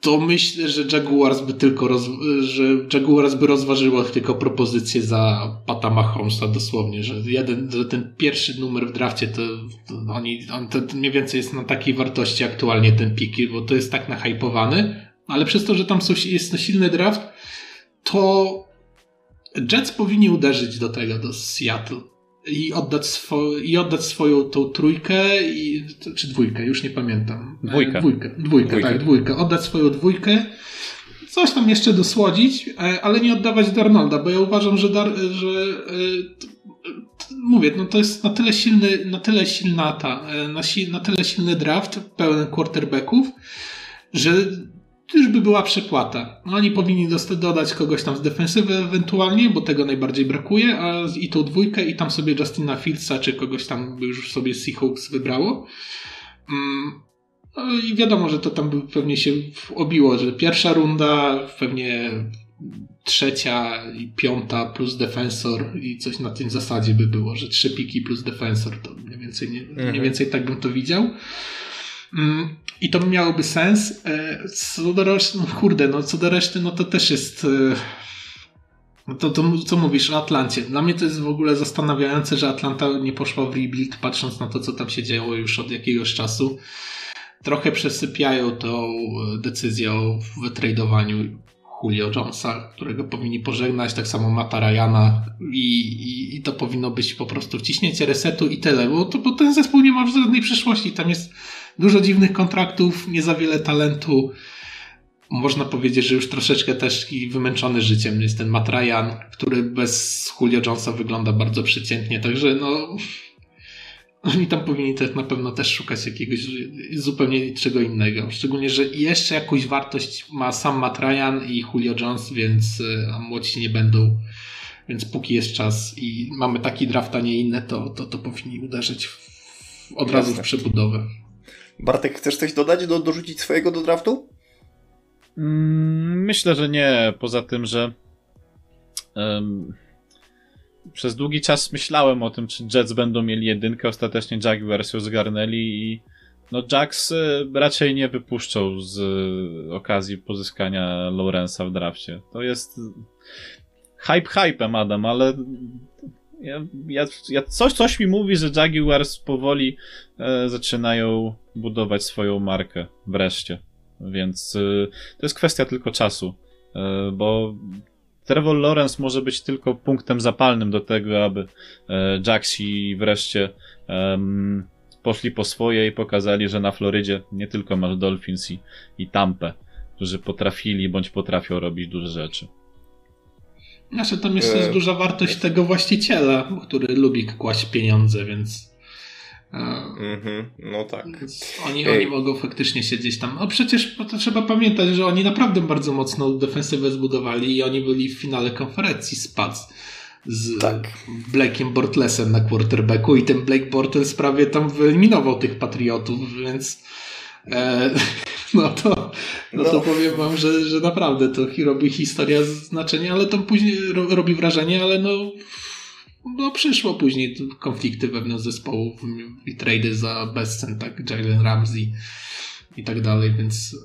to 0.00 0.20
myślę, 0.20 0.68
że 0.68 0.84
Jaguars 0.92 1.40
by 1.40 1.54
tylko 1.54 1.88
roz, 1.88 2.02
że 2.40 2.62
Jaguars 2.92 3.34
by 3.34 3.46
rozważyło 3.46 4.04
tylko 4.04 4.34
propozycję 4.34 5.02
za 5.02 5.54
Pata 5.66 5.90
Mahomesa 5.90 6.48
dosłownie, 6.48 7.04
że 7.04 7.14
jeden, 7.24 7.70
że 7.70 7.84
ten 7.84 8.14
pierwszy 8.16 8.60
numer 8.60 8.86
w 8.86 8.92
drafcie 8.92 9.26
to, 9.28 9.42
to 9.88 10.12
oni, 10.12 10.46
on 10.52 10.68
to 10.68 10.78
mniej 10.94 11.12
więcej 11.12 11.38
jest 11.38 11.52
na 11.52 11.64
takiej 11.64 11.94
wartości 11.94 12.44
aktualnie 12.44 12.92
ten 12.92 13.14
piki, 13.14 13.48
bo 13.48 13.60
to 13.60 13.74
jest 13.74 13.92
tak 13.92 14.08
nahypowany, 14.08 15.06
ale 15.26 15.44
przez 15.44 15.64
to, 15.64 15.74
że 15.74 15.84
tam 15.84 16.02
są, 16.02 16.14
jest 16.26 16.58
silny 16.58 16.90
draft, 16.90 17.20
to 18.04 18.64
Jets 19.72 19.92
powinni 19.92 20.30
uderzyć 20.30 20.78
do 20.78 20.88
tego, 20.88 21.18
do 21.18 21.32
Seattle 21.32 22.00
i 22.46 22.72
oddać, 22.72 23.06
swo, 23.06 23.58
i 23.58 23.76
oddać 23.76 24.04
swoją 24.04 24.42
tą 24.42 24.64
trójkę, 24.64 25.50
i, 25.50 25.84
czy 26.16 26.28
dwójkę, 26.28 26.66
już 26.66 26.82
nie 26.82 26.90
pamiętam. 26.90 27.58
Dwójkę. 27.62 27.98
E, 27.98 28.00
dwójkę, 28.00 28.30
dwójkę, 28.38 28.68
dwójkę, 28.68 28.88
tak, 28.88 28.98
dwójkę. 28.98 29.36
Oddać 29.36 29.64
swoją 29.64 29.90
dwójkę, 29.90 30.46
coś 31.30 31.52
tam 31.52 31.68
jeszcze 31.68 31.92
dosłodzić, 31.92 32.68
e, 32.68 33.04
ale 33.04 33.20
nie 33.20 33.32
oddawać 33.32 33.70
Darnolda, 33.70 34.18
bo 34.18 34.30
ja 34.30 34.40
uważam, 34.40 34.78
że, 34.78 34.88
Dar, 34.88 35.16
że 35.16 35.48
e, 35.48 36.50
mówię, 37.36 37.72
no 37.76 37.84
to 37.84 37.98
jest 37.98 38.24
na 38.24 38.30
tyle 38.30 38.52
silny, 38.52 39.04
na 39.04 39.20
tyle 39.20 39.46
silna 39.46 39.92
ta, 39.92 40.22
na, 40.48 40.60
na 40.90 41.00
tyle 41.00 41.24
silny 41.24 41.56
draft 41.56 42.00
pełen 42.16 42.46
quarterbacków, 42.46 43.26
że 44.12 44.32
już 45.14 45.28
by 45.28 45.40
była 45.40 45.62
przepłata. 45.62 46.42
Oni 46.44 46.70
powinni 46.70 47.08
dodać 47.36 47.74
kogoś 47.74 48.02
tam 48.02 48.16
z 48.16 48.20
defensywy 48.20 48.76
ewentualnie, 48.76 49.50
bo 49.50 49.60
tego 49.60 49.84
najbardziej 49.84 50.24
brakuje, 50.24 50.78
a 50.78 51.06
i 51.20 51.28
tą 51.28 51.44
dwójkę 51.44 51.84
i 51.84 51.96
tam 51.96 52.10
sobie 52.10 52.34
Justina 52.38 52.76
Fieldsa 52.76 53.18
czy 53.18 53.32
kogoś 53.32 53.66
tam 53.66 53.96
by 53.96 54.06
już 54.06 54.32
sobie 54.32 54.54
Seahawks 54.54 55.10
wybrało. 55.10 55.66
Mm, 56.50 57.00
no 57.56 57.62
i 57.90 57.94
wiadomo, 57.94 58.28
że 58.28 58.38
to 58.38 58.50
tam 58.50 58.70
by 58.70 58.80
pewnie 58.80 59.16
się 59.16 59.30
obiło, 59.74 60.18
że 60.18 60.32
pierwsza 60.32 60.72
runda, 60.72 61.38
pewnie 61.58 62.10
trzecia 63.04 63.92
i 63.92 64.08
piąta 64.08 64.66
plus 64.66 64.96
defensor 64.96 65.78
i 65.82 65.98
coś 65.98 66.18
na 66.18 66.30
tym 66.30 66.50
zasadzie 66.50 66.94
by 66.94 67.06
było, 67.06 67.36
że 67.36 67.48
trzy 67.48 67.70
piki 67.70 68.00
plus 68.00 68.22
defensor, 68.22 68.76
to 68.82 68.94
mniej 68.94 69.18
więcej, 69.18 69.50
nie, 69.50 69.60
mhm. 69.60 69.88
mniej 69.88 70.02
więcej 70.02 70.30
tak 70.30 70.44
bym 70.44 70.56
to 70.56 70.70
widział. 70.70 71.10
Mm, 72.18 72.56
I 72.80 72.90
to 72.90 73.06
miałoby 73.06 73.42
sens. 73.42 74.06
E, 74.06 74.48
co 74.48 74.94
do 74.94 75.04
reszty, 75.04 75.38
no 75.38 75.60
kurde, 75.60 75.88
no 75.88 76.02
co 76.02 76.18
do 76.18 76.30
reszty, 76.30 76.60
no 76.60 76.70
to 76.70 76.84
też 76.84 77.10
jest. 77.10 77.44
E, 77.44 77.76
no 79.08 79.14
to, 79.14 79.30
to 79.30 79.58
co 79.66 79.76
mówisz 79.76 80.10
o 80.10 80.18
Atlancie? 80.18 80.62
Dla 80.62 80.82
mnie 80.82 80.94
to 80.94 81.04
jest 81.04 81.20
w 81.20 81.28
ogóle 81.28 81.56
zastanawiające, 81.56 82.36
że 82.36 82.48
Atlanta 82.48 82.98
nie 82.98 83.12
poszła 83.12 83.46
w 83.46 83.54
rebuild, 83.54 83.96
patrząc 83.96 84.40
na 84.40 84.46
to, 84.46 84.60
co 84.60 84.72
tam 84.72 84.90
się 84.90 85.02
działo 85.02 85.34
już 85.34 85.58
od 85.58 85.70
jakiegoś 85.70 86.14
czasu. 86.14 86.58
Trochę 87.42 87.72
przesypiają 87.72 88.50
tą 88.50 88.92
decyzję 89.38 89.92
o 89.92 90.18
wytradowaniu 90.42 91.40
Julio 91.82 92.10
Jonesa, 92.16 92.70
którego 92.76 93.04
powinni 93.04 93.40
pożegnać, 93.40 93.94
tak 93.94 94.08
samo 94.08 94.30
Mata 94.30 94.60
Ryana 94.60 95.24
i, 95.52 95.80
i, 95.80 96.36
i, 96.36 96.42
to 96.42 96.52
powinno 96.52 96.90
być 96.90 97.14
po 97.14 97.26
prostu 97.26 97.58
wciśnięcie 97.58 98.06
resetu 98.06 98.46
i 98.46 98.58
tyle, 98.58 98.88
bo, 98.88 99.04
to, 99.04 99.18
bo 99.18 99.32
ten 99.32 99.54
zespół 99.54 99.80
nie 99.80 99.92
ma 99.92 100.06
żadnej 100.06 100.40
przyszłości. 100.40 100.92
Tam 100.92 101.08
jest 101.08 101.32
dużo 101.80 102.00
dziwnych 102.00 102.32
kontraktów, 102.32 103.08
nie 103.08 103.22
za 103.22 103.34
wiele 103.34 103.58
talentu. 103.58 104.32
Można 105.30 105.64
powiedzieć, 105.64 106.06
że 106.06 106.14
już 106.14 106.28
troszeczkę 106.28 106.74
też 106.74 107.06
wymęczony 107.30 107.82
życiem 107.82 108.22
jest 108.22 108.38
ten 108.38 108.48
Matt 108.48 108.68
Ryan, 108.68 109.30
który 109.32 109.62
bez 109.62 110.32
Julio 110.40 110.60
Jonesa 110.66 110.92
wygląda 110.92 111.32
bardzo 111.32 111.62
przeciętnie, 111.62 112.20
także 112.20 112.54
no 112.54 112.96
oni 114.22 114.46
tam 114.46 114.64
powinni 114.64 114.94
też 114.94 115.14
na 115.14 115.22
pewno 115.22 115.52
też 115.52 115.74
szukać 115.74 116.06
jakiegoś 116.06 116.40
zupełnie 116.92 117.54
czego 117.54 117.80
innego. 117.80 118.30
Szczególnie, 118.30 118.70
że 118.70 118.84
jeszcze 118.84 119.34
jakąś 119.34 119.66
wartość 119.66 120.26
ma 120.32 120.52
sam 120.52 120.78
Matt 120.78 120.98
Ryan 120.98 121.48
i 121.48 121.64
Julio 121.74 121.94
Jones, 122.00 122.32
więc 122.32 122.80
e, 122.80 123.18
młodsi 123.20 123.60
nie 123.60 123.70
będą. 123.70 124.18
Więc 124.88 125.04
póki 125.04 125.34
jest 125.34 125.52
czas 125.52 125.98
i 125.98 126.28
mamy 126.32 126.60
taki 126.60 126.86
draft, 126.86 127.14
a 127.14 127.20
nie 127.20 127.40
inne, 127.40 127.62
to, 127.62 127.90
to, 127.90 128.06
to 128.06 128.18
powinni 128.18 128.60
uderzyć 128.60 129.06
w, 129.06 129.30
od 129.96 130.10
razu 130.10 130.34
w 130.34 130.40
przebudowę. 130.40 131.06
Bartek, 131.82 132.16
chcesz 132.16 132.36
coś 132.36 132.52
dodać, 132.52 132.86
do, 132.86 132.98
dorzucić 132.98 133.40
swojego 133.40 133.70
do 133.70 133.82
draftu? 133.82 134.28
Mm, 135.38 136.24
myślę, 136.24 136.54
że 136.54 136.68
nie. 136.68 137.14
Poza 137.20 137.42
tym, 137.42 137.66
że 137.66 137.92
um, 139.16 139.74
przez 140.92 141.16
długi 141.16 141.40
czas 141.40 141.72
myślałem 141.72 142.22
o 142.22 142.30
tym, 142.30 142.46
czy 142.46 142.64
Jets 142.74 142.92
będą 142.92 143.22
mieli 143.22 143.46
jedynkę. 143.46 143.88
Ostatecznie 143.88 144.38
Jaguars 144.44 144.92
ją 144.92 145.00
zgarnęli 145.00 145.56
i 145.56 146.02
no 146.52 146.62
Jacks 146.72 147.10
y, 147.10 147.46
raczej 147.54 147.94
nie 147.94 148.08
wypuszczą 148.08 148.80
z 148.80 149.00
okazji 149.72 150.18
pozyskania 150.18 151.10
Lawrence'a 151.10 151.68
w 151.70 151.72
drafcie. 151.72 152.20
To 152.32 152.42
jest 152.42 152.80
hype 153.96 154.28
hypem, 154.28 154.74
Adam, 154.74 155.06
ale 155.06 155.34
ja, 156.40 156.64
ja, 156.88 157.06
ja, 157.28 157.42
coś, 157.42 157.72
coś 157.72 158.00
mi 158.00 158.06
mówi, 158.06 158.36
że 158.36 158.50
Jaguars 158.56 159.18
powoli 159.18 159.76
e, 160.18 160.48
zaczynają 160.48 161.34
budować 161.56 162.04
swoją 162.04 162.38
markę 162.38 162.86
wreszcie. 163.06 163.58
Więc 164.00 164.56
e, 164.56 164.86
to 165.18 165.26
jest 165.26 165.34
kwestia 165.34 165.64
tylko 165.64 165.90
czasu, 165.90 166.34
e, 166.74 167.10
bo 167.12 167.54
Trevor 168.24 168.56
Lawrence 168.56 169.02
może 169.02 169.22
być 169.22 169.40
tylko 169.40 169.74
punktem 169.74 170.20
zapalnym 170.20 170.70
do 170.70 170.80
tego, 170.80 171.24
aby 171.24 171.46
e, 171.88 172.20
Jaxi 172.26 172.96
wreszcie 172.96 173.48
poszli 175.02 175.30
po 175.30 175.44
swoje 175.44 175.86
i 175.86 175.92
pokazali, 175.92 176.48
że 176.48 176.60
na 176.60 176.72
Florydzie 176.72 177.22
nie 177.32 177.46
tylko 177.46 177.76
masz 177.76 177.96
Dolphins 177.96 178.50
i, 178.50 178.58
i 178.98 179.08
Tampę, 179.08 179.52
którzy 179.96 180.18
potrafili 180.18 180.88
bądź 180.88 181.10
potrafią 181.10 181.60
robić 181.60 181.88
duże 181.88 182.08
rzeczy. 182.08 182.46
Znaczy, 183.92 184.18
tam 184.18 184.36
jest 184.36 184.52
też 184.52 184.72
duża 184.72 184.94
wartość 184.94 185.36
tego 185.36 185.64
właściciela, 185.64 186.48
który 186.62 186.94
lubi 186.94 187.24
kłaść 187.24 187.64
pieniądze, 187.64 188.24
więc. 188.24 188.70
Mm-hmm, 189.52 190.44
no 190.58 190.84
tak. 190.84 191.06
Oni, 191.66 191.88
oni 191.88 192.06
mogą 192.06 192.36
faktycznie 192.36 192.82
siedzieć 192.82 193.18
tam. 193.18 193.36
No 193.40 193.46
przecież 193.46 193.96
to 193.96 194.18
trzeba 194.18 194.42
pamiętać, 194.42 194.88
że 194.88 195.06
oni 195.06 195.24
naprawdę 195.24 195.60
bardzo 195.60 195.92
mocno 195.92 196.30
defensywę 196.30 196.90
zbudowali 196.90 197.56
i 197.56 197.62
oni 197.62 197.80
byli 197.80 198.08
w 198.08 198.20
finale 198.20 198.50
konferencji 198.50 199.16
z 199.16 199.28
Pats 199.28 199.68
z 200.26 200.58
tak. 200.58 200.88
Blake'iem 201.32 201.72
Bortlesem 201.72 202.32
na 202.32 202.40
quarterbacku 202.40 203.16
i 203.16 203.22
ten 203.22 203.42
Blake 203.42 203.66
Bortles 203.66 204.14
prawie 204.14 204.46
tam 204.46 204.68
wyeliminował 204.68 205.38
tych 205.38 205.58
Patriotów, 205.58 206.36
więc 206.36 206.82
e, 207.46 207.90
no 208.54 208.68
to, 208.68 209.12
no, 209.52 209.62
no 209.62 209.64
to 209.64 209.80
powiem 209.80 210.16
wam, 210.16 210.36
że, 210.36 210.64
że 210.64 210.80
naprawdę 210.80 211.28
to 211.28 211.46
robi 211.64 211.90
historia 211.90 212.42
znaczenie, 212.42 213.12
ale 213.12 213.26
to 213.26 213.38
później 213.38 213.78
robi 213.92 214.34
wrażenie, 214.34 214.82
ale 214.82 214.98
no 214.98 215.32
no 216.24 216.50
przyszło 216.50 216.94
później 216.94 217.36
konflikty 217.58 218.08
wewnątrz 218.08 218.44
zespołów 218.44 219.00
i 219.46 219.56
trady 219.56 219.94
za 219.94 220.26
bezcen, 220.34 220.78
tak, 220.78 221.10
Jalen 221.10 221.40
Ramsey 221.40 221.92
i 222.76 222.84
tak 222.84 223.00
dalej, 223.00 223.34
więc 223.38 223.76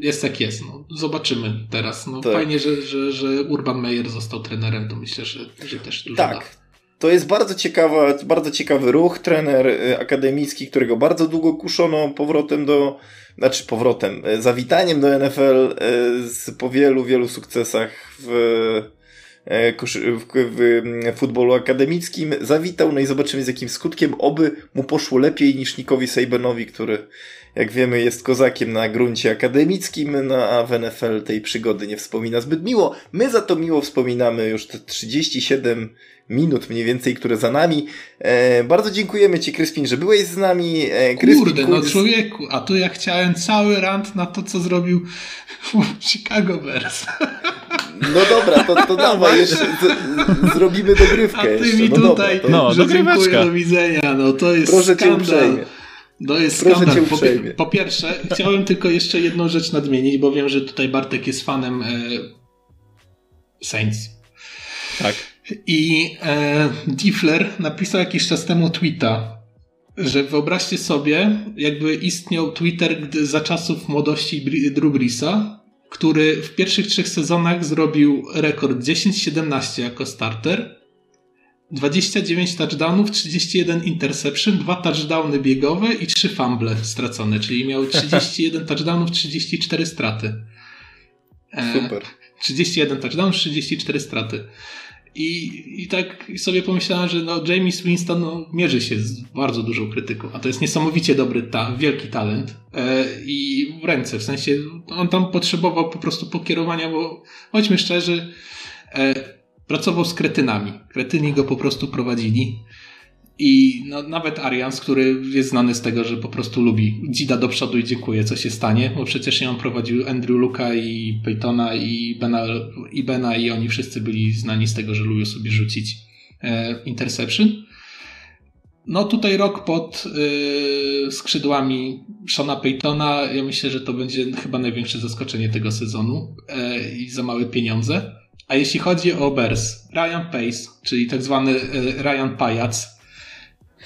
jest 0.00 0.22
jak 0.22 0.40
jest. 0.40 0.62
No. 0.62 0.84
Zobaczymy 0.90 1.66
teraz. 1.70 2.06
No, 2.06 2.20
tak. 2.20 2.32
Fajnie, 2.32 2.58
że, 2.58 2.82
że, 2.82 3.12
że 3.12 3.42
Urban 3.42 3.80
Meyer 3.80 4.10
został 4.10 4.42
trenerem, 4.42 4.88
to 4.88 4.96
myślę, 4.96 5.24
że, 5.24 5.40
że 5.66 5.78
też 5.78 6.04
dużo 6.04 6.16
Tak. 6.16 6.38
Da. 6.38 6.65
To 6.98 7.10
jest 7.10 7.26
bardzo, 7.26 7.54
ciekawa, 7.54 8.14
bardzo 8.24 8.50
ciekawy 8.50 8.92
ruch. 8.92 9.18
Trener 9.18 9.66
y, 9.66 9.98
akademicki, 9.98 10.68
którego 10.68 10.96
bardzo 10.96 11.28
długo 11.28 11.54
kuszono 11.54 12.08
powrotem 12.08 12.66
do, 12.66 12.98
znaczy 13.38 13.66
powrotem, 13.66 14.22
y, 14.26 14.42
zawitaniem 14.42 15.00
do 15.00 15.18
NFL 15.18 15.74
y, 16.48 16.52
po 16.52 16.70
wielu, 16.70 17.04
wielu 17.04 17.28
sukcesach 17.28 17.90
w 18.18 18.95
E, 19.46 19.72
w 21.12 21.16
futbolu 21.16 21.54
akademickim 21.54 22.34
zawitał, 22.40 22.92
no 22.92 23.00
i 23.00 23.06
zobaczymy 23.06 23.44
z 23.44 23.46
jakim 23.46 23.68
skutkiem, 23.68 24.14
oby 24.18 24.56
mu 24.74 24.84
poszło 24.84 25.18
lepiej 25.18 25.54
niż 25.54 25.76
Nikowi 25.76 26.08
Sejbenowi, 26.08 26.66
który 26.66 27.06
jak 27.54 27.72
wiemy 27.72 28.00
jest 28.00 28.22
kozakiem 28.22 28.72
na 28.72 28.88
gruncie 28.88 29.30
akademickim, 29.30 30.26
no 30.26 30.36
a 30.36 30.66
w 30.66 30.80
NFL 30.80 31.22
tej 31.22 31.40
przygody 31.40 31.86
nie 31.86 31.96
wspomina 31.96 32.40
zbyt 32.40 32.64
miło. 32.64 32.94
My 33.12 33.30
za 33.30 33.42
to 33.42 33.56
miło 33.56 33.80
wspominamy 33.80 34.48
już 34.48 34.66
te 34.66 34.78
37 34.78 35.94
minut 36.30 36.70
mniej 36.70 36.84
więcej, 36.84 37.14
które 37.14 37.36
za 37.36 37.50
nami. 37.50 37.86
E, 38.18 38.64
bardzo 38.64 38.90
dziękujemy 38.90 39.38
Ci, 39.38 39.52
Kryspin, 39.52 39.86
że 39.86 39.96
byłeś 39.96 40.20
z 40.24 40.36
nami. 40.36 40.86
E, 40.92 41.14
Kryspin, 41.14 41.44
Kurde, 41.44 41.66
no 41.66 41.82
człowieku, 41.82 42.46
a 42.50 42.60
tu 42.60 42.76
ja 42.76 42.88
chciałem 42.88 43.34
cały 43.34 43.80
rant 43.80 44.14
na 44.14 44.26
to, 44.26 44.42
co 44.42 44.60
zrobił 44.60 45.06
Chicago 46.00 46.56
Bears. 46.56 47.06
No 48.00 48.20
dobra, 48.30 48.64
to, 48.64 48.86
to 48.86 48.96
dawaj, 48.96 49.38
jeszcze 49.38 49.56
z, 49.56 50.52
zrobimy 50.54 50.94
dogrywkę. 50.94 51.40
A 51.40 51.42
ty 51.42 51.50
jeszcze. 51.50 51.76
mi 51.76 51.88
no 51.88 51.96
tutaj, 51.96 52.40
dobra, 52.42 52.58
to... 52.58 52.64
no, 52.64 52.74
że 52.74 52.86
dziękuję, 52.86 53.44
do 53.44 53.52
widzenia, 53.52 54.14
no 54.14 54.32
to 54.32 54.54
jest 54.54 54.72
Proszę 54.72 54.94
skandal. 54.94 55.18
Cię 55.18 55.22
uprzejmie. 55.22 55.64
To 56.26 56.38
jest 56.38 56.64
Proszę 56.64 56.80
skandal. 56.80 57.04
Po, 57.56 57.64
po, 57.64 57.66
pierwsze, 57.66 58.14
chciałem 58.32 58.64
tylko 58.64 58.90
jeszcze 58.90 59.20
jedną 59.20 59.48
rzecz 59.48 59.72
nadmienić, 59.72 60.18
bo 60.18 60.32
wiem, 60.32 60.48
że 60.48 60.60
tutaj 60.60 60.88
Bartek 60.88 61.26
jest 61.26 61.42
fanem 61.42 61.82
e, 61.82 61.86
Saints. 63.62 63.98
Tak. 64.98 65.14
I 65.66 66.10
e, 66.22 66.68
Diffler 66.88 67.50
napisał 67.58 68.00
jakiś 68.00 68.28
czas 68.28 68.44
temu 68.44 68.70
tweeta, 68.70 69.36
że 69.96 70.24
wyobraźcie 70.24 70.78
sobie, 70.78 71.38
jakby 71.56 71.94
istniał 71.94 72.52
Twitter 72.52 73.00
gdy, 73.00 73.26
za 73.26 73.40
czasów 73.40 73.88
młodości 73.88 74.70
Drew 74.70 74.92
Breesa, 74.92 75.60
który 75.90 76.42
w 76.42 76.54
pierwszych 76.54 76.86
trzech 76.86 77.08
sezonach 77.08 77.64
zrobił 77.64 78.26
rekord 78.34 78.78
10-17 78.78 79.82
jako 79.82 80.06
starter, 80.06 80.76
29 81.70 82.54
touchdownów, 82.54 83.10
31 83.10 83.84
interception, 83.84 84.58
2 84.58 84.76
touchdowny 84.76 85.38
biegowe 85.38 85.94
i 85.94 86.06
3 86.06 86.28
fumble 86.28 86.76
stracone, 86.82 87.40
czyli 87.40 87.66
miał 87.66 87.86
31 88.10 88.66
touchdownów, 88.66 89.10
34 89.10 89.86
straty. 89.86 90.34
E, 91.52 91.82
Super. 91.82 92.02
31 92.40 93.00
touchdownów, 93.00 93.36
34 93.36 94.00
straty. 94.00 94.44
I, 95.16 95.82
I 95.82 95.88
tak 95.88 96.32
sobie 96.36 96.62
pomyślałem, 96.62 97.08
że 97.08 97.22
no, 97.22 97.44
James 97.46 97.82
Winston 97.82 98.20
no, 98.20 98.46
mierzy 98.52 98.80
się 98.80 98.98
z 98.98 99.20
bardzo 99.20 99.62
dużą 99.62 99.90
krytyką, 99.90 100.28
a 100.32 100.38
to 100.38 100.48
jest 100.48 100.60
niesamowicie 100.60 101.14
dobry, 101.14 101.42
ta, 101.42 101.76
wielki 101.76 102.08
talent 102.08 102.56
e, 102.74 103.04
i 103.26 103.66
w 103.82 103.84
ręce, 103.84 104.18
w 104.18 104.22
sensie 104.22 104.52
on 104.88 105.08
tam 105.08 105.30
potrzebował 105.30 105.90
po 105.90 105.98
prostu 105.98 106.26
pokierowania, 106.26 106.90
bo 106.90 107.22
chodźmy 107.52 107.78
szczerzy, 107.78 108.32
e, 108.92 109.14
pracował 109.66 110.04
z 110.04 110.14
kretynami. 110.14 110.72
Kretyni 110.92 111.32
go 111.32 111.44
po 111.44 111.56
prostu 111.56 111.88
prowadzili 111.88 112.58
i 113.38 113.82
no, 113.86 114.02
nawet 114.02 114.38
Arians, 114.38 114.80
który 114.80 115.22
jest 115.32 115.50
znany 115.50 115.74
z 115.74 115.80
tego, 115.80 116.04
że 116.04 116.16
po 116.16 116.28
prostu 116.28 116.62
lubi 116.62 117.02
dzida 117.10 117.36
do 117.36 117.48
przodu 117.48 117.78
i 117.78 117.84
dziękuję, 117.84 118.24
co 118.24 118.36
się 118.36 118.50
stanie, 118.50 118.92
bo 118.96 119.04
przecież 119.04 119.42
on 119.42 119.56
prowadził 119.56 120.08
Andrew 120.08 120.38
Luka 120.38 120.74
i 120.74 121.20
Peytona 121.24 121.74
i 121.74 122.16
Bena, 122.20 122.46
i 122.92 123.04
Bena 123.04 123.36
i 123.36 123.50
oni 123.50 123.68
wszyscy 123.68 124.00
byli 124.00 124.32
znani 124.32 124.66
z 124.66 124.74
tego, 124.74 124.94
że 124.94 125.04
lubią 125.04 125.26
sobie 125.26 125.50
rzucić 125.50 125.96
e, 126.42 126.82
interception. 126.84 127.66
No 128.86 129.04
tutaj 129.04 129.36
rok 129.36 129.64
pod 129.64 130.04
y, 131.08 131.12
skrzydłami 131.12 132.04
Shona 132.28 132.56
Peytona, 132.56 133.20
ja 133.34 133.44
myślę, 133.44 133.70
że 133.70 133.80
to 133.80 133.92
będzie 133.92 134.32
chyba 134.32 134.58
największe 134.58 134.98
zaskoczenie 134.98 135.48
tego 135.48 135.72
sezonu 135.72 136.36
e, 136.48 136.92
i 136.92 137.10
za 137.10 137.22
małe 137.22 137.46
pieniądze. 137.46 138.12
A 138.48 138.54
jeśli 138.54 138.80
chodzi 138.80 139.12
o 139.12 139.30
Bears, 139.30 139.88
Ryan 139.92 140.26
Pace, 140.32 140.68
czyli 140.82 141.06
tak 141.06 141.22
zwany 141.22 141.60
e, 141.60 142.02
Ryan 142.02 142.36
Pajac, 142.36 142.95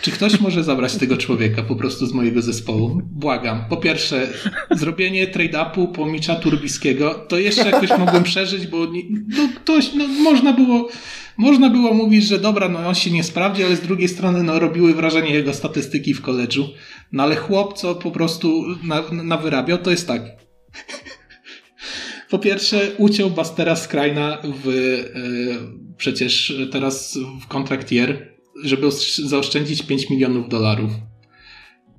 czy 0.03 0.11
ktoś 0.11 0.41
może 0.41 0.65
zabrać 0.65 0.97
tego 0.97 1.17
człowieka 1.17 1.63
po 1.63 1.77
prostu 1.77 2.07
z 2.07 2.13
mojego 2.13 2.43
zespołu? 2.43 3.03
Błagam. 3.05 3.65
Po 3.69 3.77
pierwsze, 3.77 4.29
zrobienie 4.71 5.27
trade-upu 5.27 5.93
po 5.93 6.07
Micza 6.07 6.35
Turbiskiego, 6.35 7.27
to 7.29 7.39
jeszcze 7.39 7.71
jakoś 7.71 7.91
mogłem 7.99 8.23
przeżyć, 8.23 8.67
bo 8.67 8.79
no, 9.29 9.49
ktoś, 9.57 9.95
no, 9.95 10.09
można 10.09 10.53
było 10.53 10.89
można 11.37 11.71
było 11.71 11.95
mówić, 11.95 12.25
że 12.25 12.39
dobra, 12.39 12.69
no 12.69 12.89
on 12.89 12.95
się 12.95 13.11
nie 13.11 13.25
sprawdzi, 13.25 13.65
ale 13.65 13.77
z 13.77 13.81
drugiej 13.81 14.09
strony 14.09 14.43
no, 14.43 14.59
robiły 14.59 14.95
wrażenie 14.95 15.35
jego 15.35 15.55
statystyki 15.55 16.15
w 16.15 16.23
koledżu. 16.23 16.69
No 17.13 17.23
ale 17.23 17.37
chłop, 17.37 17.79
co 17.79 17.95
po 17.95 18.11
prostu 18.11 18.65
na, 18.85 19.03
na 19.13 19.37
wyrabiał, 19.37 19.79
to 19.79 19.91
jest 19.91 20.07
tak. 20.07 20.23
Po 22.31 22.39
pierwsze, 22.39 22.91
uciął 22.99 23.31
Bastera 23.31 23.77
Skrajna 23.77 24.39
w 24.65 24.69
e, 24.69 25.95
przecież 25.97 26.55
teraz 26.73 27.19
w 27.43 27.47
kontrakt 27.47 27.93
year, 27.93 28.30
żeby 28.65 28.89
zaoszczędzić 29.25 29.83
5 29.83 30.11
milionów 30.11 30.49
dolarów. 30.49 30.91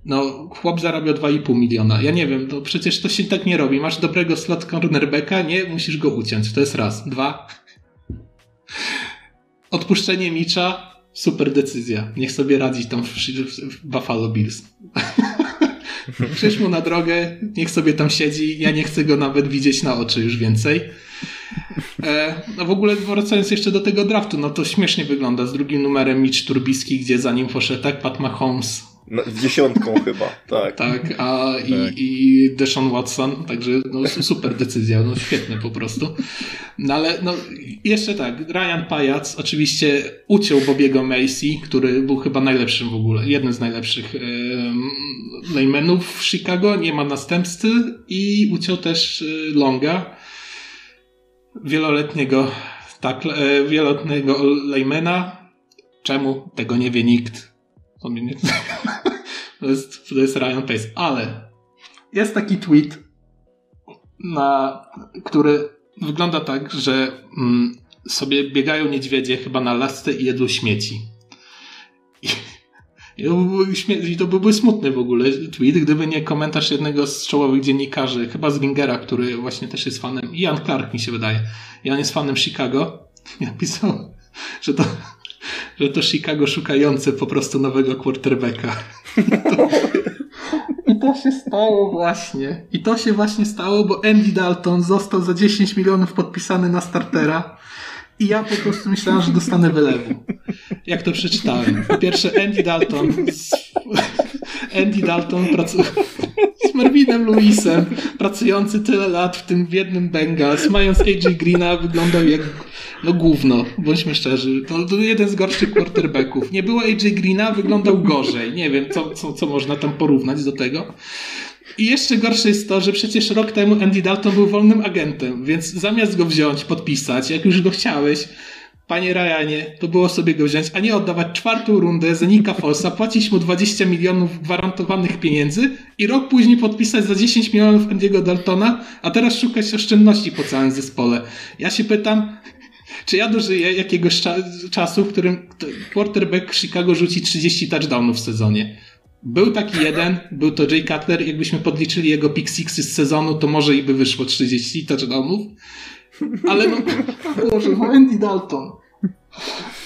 No, 0.05 0.49
chłop 0.55 0.81
zarabia 0.81 1.13
2,5 1.13 1.55
miliona. 1.55 2.01
Ja 2.01 2.11
nie 2.11 2.27
wiem, 2.27 2.47
to 2.47 2.61
przecież 2.61 3.01
to 3.01 3.09
się 3.09 3.23
tak 3.23 3.45
nie 3.45 3.57
robi. 3.57 3.79
Masz 3.79 3.97
dobrego 3.97 4.37
slot 4.37 4.65
cornerbacka, 4.65 5.41
nie, 5.41 5.63
musisz 5.63 5.97
go 5.97 6.09
uciąć. 6.09 6.53
To 6.53 6.59
jest 6.59 6.75
raz. 6.75 7.09
Dwa. 7.09 7.47
Odpuszczenie 9.71 10.31
Micza, 10.31 10.93
super 11.13 11.53
decyzja. 11.53 12.11
Niech 12.17 12.31
sobie 12.31 12.57
radzi 12.57 12.85
tam 12.85 13.03
w, 13.03 13.07
w 13.07 13.87
Buffalo 13.87 14.29
Bills. 14.29 14.61
Przyjdź 16.35 16.59
mu 16.59 16.69
na 16.69 16.81
drogę, 16.81 17.37
niech 17.57 17.71
sobie 17.71 17.93
tam 17.93 18.09
siedzi. 18.09 18.59
Ja 18.59 18.71
nie 18.71 18.83
chcę 18.83 19.05
go 19.05 19.17
nawet 19.17 19.47
widzieć 19.47 19.83
na 19.83 19.97
oczy 19.97 20.23
już 20.23 20.37
więcej. 20.37 20.81
No 22.57 22.65
w 22.65 22.71
ogóle 22.71 22.95
wracając 22.95 23.51
jeszcze 23.51 23.71
do 23.71 23.79
tego 23.79 24.05
draftu, 24.05 24.37
no 24.37 24.49
to 24.49 24.65
śmiesznie 24.65 25.05
wygląda 25.05 25.45
z 25.45 25.53
drugim 25.53 25.81
numerem 25.81 26.21
Mitch 26.21 26.45
Turbiski, 26.45 26.99
gdzie 26.99 27.19
za 27.19 27.31
nim 27.31 27.47
poszedł 27.47 27.83
tak 27.83 28.01
Pat 28.01 28.19
Mahomes, 28.19 28.91
no, 29.11 29.23
dziesiątką 29.41 29.93
chyba, 30.05 30.25
tak. 30.47 30.75
Tak, 30.75 31.13
a 31.17 31.53
i, 31.67 31.71
tak. 31.71 31.97
i 31.97 32.49
Deshaun 32.55 32.89
Watson, 32.89 33.45
także 33.45 33.71
no, 33.91 34.07
super 34.07 34.55
decyzja, 34.55 35.03
no 35.03 35.15
świetne 35.15 35.57
po 35.57 35.69
prostu. 35.69 36.15
No 36.77 36.93
ale 36.93 37.21
no, 37.21 37.33
jeszcze 37.83 38.13
tak, 38.13 38.39
Ryan 38.39 38.85
Pajac 38.89 39.35
oczywiście 39.35 40.03
uciął 40.27 40.61
Bobiego 40.61 41.03
Macy, 41.03 41.47
który 41.63 42.01
był 42.01 42.17
chyba 42.17 42.41
najlepszym 42.41 42.89
w 42.89 42.95
ogóle, 42.95 43.27
jednym 43.27 43.53
z 43.53 43.59
najlepszych 43.59 44.15
e, 44.15 44.19
laymenów 45.55 46.19
w 46.19 46.25
Chicago, 46.25 46.75
nie 46.75 46.93
ma 46.93 47.03
następcy 47.03 47.67
i 48.07 48.49
uciął 48.53 48.77
też 48.77 49.21
e, 49.21 49.25
Longa, 49.53 50.15
wieloletniego 51.55 52.51
tak, 52.99 53.25
e, 53.25 53.63
wieloletniego 53.63 54.43
laymana. 54.65 55.37
Czemu? 56.03 56.49
Tego 56.55 56.77
nie 56.77 56.91
wie 56.91 57.03
nikt. 57.03 57.51
To, 59.59 59.67
jest, 59.67 60.09
to 60.09 60.15
jest 60.15 60.35
Ryan 60.35 60.61
Pace. 60.61 60.87
Ale 60.95 61.49
jest 62.13 62.33
taki 62.33 62.57
tweet, 62.57 62.99
na, 64.19 64.81
który 65.23 65.69
wygląda 66.01 66.39
tak, 66.39 66.71
że 66.71 67.11
mm, 67.37 67.77
sobie 68.07 68.51
biegają 68.51 68.89
niedźwiedzie 68.89 69.37
chyba 69.37 69.61
na 69.61 69.73
lasce 69.73 70.13
i 70.13 70.25
jedzą 70.25 70.47
śmieci. 70.47 71.01
I, 72.21 72.27
i 73.21 73.23
to, 73.23 73.35
byłby, 73.35 73.93
I 73.93 74.17
to 74.17 74.27
byłby 74.27 74.53
smutny 74.53 74.91
w 74.91 74.97
ogóle 74.97 75.31
tweet, 75.31 75.77
gdyby 75.77 76.07
nie 76.07 76.21
komentarz 76.21 76.71
jednego 76.71 77.07
z 77.07 77.27
czołowych 77.27 77.61
dziennikarzy, 77.61 78.29
chyba 78.29 78.49
z 78.49 78.59
Gingera, 78.59 78.97
który 78.97 79.37
właśnie 79.37 79.67
też 79.67 79.85
jest 79.85 80.01
fanem, 80.01 80.35
Ian 80.35 80.59
Clark 80.65 80.93
mi 80.93 80.99
się 80.99 81.11
wydaje. 81.11 81.39
On 81.91 81.97
jest 81.97 82.13
fanem 82.13 82.35
Chicago. 82.35 83.07
I 83.41 83.45
napisał, 83.45 84.13
że 84.61 84.73
to 84.73 84.83
że 85.79 85.89
to 85.89 86.01
Chicago 86.01 86.47
szukające 86.47 87.13
po 87.13 87.25
prostu 87.25 87.59
nowego 87.59 87.95
quarterbacka. 87.95 88.75
I 90.87 90.99
to 90.99 91.15
się 91.15 91.31
stało 91.31 91.91
właśnie. 91.91 92.65
I 92.71 92.81
to 92.81 92.97
się 92.97 93.13
właśnie 93.13 93.45
stało, 93.45 93.85
bo 93.85 94.01
Andy 94.05 94.31
Dalton 94.31 94.83
został 94.83 95.21
za 95.21 95.33
10 95.33 95.77
milionów 95.77 96.13
podpisany 96.13 96.69
na 96.69 96.81
startera. 96.81 97.57
I 98.21 98.27
ja 98.27 98.43
po 98.43 98.55
prostu 98.55 98.89
myślałem, 98.89 99.21
że 99.21 99.31
dostanę 99.31 99.69
wylewu. 99.69 100.13
Jak 100.87 101.01
to 101.01 101.11
przeczytałem. 101.11 101.83
Po 101.87 101.97
pierwsze, 101.97 102.43
Andy 102.43 102.63
Dalton. 102.63 103.13
Z... 103.31 103.51
Andy 104.75 105.01
Dalton 105.01 105.47
pracuje 105.47 105.83
z 106.71 106.75
Marvinem 106.75 107.25
Lewisem, 107.27 107.85
pracujący 108.17 108.79
tyle 108.79 109.07
lat 109.07 109.37
w 109.37 109.45
tym 109.45 109.67
biednym 109.67 110.09
Bengals, 110.09 110.69
mając 110.69 110.99
AJ 110.99 111.35
Greena, 111.35 111.77
wyglądał 111.77 112.27
jak 112.27 112.41
no 113.03 113.13
gówno, 113.13 113.65
bądźmy 113.77 114.15
szczerzy. 114.15 114.61
To, 114.67 114.85
to 114.85 114.95
jeden 114.95 115.29
z 115.29 115.35
gorszych 115.35 115.73
quarterbacków. 115.73 116.51
Nie 116.51 116.63
było 116.63 116.81
AJ 116.81 116.95
Greena, 117.11 117.51
wyglądał 117.51 117.97
gorzej. 117.97 118.53
Nie 118.53 118.69
wiem, 118.69 118.85
co, 118.91 119.09
co, 119.09 119.33
co 119.33 119.45
można 119.45 119.75
tam 119.75 119.93
porównać 119.93 120.43
do 120.43 120.51
tego. 120.51 120.93
I 121.77 121.85
jeszcze 121.85 122.17
gorsze 122.17 122.49
jest 122.49 122.69
to, 122.69 122.81
że 122.81 122.93
przecież 122.93 123.29
rok 123.29 123.51
temu 123.51 123.83
Andy 123.83 124.01
Dalton 124.01 124.33
był 124.33 124.47
wolnym 124.47 124.85
agentem, 124.85 125.45
więc 125.45 125.65
zamiast 125.65 126.17
go 126.17 126.25
wziąć, 126.25 126.63
podpisać, 126.63 127.29
jak 127.29 127.45
już 127.45 127.61
go 127.61 127.69
chciałeś, 127.69 128.27
panie 128.87 129.13
Ryanie, 129.13 129.65
to 129.79 129.87
było 129.87 130.09
sobie 130.09 130.35
go 130.35 130.45
wziąć, 130.45 130.67
a 130.73 130.79
nie 130.79 130.95
oddawać 130.95 131.27
czwartą 131.33 131.79
rundę 131.79 132.15
za 132.15 132.25
Nika 132.25 132.53
Folsa, 132.53 132.91
płacić 132.91 133.31
mu 133.31 133.39
20 133.39 133.85
milionów 133.85 134.41
gwarantowanych 134.41 135.19
pieniędzy 135.19 135.69
i 135.97 136.07
rok 136.07 136.27
później 136.27 136.57
podpisać 136.57 137.05
za 137.05 137.15
10 137.15 137.53
milionów 137.53 137.87
Andy'ego 137.87 138.23
Daltona, 138.23 138.85
a 139.01 139.11
teraz 139.11 139.39
szukać 139.39 139.73
oszczędności 139.73 140.31
po 140.31 140.43
całym 140.43 140.71
zespole. 140.71 141.21
Ja 141.59 141.69
się 141.69 141.83
pytam, 141.83 142.37
czy 143.05 143.17
ja 143.17 143.29
dożyję 143.29 143.73
jakiegoś 143.73 144.21
cza 144.21 144.35
czasu, 144.71 145.03
w 145.03 145.11
którym 145.11 145.47
quarterback 145.93 146.53
Chicago 146.53 146.95
rzuci 146.95 147.21
30 147.21 147.69
touchdownów 147.69 148.17
w 148.17 148.19
sezonie? 148.19 148.77
Był 149.23 149.51
taki 149.51 149.83
jeden, 149.83 150.19
był 150.31 150.51
to 150.51 150.63
Jay 150.63 150.85
Cutler. 150.85 151.27
Jakbyśmy 151.27 151.59
podliczyli 151.59 152.09
jego 152.09 152.29
pick 152.29 152.49
sixy 152.49 152.83
z 152.83 152.93
sezonu, 152.93 153.35
to 153.35 153.47
może 153.47 153.75
i 153.75 153.83
by 153.83 153.93
wyszło 153.93 154.25
30 154.25 154.85
touchdownów. 154.85 155.41
Ale 156.47 156.67
no, 156.67 156.77
Boże, 157.51 157.69
no 157.77 157.85
Andy 157.85 158.19
Dalton. 158.19 158.71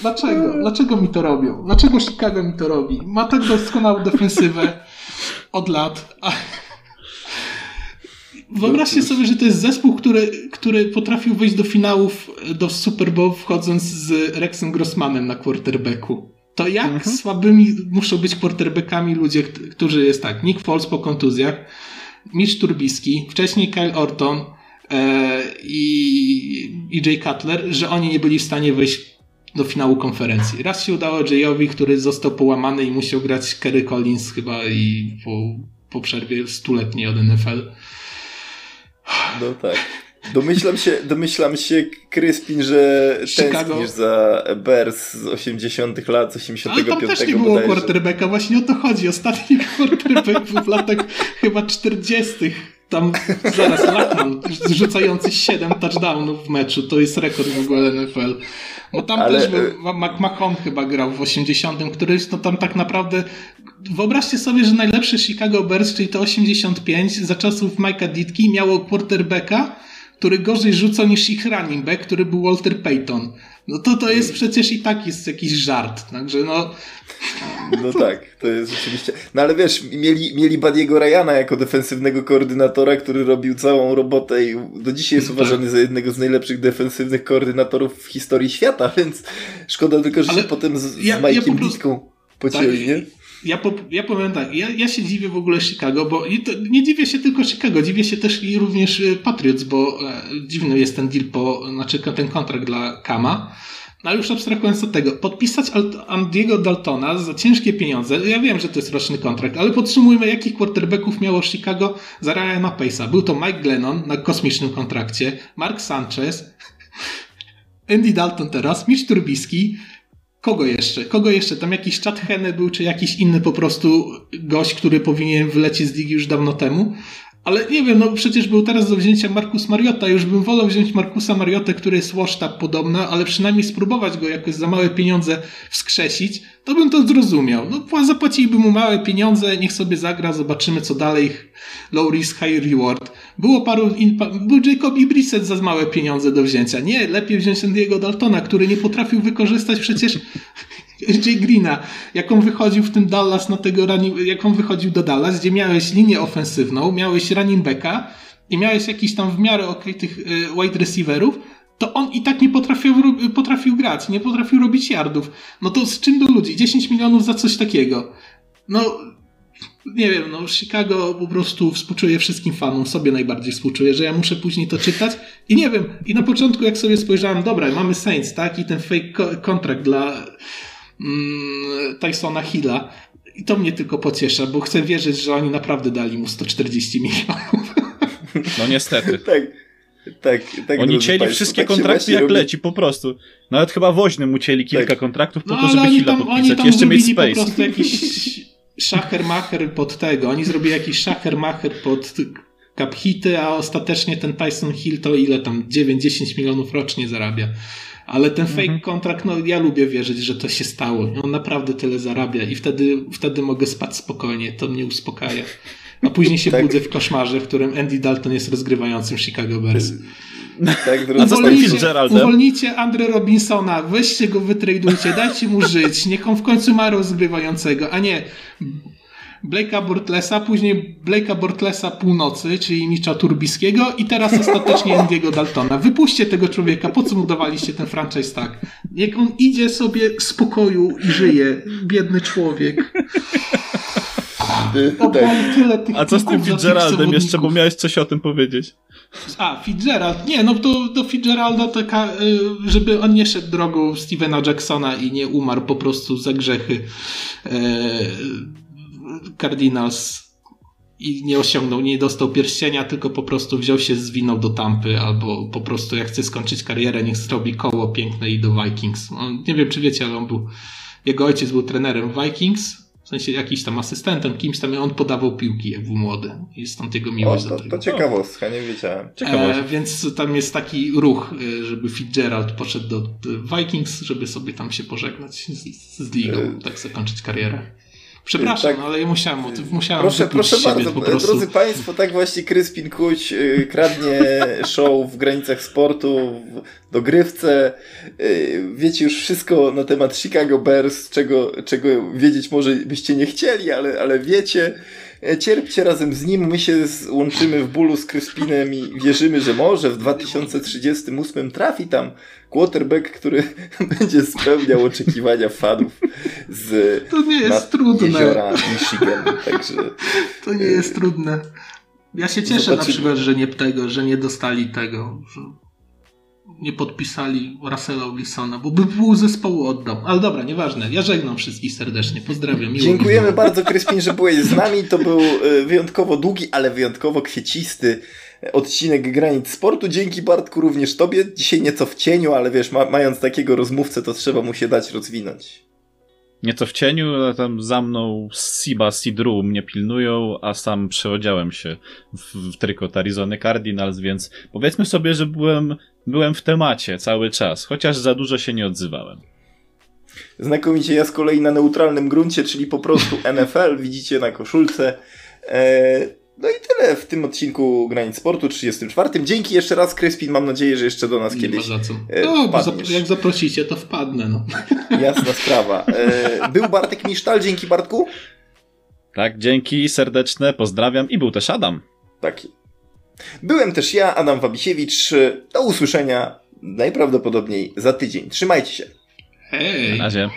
Dlaczego? 0.00 0.52
Dlaczego 0.60 0.96
mi 0.96 1.08
to 1.08 1.22
robią? 1.22 1.62
Dlaczego 1.66 2.00
Chicago 2.00 2.42
mi 2.42 2.52
to 2.56 2.68
robi? 2.68 3.00
Ma 3.04 3.24
tak 3.24 3.48
doskonałą 3.48 4.02
defensywę 4.02 4.84
od 5.52 5.68
lat. 5.68 6.16
Wyobraźcie 8.50 9.02
sobie, 9.02 9.26
że 9.26 9.36
to 9.36 9.44
jest 9.44 9.60
zespół, 9.60 9.94
który, 9.94 10.48
który 10.52 10.84
potrafił 10.84 11.34
wejść 11.34 11.54
do 11.54 11.64
finałów 11.64 12.30
do 12.54 12.70
Super 12.70 13.12
Bowl 13.12 13.34
wchodząc 13.34 13.82
z 13.82 14.36
Rexem 14.36 14.72
Grossmanem 14.72 15.26
na 15.26 15.34
quarterbacku. 15.34 16.35
To 16.56 16.68
jak 16.68 16.86
mhm. 16.86 17.16
słabymi 17.16 17.76
muszą 17.90 18.18
być 18.18 18.36
quarterbackami 18.36 19.14
ludzie, 19.14 19.42
którzy 19.42 20.04
jest 20.04 20.22
tak, 20.22 20.42
Nick 20.42 20.60
Foles 20.60 20.86
po 20.86 20.98
kontuzjach, 20.98 21.54
Mitch 22.34 22.58
Turbiski, 22.60 23.26
wcześniej 23.30 23.70
Kyle 23.70 23.94
Orton 23.94 24.44
e, 24.90 25.42
i, 25.62 26.86
i 26.90 27.02
Jay 27.06 27.18
Cutler, 27.18 27.64
że 27.70 27.90
oni 27.90 28.08
nie 28.08 28.20
byli 28.20 28.38
w 28.38 28.42
stanie 28.42 28.72
wejść 28.72 29.16
do 29.54 29.64
finału 29.64 29.96
konferencji. 29.96 30.62
Raz 30.62 30.84
się 30.84 30.94
udało 30.94 31.20
Jayowi, 31.30 31.68
który 31.68 32.00
został 32.00 32.30
połamany 32.30 32.84
i 32.84 32.90
musiał 32.90 33.20
grać 33.20 33.54
Kerry 33.54 33.84
Collins 33.84 34.32
chyba 34.32 34.64
i 34.64 35.10
po, 35.24 35.30
po 35.90 36.00
przerwie 36.00 36.46
stuletniej 36.46 37.06
od 37.06 37.16
NFL. 37.16 37.72
No 39.40 39.54
tak. 39.62 40.05
Domyślam 40.34 40.76
się, 40.76 40.92
domyślam 41.04 41.56
się, 41.56 41.84
Kryspin, 42.10 42.62
że 42.62 43.20
tęsknisz 43.36 43.90
za 43.90 44.44
Bears 44.56 45.14
z 45.14 45.26
80 45.26 46.08
lat, 46.08 46.32
z 46.32 46.36
85 46.36 46.88
Ale 46.88 47.00
tam 47.00 47.08
też 47.08 47.28
nie 47.28 47.36
było 47.36 47.60
quarterbacka, 47.60 48.26
właśnie 48.26 48.58
o 48.58 48.62
to 48.62 48.74
chodzi. 48.74 49.08
Ostatni 49.08 49.58
quarterback 49.76 50.52
był 50.52 50.64
w 50.64 50.68
latach 50.68 50.98
chyba 51.40 51.62
40 51.62 52.34
tam 52.88 53.12
zaraz 53.56 53.84
Lackman 53.84 54.40
rzucający 54.70 55.30
7 55.30 55.70
touchdownów 55.70 56.46
w 56.46 56.48
meczu, 56.48 56.82
to 56.82 57.00
jest 57.00 57.18
rekord 57.18 57.48
w 57.48 57.60
ogóle 57.60 57.92
NFL. 57.92 58.34
Bo 58.92 59.02
tam 59.02 59.20
Ale... 59.20 59.40
też 59.40 59.50
był, 59.50 59.94
McMahon 59.94 60.54
chyba 60.64 60.84
grał 60.84 61.10
w 61.10 61.20
80, 61.20 61.82
któryś 61.92 62.30
no 62.30 62.38
tam 62.38 62.56
tak 62.56 62.76
naprawdę 62.76 63.24
wyobraźcie 63.90 64.38
sobie, 64.38 64.64
że 64.64 64.72
najlepszy 64.74 65.18
Chicago 65.18 65.64
Bears, 65.64 65.94
czyli 65.94 66.08
to 66.08 66.20
85 66.20 67.16
za 67.16 67.34
czasów 67.34 67.76
Mike'a 67.76 68.08
Ditki 68.12 68.52
miało 68.52 68.80
quarterbacka, 68.80 69.76
który 70.18 70.38
gorzej 70.38 70.74
rzucał 70.74 71.08
niż 71.08 71.30
ich 71.30 71.44
running 71.44 71.84
back, 71.84 72.02
który 72.02 72.24
był 72.24 72.42
Walter 72.42 72.82
Payton. 72.82 73.32
No 73.68 73.78
to 73.78 73.96
to 73.96 74.10
jest 74.10 74.32
przecież 74.32 74.72
i 74.72 74.78
tak 74.78 75.06
jest 75.06 75.26
jakiś 75.26 75.52
żart, 75.52 76.10
także 76.10 76.38
no... 76.38 76.74
No 77.82 77.92
tak, 77.92 78.36
to 78.40 78.46
jest 78.46 78.72
rzeczywiście... 78.72 79.12
No 79.34 79.42
ale 79.42 79.54
wiesz, 79.54 79.82
mieli, 79.92 80.36
mieli 80.36 80.58
Badiego 80.58 80.98
Ryana 80.98 81.32
jako 81.32 81.56
defensywnego 81.56 82.22
koordynatora, 82.22 82.96
który 82.96 83.24
robił 83.24 83.54
całą 83.54 83.94
robotę 83.94 84.44
i 84.44 84.56
do 84.74 84.92
dzisiaj 84.92 85.16
jest 85.16 85.28
tak. 85.28 85.36
uważany 85.36 85.70
za 85.70 85.78
jednego 85.78 86.12
z 86.12 86.18
najlepszych 86.18 86.60
defensywnych 86.60 87.24
koordynatorów 87.24 88.02
w 88.02 88.06
historii 88.06 88.50
świata, 88.50 88.92
więc 88.96 89.22
szkoda 89.68 90.02
tylko, 90.02 90.22
że 90.22 90.30
ale 90.30 90.42
się 90.42 90.48
potem 90.48 90.78
z, 90.78 90.82
z 90.82 91.04
ja, 91.04 91.20
Mike'iem 91.20 91.34
ja 91.34 91.42
po 91.42 91.54
prostu... 91.54 92.10
pocięli, 92.38 92.78
tak, 92.78 92.86
nie? 92.86 93.25
Ja, 93.44 93.58
po, 93.58 93.72
ja 93.90 94.02
powiem 94.02 94.32
tak, 94.32 94.54
ja, 94.54 94.70
ja 94.70 94.88
się 94.88 95.02
dziwię 95.02 95.28
w 95.28 95.36
ogóle 95.36 95.60
Chicago, 95.60 96.04
bo 96.04 96.24
to, 96.44 96.52
nie 96.70 96.82
dziwię 96.82 97.06
się 97.06 97.18
tylko 97.18 97.44
Chicago, 97.44 97.82
dziwię 97.82 98.04
się 98.04 98.16
też 98.16 98.42
i 98.42 98.58
również 98.58 99.00
y, 99.00 99.16
Patriots, 99.16 99.64
bo 99.64 99.98
e, 100.10 100.22
dziwny 100.46 100.78
jest 100.78 100.96
ten 100.96 101.08
deal, 101.08 101.24
po, 101.24 101.66
znaczy 101.70 101.98
ten 101.98 102.28
kontrakt 102.28 102.64
dla 102.64 102.96
Kama. 103.02 103.56
No 104.04 104.10
ale 104.10 104.18
już 104.18 104.30
abstrahując 104.30 104.84
od 104.84 104.92
tego, 104.92 105.12
podpisać 105.12 105.66
Andiego 106.06 106.58
Daltona 106.58 107.18
za 107.18 107.34
ciężkie 107.34 107.72
pieniądze, 107.72 108.28
ja 108.28 108.40
wiem, 108.40 108.60
że 108.60 108.68
to 108.68 108.78
jest 108.78 108.92
roczny 108.92 109.18
kontrakt, 109.18 109.56
ale 109.56 109.70
podtrzymujmy, 109.70 110.26
jakich 110.26 110.54
quarterbacków 110.54 111.20
miało 111.20 111.42
Chicago 111.42 111.98
za 112.20 112.34
Ryana 112.34 112.76
Pace'a. 112.78 113.10
Był 113.10 113.22
to 113.22 113.34
Mike 113.34 113.60
Glennon 113.60 114.02
na 114.06 114.16
kosmicznym 114.16 114.70
kontrakcie, 114.70 115.38
Mark 115.56 115.80
Sanchez, 115.80 116.44
Andy 117.94 118.12
Dalton 118.12 118.50
teraz, 118.50 118.88
Mitch 118.88 119.08
Turbiski, 119.08 119.76
Kogo 120.46 120.66
jeszcze? 120.66 121.04
Kogo 121.04 121.30
jeszcze? 121.30 121.56
Tam 121.56 121.72
jakiś 121.72 122.00
Chad 122.00 122.20
Henne 122.20 122.52
był, 122.52 122.70
czy 122.70 122.82
jakiś 122.82 123.16
inny 123.16 123.40
po 123.40 123.52
prostu 123.52 124.10
gość, 124.32 124.74
który 124.74 125.00
powinien 125.00 125.50
wylecieć 125.50 125.88
z 125.88 125.94
ligi 125.94 126.12
już 126.12 126.26
dawno 126.26 126.52
temu. 126.52 126.94
Ale 127.46 127.66
nie 127.70 127.82
wiem, 127.82 127.98
no 127.98 128.12
przecież 128.12 128.48
był 128.48 128.62
teraz 128.62 128.90
do 128.90 128.96
wzięcia 128.96 129.28
Markus 129.30 129.68
Mariota. 129.68 130.08
Już 130.08 130.24
bym 130.24 130.42
wolał 130.42 130.66
wziąć 130.66 130.94
Markusa 130.94 131.34
Mariotę, 131.34 131.74
który 131.74 131.96
jest 131.96 132.14
Washtab 132.14 132.58
podobna, 132.58 133.08
ale 133.08 133.24
przynajmniej 133.24 133.64
spróbować 133.64 134.18
go 134.18 134.28
jakoś 134.28 134.54
za 134.54 134.66
małe 134.66 134.90
pieniądze 134.90 135.42
wskrzesić, 135.70 136.42
to 136.64 136.74
bym 136.74 136.90
to 136.90 137.06
zrozumiał. 137.06 137.66
No 137.70 138.04
zapłaciliby 138.04 138.58
mu 138.58 138.70
małe 138.70 138.98
pieniądze, 138.98 139.56
niech 139.56 139.72
sobie 139.72 139.96
zagra, 139.96 140.32
zobaczymy 140.32 140.80
co 140.80 140.94
dalej. 140.94 141.30
Low 141.92 142.12
risk, 142.12 142.38
high 142.38 142.64
reward. 142.70 143.12
Było 143.38 143.60
paru, 143.60 143.94
in, 143.96 144.18
był 144.40 144.60
Jacob 144.64 144.94
Brissett 145.08 145.46
za 145.46 145.56
małe 145.56 145.86
pieniądze 145.86 146.32
do 146.32 146.42
wzięcia. 146.42 146.80
Nie, 146.80 147.08
lepiej 147.08 147.38
wziąć 147.38 147.58
Andy'ego 147.58 148.00
Daltona, 148.00 148.40
który 148.40 148.68
nie 148.68 148.76
potrafił 148.76 149.20
wykorzystać 149.20 149.80
przecież 149.80 150.18
Jay 151.26 151.36
Greena, 151.36 151.78
jak 152.14 152.32
on 152.32 152.40
wychodził 152.40 152.82
w 152.82 152.90
tym 152.90 153.06
Dallas 153.06 153.48
na 153.48 153.56
tego 153.56 153.86
running, 153.86 154.18
jak 154.18 154.44
on 154.44 154.54
wychodził 154.54 154.90
do 154.90 155.02
Dallas, 155.02 155.40
gdzie 155.40 155.50
miałeś 155.50 155.94
linię 155.94 156.20
ofensywną, 156.20 156.92
miałeś 156.92 157.30
running 157.30 157.64
backa 157.64 158.10
i 158.50 158.58
miałeś 158.58 158.88
jakiś 158.88 159.14
tam 159.14 159.30
w 159.30 159.38
miarę 159.38 159.68
ok 159.68 159.84
tych 159.98 160.18
y, 160.18 160.24
wide 160.62 160.78
receiverów, 160.78 161.38
to 161.78 161.94
on 161.94 162.12
i 162.12 162.22
tak 162.22 162.42
nie 162.42 162.48
potrafił, 162.48 162.94
potrafił 163.34 163.76
grać, 163.76 164.08
nie 164.08 164.20
potrafił 164.20 164.60
robić 164.60 164.90
yardów. 164.90 165.30
No 165.62 165.70
to 165.70 165.86
z 165.86 166.00
czym 166.00 166.18
do 166.18 166.26
ludzi? 166.26 166.56
10 166.56 166.90
milionów 166.90 167.24
za 167.24 167.34
coś 167.34 167.56
takiego. 167.56 168.12
No, 168.68 168.98
nie 169.94 170.10
wiem, 170.10 170.30
no 170.30 170.48
Chicago 170.48 171.14
po 171.14 171.26
prostu 171.26 171.72
współczuję 171.72 172.18
wszystkim 172.18 172.54
fanom, 172.54 172.86
sobie 172.86 173.12
najbardziej 173.12 173.52
współczuję, 173.52 173.94
że 173.94 174.04
ja 174.04 174.12
muszę 174.12 174.36
później 174.36 174.68
to 174.68 174.78
czytać 174.78 175.12
i 175.48 175.56
nie 175.56 175.70
wiem, 175.70 175.84
i 176.06 176.14
na 176.14 176.22
początku 176.22 176.64
jak 176.64 176.78
sobie 176.78 176.96
spojrzałem, 176.96 177.42
dobra, 177.42 177.72
mamy 177.72 177.94
Saints, 177.94 178.34
tak, 178.34 178.58
i 178.58 178.64
ten 178.64 178.80
fake 178.80 179.36
kontrakt 179.42 179.82
dla 179.82 180.26
mm, 181.00 181.98
Tysona 182.00 182.42
Hilla 182.42 182.92
i 183.36 183.44
to 183.44 183.56
mnie 183.56 183.72
tylko 183.72 183.98
pociesza, 183.98 184.46
bo 184.46 184.60
chcę 184.60 184.82
wierzyć, 184.82 185.22
że 185.22 185.34
oni 185.34 185.50
naprawdę 185.50 185.90
dali 185.90 186.18
mu 186.18 186.28
140 186.28 187.00
milionów. 187.00 187.74
No 188.58 188.66
niestety. 188.66 189.18
tak. 189.32 189.42
Tak, 190.20 190.40
tak 190.68 190.80
Oni 190.80 190.98
cieli 190.98 191.18
Państwo, 191.18 191.36
wszystkie 191.36 191.62
tak 191.62 191.68
kontrakty 191.68 192.12
jak 192.12 192.22
robi. 192.22 192.34
leci, 192.34 192.58
po 192.58 192.72
prostu. 192.72 193.18
Nawet 193.50 193.72
chyba 193.72 193.92
woźnym 193.92 194.34
ucięli 194.34 194.64
kilka 194.64 194.86
tak. 194.86 194.98
kontraktów 194.98 195.44
po 195.44 195.54
no, 195.54 195.60
to, 195.60 195.68
żeby 195.68 195.88
Hilla 195.88 196.16
podpisać. 196.16 196.38
Oni 196.38 196.56
tam 196.56 196.66
Jeszcze 196.66 196.86
mieć 196.86 197.12
space. 197.12 197.28
po 197.28 197.34
prostu 197.34 197.62
jakiś 197.62 198.40
szachermacher 198.78 199.70
pod 199.74 199.98
tego. 199.98 200.30
Oni 200.30 200.44
zrobili 200.44 200.70
jakiś 200.70 200.98
szachermacher 200.98 201.72
pod 201.82 202.14
cap 202.78 202.94
hity, 202.94 203.38
a 203.38 203.48
ostatecznie 203.48 204.16
ten 204.16 204.32
Tyson 204.32 204.72
Hill 204.72 205.00
to 205.00 205.14
ile 205.14 205.38
tam 205.38 205.62
9-10 205.68 206.38
milionów 206.38 206.72
rocznie 206.72 207.08
zarabia. 207.08 207.48
Ale 208.06 208.30
ten 208.30 208.46
fake 208.46 208.62
mhm. 208.62 208.80
kontrakt, 208.80 209.24
no 209.24 209.38
ja 209.38 209.58
lubię 209.58 209.86
wierzyć, 209.86 210.18
że 210.18 210.34
to 210.34 210.48
się 210.48 210.64
stało. 210.64 211.08
On 211.22 211.30
naprawdę 211.30 211.74
tyle 211.74 211.98
zarabia 211.98 212.42
i 212.42 212.54
wtedy, 212.54 213.04
wtedy 213.12 213.42
mogę 213.42 213.66
spać 213.66 213.96
spokojnie. 213.96 214.52
To 214.52 214.68
mnie 214.68 214.86
uspokaja. 214.86 215.44
A 216.02 216.10
później 216.10 216.38
się 216.38 216.50
tak. 216.50 216.66
budzę 216.66 216.80
w 216.80 216.88
koszmarze, 216.88 217.40
w 217.40 217.42
którym 217.42 217.78
Andy 217.78 217.98
Dalton 217.98 218.32
jest 218.32 218.50
rozgrywającym 218.50 219.18
Chicago 219.18 219.60
Bears. 219.60 219.92
Tak, 220.84 221.00
uwolnijcie, 221.24 221.76
uwolnijcie 222.10 222.76
Andre 222.76 223.06
Robinsona, 223.06 223.82
weźcie 223.82 224.28
go, 224.28 224.40
wytradujcie, 224.40 225.12
dajcie 225.16 225.48
mu 225.48 225.62
żyć, 225.62 226.06
niech 226.06 226.28
on 226.28 226.36
w 226.36 226.42
końcu 226.42 226.74
ma 226.74 226.90
rozgrywającego, 226.90 227.90
a 227.90 227.98
nie 227.98 228.22
Blake'a 229.44 229.86
Bortlesa, 229.86 230.40
później 230.40 230.98
Blake'a 231.04 231.40
Bortlesa 231.40 231.90
północy, 231.90 232.58
czyli 232.58 232.88
Micza 232.88 233.14
Turbiskiego 233.14 233.92
i 233.98 234.04
teraz 234.04 234.32
ostatecznie 234.40 234.96
Andy'ego 234.98 235.34
Daltona. 235.34 235.78
Wypuśćcie 235.78 236.26
tego 236.26 236.48
człowieka, 236.48 236.88
po 236.88 237.02
co 237.02 237.14
mu 237.14 237.26
dawaliście 237.26 237.72
ten 237.72 237.86
franchise 237.86 238.34
tak? 238.34 238.66
Jak 238.94 239.16
on 239.18 239.28
idzie 239.38 239.68
sobie 239.68 240.10
w 240.20 240.22
spokoju 240.22 240.98
i 240.98 241.06
żyje, 241.06 241.62
biedny 241.84 242.20
człowiek. 242.20 242.92
A 245.96 246.04
co 246.04 246.18
z 246.18 246.24
tym 246.24 246.44
Fitzgeraldem 246.44 247.12
jeszcze, 247.12 247.38
bo 247.38 247.50
miałeś 247.50 247.74
coś 247.74 247.98
o 247.98 248.04
tym 248.04 248.20
powiedzieć. 248.20 248.74
A, 249.38 249.60
Fitzgerald. 249.64 250.26
Nie, 250.26 250.42
no 250.42 250.54
to 250.54 250.88
do 250.88 251.04
Fitzgeralda 251.04 251.68
taka, 251.68 252.06
y, 252.06 252.70
żeby 252.70 253.00
on 253.00 253.14
nie 253.14 253.26
szedł 253.26 253.50
drogą 253.50 253.96
Stevena 253.96 254.42
Jacksona 254.46 254.94
i 254.94 255.12
nie 255.12 255.26
umarł 255.28 255.60
po 255.60 255.76
prostu 255.76 256.16
za 256.16 256.32
grzechy 256.32 256.74
y, 257.46 257.50
Cardinals 259.38 260.26
i 260.98 261.24
nie 261.24 261.38
osiągnął, 261.38 261.80
nie 261.80 261.98
dostał 261.98 262.28
pierścienia, 262.28 262.84
tylko 262.84 263.10
po 263.10 263.22
prostu 263.22 263.58
wziął 263.58 263.78
się, 263.78 263.94
zwinął 263.94 264.38
do 264.38 264.50
Tampy, 264.50 265.00
albo 265.00 265.48
po 265.48 265.60
prostu 265.60 265.96
jak 265.96 266.08
chce 266.08 266.22
skończyć 266.22 266.62
karierę, 266.62 267.02
niech 267.02 267.16
zrobi 267.16 267.54
koło 267.54 267.88
piękne 267.88 268.30
i 268.30 268.38
do 268.38 268.62
Vikings. 268.64 269.12
On, 269.12 269.44
nie 269.48 269.54
wiem, 269.54 269.68
czy 269.68 269.80
wiecie, 269.80 270.04
ale 270.04 270.16
on 270.16 270.26
był, 270.26 270.46
jego 271.04 271.24
ojciec 271.24 271.52
był 271.52 271.62
trenerem 271.62 272.12
Vikings, 272.22 272.86
w 273.06 273.08
sensie 273.08 273.32
jakiś 273.32 273.64
tam 273.64 273.78
asystentem, 273.78 274.38
kimś 274.38 274.58
tam, 274.58 274.78
on 274.78 274.94
podawał 274.94 275.36
piłki, 275.36 275.70
jak 275.70 275.84
był 275.84 275.96
młody. 275.96 276.30
I 276.56 276.66
stąd 276.66 276.94
jego 276.94 277.12
miłość 277.12 277.46
o, 277.46 277.48
to, 277.48 277.56
do 277.56 277.62
tego. 277.62 277.76
To 277.76 277.82
ciekawostka, 277.82 278.48
nie 278.48 278.62
wiedziałem. 278.62 279.08
E, 279.20 279.64
więc 279.64 280.14
tam 280.14 280.36
jest 280.36 280.52
taki 280.52 280.92
ruch, 280.92 281.34
e, 281.60 281.64
żeby 281.64 281.88
Fitzgerald 281.88 282.52
poszedł 282.52 282.88
do 282.88 283.08
Vikings, 283.56 284.00
żeby 284.00 284.26
sobie 284.26 284.52
tam 284.52 284.72
się 284.72 284.84
pożegnać 284.84 285.46
z, 285.46 285.96
z 285.96 286.14
ligą, 286.14 286.38
e... 286.38 286.58
tak 286.62 286.78
zakończyć 286.78 287.22
karierę. 287.22 287.70
Przepraszam, 288.26 288.76
tak. 288.76 288.84
ale 288.84 289.00
ja 289.00 289.06
musiałem, 289.06 289.44
musiałem 289.70 290.02
Proszę, 290.02 290.26
proszę 290.26 290.56
bardzo, 290.64 290.92
po 290.92 291.00
drodzy 291.00 291.46
Państwo, 291.46 291.94
tak 291.94 292.12
właśnie 292.12 292.42
Kryspin 292.42 292.90
Kuć 292.90 293.32
y, 293.32 293.68
kradnie 293.70 294.20
show 294.72 295.12
w 295.12 295.16
granicach 295.16 295.62
sportu, 295.62 296.42
w 296.88 296.92
dogrywce. 296.92 297.72
Y, 298.20 298.64
wiecie 298.74 299.04
już 299.04 299.22
wszystko 299.22 299.72
na 299.72 299.84
temat 299.84 300.16
Chicago 300.16 300.58
Bears, 300.58 301.10
czego, 301.10 301.52
czego 301.64 302.12
wiedzieć 302.12 302.50
może 302.50 302.76
byście 302.76 303.16
nie 303.16 303.26
chcieli, 303.26 303.72
ale, 303.72 304.00
ale 304.00 304.18
wiecie. 304.18 304.74
E, 305.22 305.38
cierpcie 305.38 305.84
razem 305.84 306.14
z 306.14 306.24
nim, 306.24 306.46
my 306.46 306.58
się 306.58 306.76
łączymy 307.10 307.64
w 307.64 307.68
bólu 307.68 307.96
z 307.96 308.06
Kryspinem 308.06 308.74
i 308.74 309.00
wierzymy, 309.04 309.40
że 309.40 309.54
może 309.54 309.90
w 309.90 309.98
2038 309.98 311.50
trafi 311.50 311.86
tam 311.86 312.10
quarterback, 312.56 313.10
który 313.10 313.42
będzie 313.98 314.22
spełniał 314.22 314.84
oczekiwania 314.84 315.48
fanów 315.48 316.00
z 316.48 316.70
To 317.10 317.22
nie 317.22 317.40
jest 317.40 317.70
trudne. 317.70 318.06
jeziora 318.08 318.52
Michigan. 318.52 319.24
Także, 319.44 319.74
to 320.44 320.52
nie 320.54 320.64
jest 320.64 320.94
trudne. 320.94 321.40
Ja 322.14 322.28
się 322.28 322.42
cieszę 322.42 322.60
Zobaczymy. 322.60 322.76
na 322.76 322.92
przykład, 322.92 323.16
że 323.16 323.34
nie 323.34 323.46
tego, 323.46 323.88
że 323.88 324.04
nie 324.04 324.16
dostali 324.16 324.68
tego, 324.68 325.22
że 325.34 325.40
nie 326.62 326.72
podpisali 326.72 327.58
Russella 327.70 328.10
Wilsona, 328.16 328.58
bo 328.58 328.70
by 328.70 328.86
pół 328.86 329.14
zespołu 329.14 329.66
oddał. 329.66 329.96
Ale 330.06 330.20
dobra, 330.20 330.42
nieważne. 330.42 330.88
Ja 330.90 331.02
żegnam 331.02 331.36
wszystkich 331.36 331.72
serdecznie. 331.72 332.20
Pozdrawiam. 332.20 332.76
Dziękujemy 332.76 333.32
bardzo, 333.32 333.64
Kryspin, 333.64 334.00
że 334.00 334.14
byłeś 334.14 334.36
z 334.36 334.56
nami. 334.56 334.84
To 334.84 334.98
był 334.98 335.20
e, 335.20 335.64
wyjątkowo 335.66 336.16
długi, 336.16 336.48
ale 336.52 336.70
wyjątkowo 336.70 337.22
kwiecisty 337.22 338.02
odcinek 338.52 339.12
Granic 339.12 339.48
Sportu. 339.48 339.88
Dzięki 339.88 340.22
Bartku 340.22 340.60
również 340.60 340.96
Tobie. 340.96 341.24
Dzisiaj 341.34 341.62
nieco 341.62 341.86
w 341.86 341.94
cieniu, 341.94 342.32
ale 342.32 342.50
wiesz, 342.50 342.72
ma, 342.72 342.90
mając 342.90 343.20
takiego 343.20 343.56
rozmówcę, 343.56 344.02
to 344.02 344.14
trzeba 344.14 344.42
mu 344.42 344.54
się 344.54 344.68
dać 344.68 344.92
rozwinąć. 344.92 345.66
Nieco 346.42 346.66
w 346.66 346.72
cieniu, 346.72 347.14
ale 347.14 347.34
tam 347.34 347.62
za 347.62 347.82
mną 347.82 348.28
Siba, 348.32 348.90
Sidru 348.90 349.42
mnie 349.42 349.62
pilnują, 349.62 350.38
a 350.42 350.54
sam 350.54 350.88
przeodziałem 350.88 351.52
się 351.52 351.76
w, 352.12 352.52
w 352.52 352.56
trykot 352.58 352.96
Arizony 352.96 353.38
Cardinals, 353.38 353.98
więc 353.98 354.30
powiedzmy 354.52 354.86
sobie, 354.86 355.14
że 355.14 355.26
byłem, 355.26 355.76
byłem 356.06 356.34
w 356.34 356.42
temacie 356.42 356.98
cały 356.98 357.30
czas, 357.30 357.64
chociaż 357.64 357.96
za 357.96 358.14
dużo 358.14 358.38
się 358.38 358.52
nie 358.52 358.66
odzywałem. 358.66 359.20
Znakomicie, 360.38 360.94
ja 360.94 361.04
z 361.04 361.12
kolei 361.12 361.40
na 361.40 361.50
neutralnym 361.50 362.08
gruncie, 362.08 362.44
czyli 362.44 362.66
po 362.66 362.78
prostu 362.78 363.16
NFL, 363.34 363.78
widzicie 363.78 364.18
na 364.18 364.30
koszulce. 364.30 364.98
Eee, 365.48 366.08
no 366.38 366.48
i 366.48 366.52
tyle 366.68 366.96
w 366.96 367.06
tym 367.06 367.24
odcinku 367.24 367.88
Granic 367.88 368.16
Sportu 368.16 368.48
34. 368.48 369.24
Dzięki 369.24 369.54
jeszcze 369.54 369.74
raz, 369.74 369.94
Kryspin. 369.94 370.30
Mam 370.30 370.46
nadzieję, 370.46 370.76
że 370.76 370.84
jeszcze 370.84 371.08
do 371.08 371.20
nas 371.20 371.34
nie 371.34 371.40
kiedyś. 371.40 371.68
Ma 371.68 371.78
za 371.78 371.84
co. 371.84 371.94
E, 372.08 372.24
no, 372.24 372.48
jak 372.90 373.06
zaprosicie, 373.06 373.64
to 373.64 373.76
wpadnę. 373.76 374.28
No. 374.28 374.44
Jasna 375.06 375.32
sprawa. 375.32 375.84
E, 375.84 376.48
był 376.48 376.68
Bartek 376.68 377.08
Misztal, 377.08 377.40
dzięki 377.40 377.66
Bartku. 377.66 378.06
Tak, 379.14 379.38
dzięki 379.38 379.88
serdeczne, 379.88 380.52
pozdrawiam 380.52 381.10
i 381.10 381.18
był 381.18 381.30
też 381.30 381.50
Adam. 381.50 381.80
Tak. 382.20 382.40
Byłem 383.42 383.72
też 383.72 383.94
ja, 383.94 384.14
Adam 384.14 384.40
Wabisiewicz. 384.40 385.14
Do 385.52 385.62
usłyszenia 385.62 386.38
najprawdopodobniej 386.62 387.72
za 387.76 387.92
tydzień. 387.92 388.30
Trzymajcie 388.30 388.72
się. 388.72 388.84
Hej. 389.50 389.98
Na 389.98 390.04
razie. 390.04 390.30